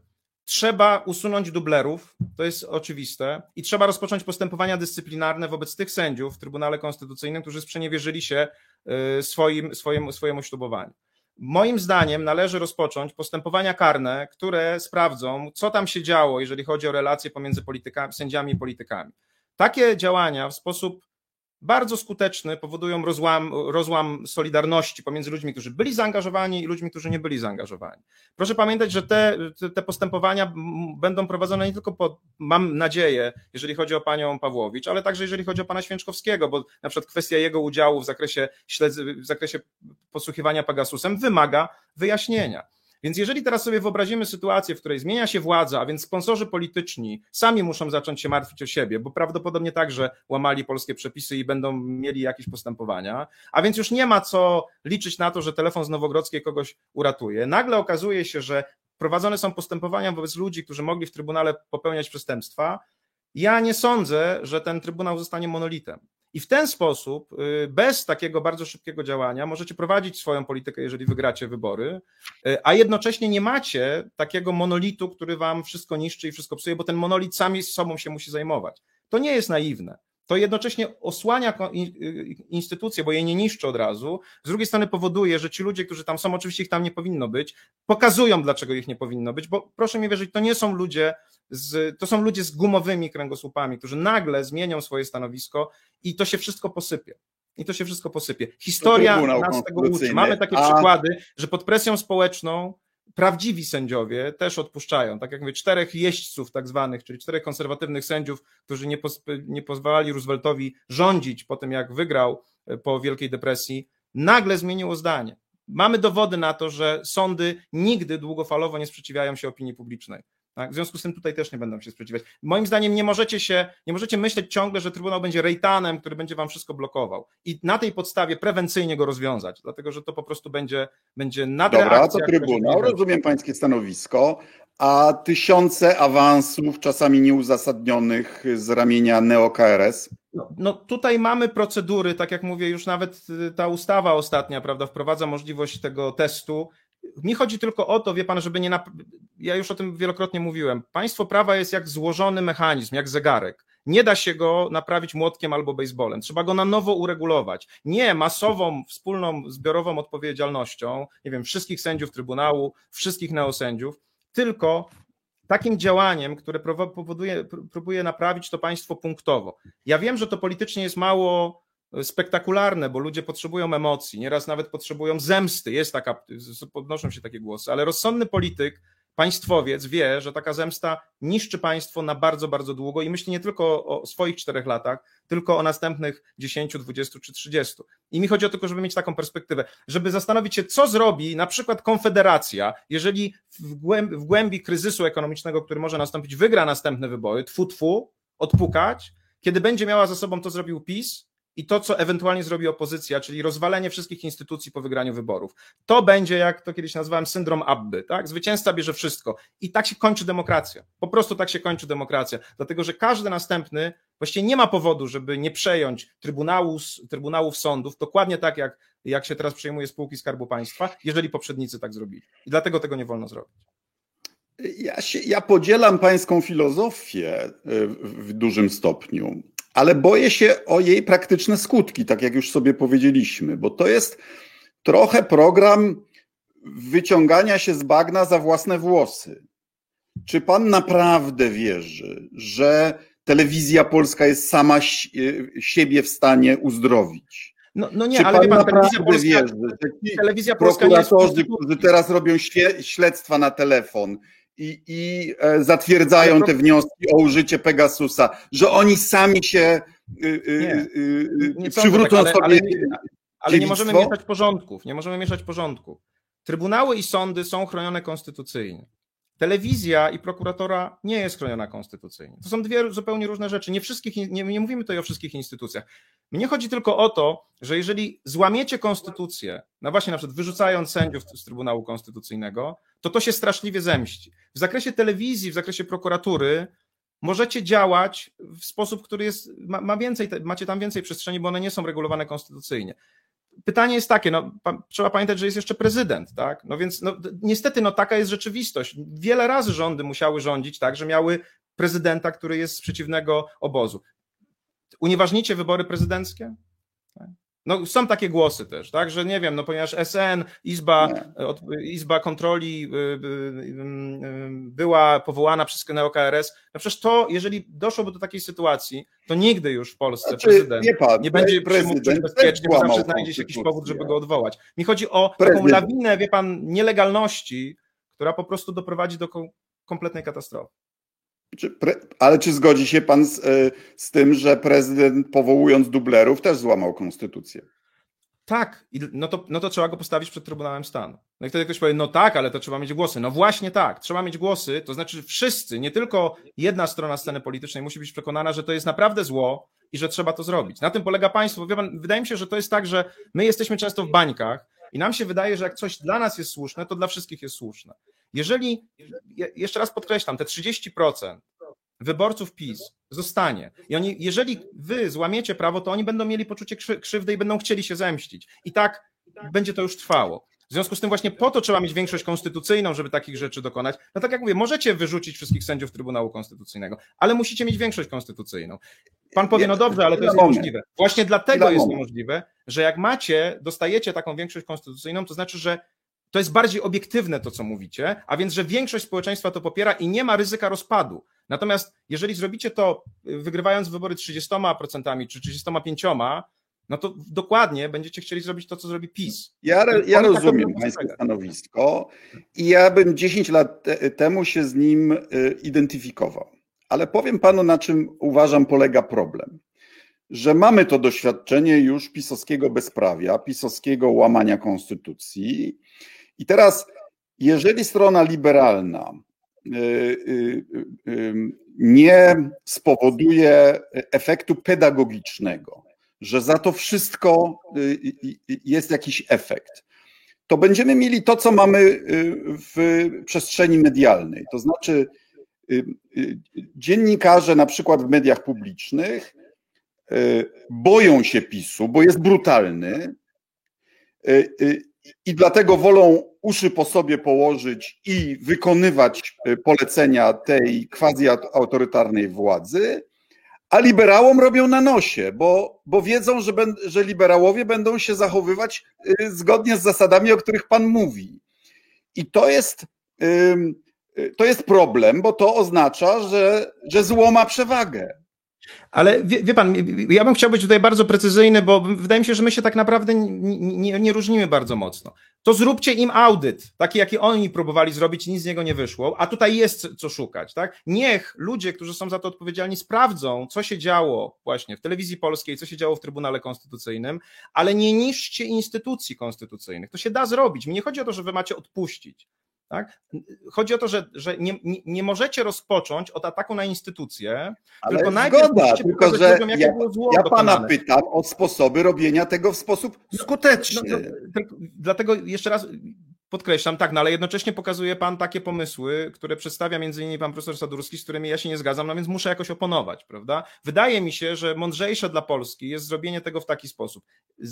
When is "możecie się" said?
123.04-123.68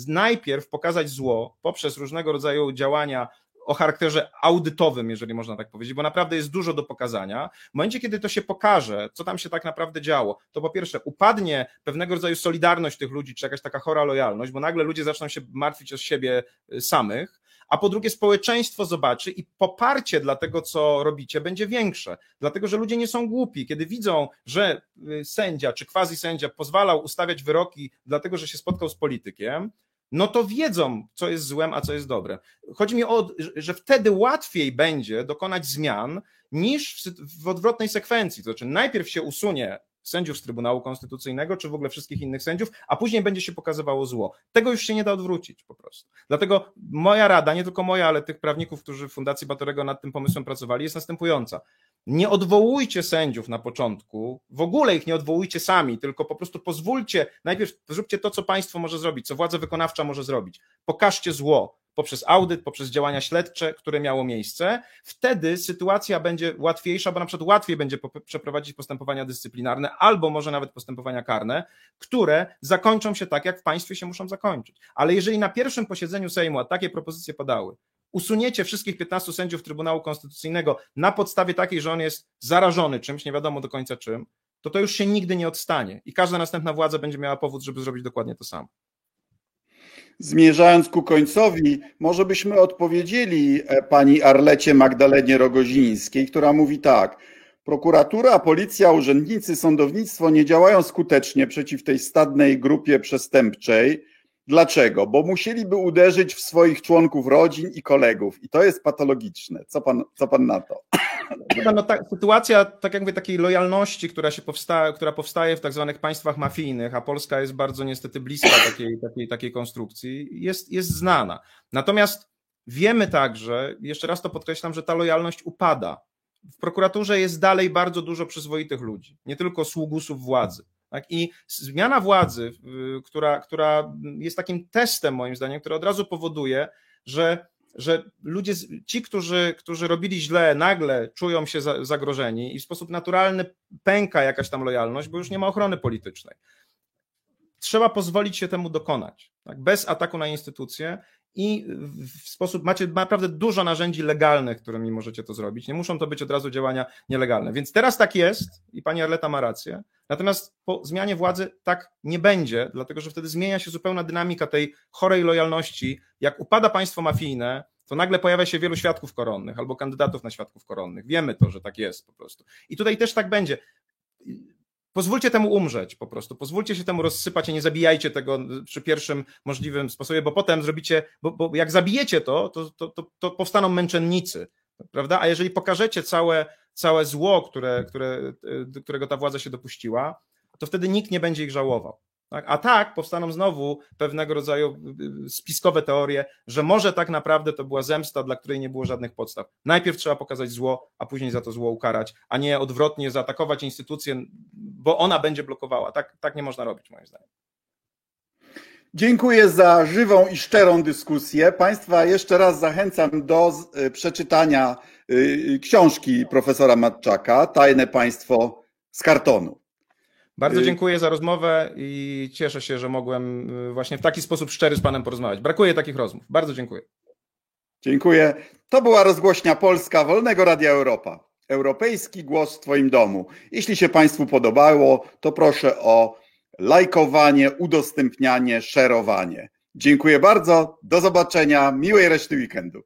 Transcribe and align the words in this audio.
Najpierw 0.08 0.68
pokazać 0.68 1.08
zło 1.08 1.58
poprzez 1.62 1.96
różnego 1.96 2.32
rodzaju 2.32 2.72
działania 2.72 3.28
o 3.68 3.74
charakterze 3.74 4.30
audytowym, 4.42 5.10
jeżeli 5.10 5.34
można 5.34 5.56
tak 5.56 5.70
powiedzieć, 5.70 5.94
bo 5.94 6.02
naprawdę 6.02 6.36
jest 6.36 6.50
dużo 6.50 6.72
do 6.72 6.82
pokazania. 6.82 7.50
W 7.70 7.74
momencie, 7.74 8.00
kiedy 8.00 8.20
to 8.20 8.28
się 8.28 8.42
pokaże, 8.42 9.08
co 9.12 9.24
tam 9.24 9.38
się 9.38 9.50
tak 9.50 9.64
naprawdę 9.64 10.00
działo, 10.00 10.38
to 10.52 10.60
po 10.60 10.70
pierwsze 10.70 11.00
upadnie 11.00 11.66
pewnego 11.84 12.14
rodzaju 12.14 12.36
solidarność 12.36 12.98
tych 12.98 13.10
ludzi, 13.10 13.34
czy 13.34 13.46
jakaś 13.46 13.62
taka 13.62 13.78
chora 13.78 14.04
lojalność, 14.04 14.52
bo 14.52 14.60
nagle 14.60 14.84
ludzie 14.84 15.04
zaczną 15.04 15.28
się 15.28 15.40
martwić 15.52 15.92
o 15.92 15.96
siebie 15.96 16.42
y, 16.72 16.80
samych, 16.80 17.40
a 17.68 17.78
po 17.78 17.88
drugie 17.88 18.10
społeczeństwo 18.10 18.84
zobaczy 18.84 19.30
i 19.30 19.44
poparcie 19.58 20.20
dla 20.20 20.36
tego, 20.36 20.62
co 20.62 21.04
robicie, 21.04 21.40
będzie 21.40 21.66
większe. 21.66 22.16
Dlatego, 22.40 22.68
że 22.68 22.76
ludzie 22.76 22.96
nie 22.96 23.06
są 23.06 23.28
głupi. 23.28 23.66
Kiedy 23.66 23.86
widzą, 23.86 24.28
że 24.46 24.82
y, 25.08 25.24
sędzia 25.24 25.72
czy 25.72 25.86
quasi 25.86 26.16
sędzia 26.16 26.48
pozwalał 26.48 27.04
ustawiać 27.04 27.42
wyroki, 27.42 27.90
dlatego 28.06 28.36
że 28.36 28.48
się 28.48 28.58
spotkał 28.58 28.88
z 28.88 28.96
politykiem, 28.96 29.70
no 30.12 30.28
to 30.28 30.44
wiedzą, 30.44 31.06
co 31.14 31.28
jest 31.28 31.44
złem, 31.44 31.74
a 31.74 31.80
co 31.80 31.92
jest 31.92 32.06
dobre. 32.06 32.38
Chodzi 32.74 32.96
mi 32.96 33.04
o, 33.04 33.28
że 33.56 33.74
wtedy 33.74 34.10
łatwiej 34.10 34.72
będzie 34.72 35.24
dokonać 35.24 35.66
zmian 35.66 36.22
niż 36.52 37.02
w, 37.04 37.42
w 37.44 37.48
odwrotnej 37.48 37.88
sekwencji. 37.88 38.42
To 38.44 38.50
znaczy, 38.50 38.66
najpierw 38.66 39.08
się 39.08 39.22
usunie 39.22 39.78
sędziów 40.02 40.38
z 40.38 40.42
Trybunału 40.42 40.80
Konstytucyjnego, 40.80 41.56
czy 41.56 41.68
w 41.68 41.74
ogóle 41.74 41.90
wszystkich 41.90 42.20
innych 42.20 42.42
sędziów, 42.42 42.70
a 42.88 42.96
później 42.96 43.22
będzie 43.22 43.40
się 43.40 43.52
pokazywało 43.52 44.06
zło. 44.06 44.32
Tego 44.52 44.70
już 44.70 44.82
się 44.82 44.94
nie 44.94 45.04
da 45.04 45.12
odwrócić 45.12 45.62
po 45.62 45.74
prostu. 45.74 46.10
Dlatego 46.28 46.72
moja 46.90 47.28
rada, 47.28 47.54
nie 47.54 47.64
tylko 47.64 47.82
moja, 47.82 48.08
ale 48.08 48.22
tych 48.22 48.40
prawników, 48.40 48.82
którzy 48.82 49.08
w 49.08 49.12
Fundacji 49.12 49.46
Batorego 49.46 49.84
nad 49.84 50.02
tym 50.02 50.12
pomysłem 50.12 50.44
pracowali, 50.44 50.82
jest 50.82 50.94
następująca. 50.94 51.60
Nie 52.06 52.28
odwołujcie 52.28 53.02
sędziów 53.02 53.48
na 53.48 53.58
początku, 53.58 54.40
w 54.50 54.60
ogóle 54.60 54.96
ich 54.96 55.06
nie 55.06 55.14
odwołujcie 55.14 55.60
sami, 55.60 55.98
tylko 55.98 56.24
po 56.24 56.34
prostu 56.34 56.58
pozwólcie, 56.58 57.26
najpierw 57.44 57.72
zróbcie 57.88 58.18
to, 58.18 58.30
co 58.30 58.42
państwo 58.42 58.78
może 58.78 58.98
zrobić, 58.98 59.26
co 59.26 59.36
władza 59.36 59.58
wykonawcza 59.58 60.04
może 60.04 60.24
zrobić. 60.24 60.60
Pokażcie 60.84 61.32
zło, 61.32 61.78
poprzez 61.98 62.24
audyt, 62.26 62.64
poprzez 62.64 62.90
działania 62.90 63.20
śledcze, 63.20 63.74
które 63.74 64.00
miało 64.00 64.24
miejsce, 64.24 64.82
wtedy 65.04 65.56
sytuacja 65.56 66.20
będzie 66.20 66.54
łatwiejsza, 66.58 67.12
bo 67.12 67.20
na 67.20 67.26
przykład 67.26 67.48
łatwiej 67.48 67.76
będzie 67.76 67.98
przeprowadzić 68.24 68.76
postępowania 68.76 69.24
dyscyplinarne 69.24 69.90
albo 69.90 70.30
może 70.30 70.50
nawet 70.50 70.70
postępowania 70.70 71.22
karne, 71.22 71.64
które 71.98 72.46
zakończą 72.60 73.14
się 73.14 73.26
tak, 73.26 73.44
jak 73.44 73.60
w 73.60 73.62
państwie 73.62 73.96
się 73.96 74.06
muszą 74.06 74.28
zakończyć. 74.28 74.76
Ale 74.94 75.14
jeżeli 75.14 75.38
na 75.38 75.48
pierwszym 75.48 75.86
posiedzeniu 75.86 76.30
Sejmu 76.30 76.64
takie 76.64 76.90
propozycje 76.90 77.34
padały, 77.34 77.76
usuniecie 78.12 78.64
wszystkich 78.64 78.96
15 78.96 79.32
sędziów 79.32 79.62
Trybunału 79.62 80.00
Konstytucyjnego 80.00 80.78
na 80.96 81.12
podstawie 81.12 81.54
takiej, 81.54 81.80
że 81.80 81.92
on 81.92 82.00
jest 82.00 82.28
zarażony 82.38 83.00
czymś, 83.00 83.24
nie 83.24 83.32
wiadomo 83.32 83.60
do 83.60 83.68
końca 83.68 83.96
czym, 83.96 84.26
to 84.60 84.70
to 84.70 84.80
już 84.80 84.92
się 84.92 85.06
nigdy 85.06 85.36
nie 85.36 85.48
odstanie 85.48 86.00
i 86.04 86.12
każda 86.12 86.38
następna 86.38 86.72
władza 86.72 86.98
będzie 86.98 87.18
miała 87.18 87.36
powód, 87.36 87.62
żeby 87.62 87.80
zrobić 87.80 88.04
dokładnie 88.04 88.34
to 88.34 88.44
samo. 88.44 88.68
Zmierzając 90.18 90.88
ku 90.88 91.02
końcowi, 91.02 91.80
może 92.00 92.24
byśmy 92.24 92.60
odpowiedzieli 92.60 93.60
e, 93.66 93.82
pani 93.82 94.22
Arlecie 94.22 94.74
Magdalenie 94.74 95.38
Rogozińskiej, 95.38 96.26
która 96.26 96.52
mówi 96.52 96.78
tak. 96.78 97.18
Prokuratura, 97.64 98.38
policja, 98.38 98.92
urzędnicy, 98.92 99.56
sądownictwo 99.56 100.30
nie 100.30 100.44
działają 100.44 100.82
skutecznie 100.82 101.46
przeciw 101.46 101.84
tej 101.84 101.98
stadnej 101.98 102.58
grupie 102.60 103.00
przestępczej. 103.00 104.04
Dlaczego? 104.48 105.06
Bo 105.06 105.22
musieliby 105.22 105.76
uderzyć 105.76 106.34
w 106.34 106.40
swoich 106.40 106.82
członków 106.82 107.26
rodzin 107.26 107.70
i 107.74 107.82
kolegów. 107.82 108.42
I 108.42 108.48
to 108.48 108.64
jest 108.64 108.82
patologiczne. 108.82 109.64
Co 109.66 109.80
pan, 109.80 110.04
co 110.14 110.28
pan 110.28 110.46
na 110.46 110.60
to? 110.60 110.82
no, 111.74 111.82
ta, 111.82 111.98
sytuacja, 112.10 112.64
tak 112.64 112.94
jak 112.94 113.02
mówię, 113.02 113.12
takiej 113.12 113.38
lojalności, 113.38 114.08
która, 114.08 114.30
się 114.30 114.42
powsta, 114.42 114.92
która 114.92 115.12
powstaje 115.12 115.56
w 115.56 115.60
tak 115.60 115.72
zwanych 115.72 115.98
państwach 115.98 116.36
mafijnych, 116.36 116.94
a 116.94 117.00
Polska 117.00 117.40
jest 117.40 117.52
bardzo 117.52 117.84
niestety 117.84 118.20
bliska 118.20 118.70
takiej, 118.70 119.00
takiej, 119.00 119.28
takiej 119.28 119.52
konstrukcji, 119.52 120.28
jest, 120.32 120.72
jest 120.72 120.90
znana. 120.90 121.40
Natomiast 121.72 122.28
wiemy 122.66 123.08
także, 123.08 123.74
jeszcze 123.80 124.06
raz 124.06 124.22
to 124.22 124.30
podkreślam, 124.30 124.74
że 124.74 124.82
ta 124.82 124.94
lojalność 124.94 125.42
upada. 125.44 126.00
W 126.52 126.56
prokuraturze 126.56 127.20
jest 127.20 127.40
dalej 127.40 127.70
bardzo 127.70 128.02
dużo 128.02 128.26
przyzwoitych 128.26 128.80
ludzi, 128.80 129.18
nie 129.26 129.36
tylko 129.36 129.64
sługusów 129.64 130.20
władzy. 130.20 130.62
Tak? 130.90 131.04
I 131.10 131.30
zmiana 131.46 132.00
władzy, 132.00 132.52
która, 133.04 133.40
która 133.40 133.92
jest 134.18 134.36
takim 134.36 134.68
testem, 134.68 135.14
moim 135.14 135.36
zdaniem, 135.36 135.60
który 135.60 135.74
od 135.74 135.84
razu 135.84 136.04
powoduje, 136.04 136.68
że 137.06 137.46
że 137.74 138.10
ludzie, 138.22 138.54
ci, 138.86 139.02
którzy, 139.02 139.54
którzy 139.58 139.88
robili 139.88 140.20
źle, 140.20 140.54
nagle 140.54 141.08
czują 141.08 141.46
się 141.46 141.60
zagrożeni 141.82 142.56
i 142.56 142.58
w 142.58 142.62
sposób 142.62 142.90
naturalny 142.90 143.54
pęka 143.82 144.22
jakaś 144.22 144.50
tam 144.50 144.64
lojalność, 144.64 145.08
bo 145.08 145.18
już 145.18 145.30
nie 145.30 145.38
ma 145.38 145.46
ochrony 145.46 145.76
politycznej. 145.76 146.34
Trzeba 147.58 147.88
pozwolić 147.88 148.36
się 148.36 148.48
temu 148.48 148.70
dokonać, 148.70 149.32
tak? 149.44 149.60
bez 149.60 149.88
ataku 149.88 150.18
na 150.18 150.26
instytucje 150.26 150.98
i 151.34 151.66
w 152.24 152.28
sposób, 152.28 152.64
macie 152.64 152.86
naprawdę 152.86 153.28
dużo 153.28 153.64
narzędzi 153.64 154.02
legalnych, 154.02 154.62
którymi 154.62 154.90
możecie 154.90 155.22
to 155.22 155.34
zrobić. 155.34 155.68
Nie 155.68 155.74
muszą 155.74 155.98
to 155.98 156.06
być 156.06 156.22
od 156.22 156.30
razu 156.30 156.50
działania 156.50 156.86
nielegalne. 157.08 157.52
Więc 157.52 157.72
teraz 157.72 157.96
tak 157.96 158.14
jest 158.14 158.62
i 158.72 158.82
pani 158.82 159.02
Arleta 159.02 159.28
ma 159.28 159.40
rację. 159.40 159.82
Natomiast 160.08 160.54
po 160.64 160.84
zmianie 160.84 161.16
władzy 161.16 161.50
tak 161.62 161.90
nie 162.04 162.18
będzie, 162.18 162.70
dlatego 162.74 163.00
że 163.00 163.10
wtedy 163.10 163.28
zmienia 163.28 163.58
się 163.58 163.70
zupełna 163.70 164.04
dynamika 164.04 164.46
tej 164.46 164.74
chorej 164.90 165.22
lojalności. 165.22 166.00
Jak 166.20 166.40
upada 166.40 166.70
państwo 166.70 167.02
mafijne, 167.02 167.64
to 167.86 167.94
nagle 167.94 168.18
pojawia 168.18 168.46
się 168.46 168.58
wielu 168.58 168.76
świadków 168.76 169.14
koronnych 169.14 169.58
albo 169.58 169.76
kandydatów 169.76 170.24
na 170.24 170.30
świadków 170.30 170.64
koronnych. 170.64 171.06
Wiemy 171.06 171.34
to, 171.34 171.50
że 171.50 171.60
tak 171.60 171.78
jest 171.78 172.06
po 172.06 172.12
prostu. 172.12 172.44
I 172.68 172.76
tutaj 172.76 172.96
też 172.96 173.14
tak 173.14 173.28
będzie. 173.28 173.58
Pozwólcie 174.98 175.30
temu 175.30 175.52
umrzeć 175.52 175.94
po 175.94 176.06
prostu, 176.06 176.36
pozwólcie 176.36 176.76
się 176.76 176.84
temu 176.84 177.02
rozsypać 177.02 177.48
i 177.48 177.52
nie 177.52 177.62
zabijajcie 177.62 178.10
tego 178.10 178.38
przy 178.64 178.82
pierwszym 178.82 179.24
możliwym 179.44 179.90
sposobie, 179.90 180.22
bo 180.22 180.32
potem 180.32 180.62
zrobicie, 180.62 181.02
bo, 181.22 181.30
bo 181.30 181.50
jak 181.54 181.70
zabijecie 181.70 182.20
to, 182.20 182.48
to, 182.48 182.70
to, 182.70 182.88
to, 182.88 183.10
to 183.18 183.30
powstaną 183.30 183.68
męczennicy, 183.68 184.46
prawda? 184.90 185.20
A 185.20 185.26
jeżeli 185.26 185.50
pokażecie 185.50 186.02
całe, 186.02 186.46
całe 186.72 187.04
zło, 187.04 187.42
które, 187.42 187.84
które, 187.88 188.32
e, 188.76 188.80
którego 188.80 189.06
ta 189.06 189.16
władza 189.16 189.38
się 189.38 189.50
dopuściła, 189.50 190.20
to 190.58 190.66
wtedy 190.66 190.88
nikt 190.88 191.10
nie 191.10 191.20
będzie 191.20 191.44
ich 191.44 191.50
żałował. 191.50 191.98
Tak? 192.30 192.44
A 192.48 192.58
tak 192.58 192.94
powstaną 192.94 193.32
znowu 193.32 193.80
pewnego 193.98 194.34
rodzaju 194.34 194.76
y, 195.00 195.24
y, 195.26 195.30
spiskowe 195.30 195.82
teorie, 195.82 196.24
że 196.46 196.62
może 196.62 196.92
tak 196.92 197.08
naprawdę 197.08 197.52
to 197.52 197.64
była 197.64 197.82
zemsta, 197.82 198.22
dla 198.22 198.36
której 198.36 198.60
nie 198.60 198.68
było 198.68 198.84
żadnych 198.84 199.14
podstaw. 199.14 199.46
Najpierw 199.64 199.96
trzeba 199.96 200.16
pokazać 200.16 200.50
zło, 200.50 200.90
a 200.98 201.06
później 201.06 201.30
za 201.30 201.40
to 201.40 201.52
zło 201.52 201.70
ukarać, 201.70 202.14
a 202.28 202.38
nie 202.38 202.58
odwrotnie 202.58 203.10
zaatakować 203.10 203.62
instytucję, 203.62 204.22
bo 204.52 204.98
ona 204.98 205.18
będzie 205.18 205.42
blokowała. 205.42 205.92
Tak, 205.92 206.16
tak 206.20 206.36
nie 206.36 206.42
można 206.42 206.64
robić, 206.64 206.90
moim 206.90 207.06
zdaniem. 207.06 207.28
Dziękuję 208.94 209.48
za 209.48 209.86
żywą 209.86 210.26
i 210.26 210.36
szczerą 210.36 210.82
dyskusję. 210.82 211.52
Państwa 211.52 212.04
jeszcze 212.04 212.38
raz 212.38 212.60
zachęcam 212.60 213.26
do 213.26 213.52
y, 213.76 213.90
przeczytania 213.90 214.76
książki 215.62 216.26
profesora 216.26 216.76
Matczaka 216.76 217.46
Tajne 217.46 217.86
Państwo 217.86 218.62
z 218.90 219.02
kartonu. 219.02 219.60
Bardzo 220.38 220.60
y- 220.60 220.64
dziękuję 220.64 220.98
za 220.98 221.08
rozmowę 221.08 221.70
i 221.76 222.30
cieszę 222.34 222.60
się, 222.60 222.78
że 222.78 222.88
mogłem 222.88 223.50
y, 223.70 223.72
właśnie 223.72 223.98
w 223.98 224.00
taki 224.00 224.22
sposób 224.22 224.50
szczery 224.50 224.76
z 224.76 224.80
Panem 224.80 225.02
porozmawiać. 225.02 225.40
Brakuje 225.40 225.74
takich 225.74 225.96
rozmów. 225.96 226.24
Bardzo 226.28 226.54
dziękuję. 226.54 226.82
Dziękuję. 227.82 228.34
To 228.68 228.82
była 228.82 229.04
rozgłośnia 229.04 229.56
Polska 229.56 230.04
Wolnego 230.04 230.44
Radia 230.44 230.70
Europa. 230.70 231.28
Europejski 231.48 232.24
głos 232.24 232.56
w 232.56 232.60
Twoim 232.60 232.90
domu. 232.90 233.26
Jeśli 233.52 233.76
się 233.76 233.88
Państwu 233.88 234.26
podobało, 234.26 235.04
to 235.20 235.32
proszę 235.32 235.78
o 235.78 236.18
lajkowanie, 236.58 237.50
udostępnianie, 237.50 238.62
szerowanie. 238.62 239.48
Dziękuję 239.74 240.18
bardzo. 240.18 240.78
Do 240.82 241.00
zobaczenia. 241.00 241.72
Miłej 241.72 242.08
reszty 242.08 242.36
weekendu. 242.36 242.82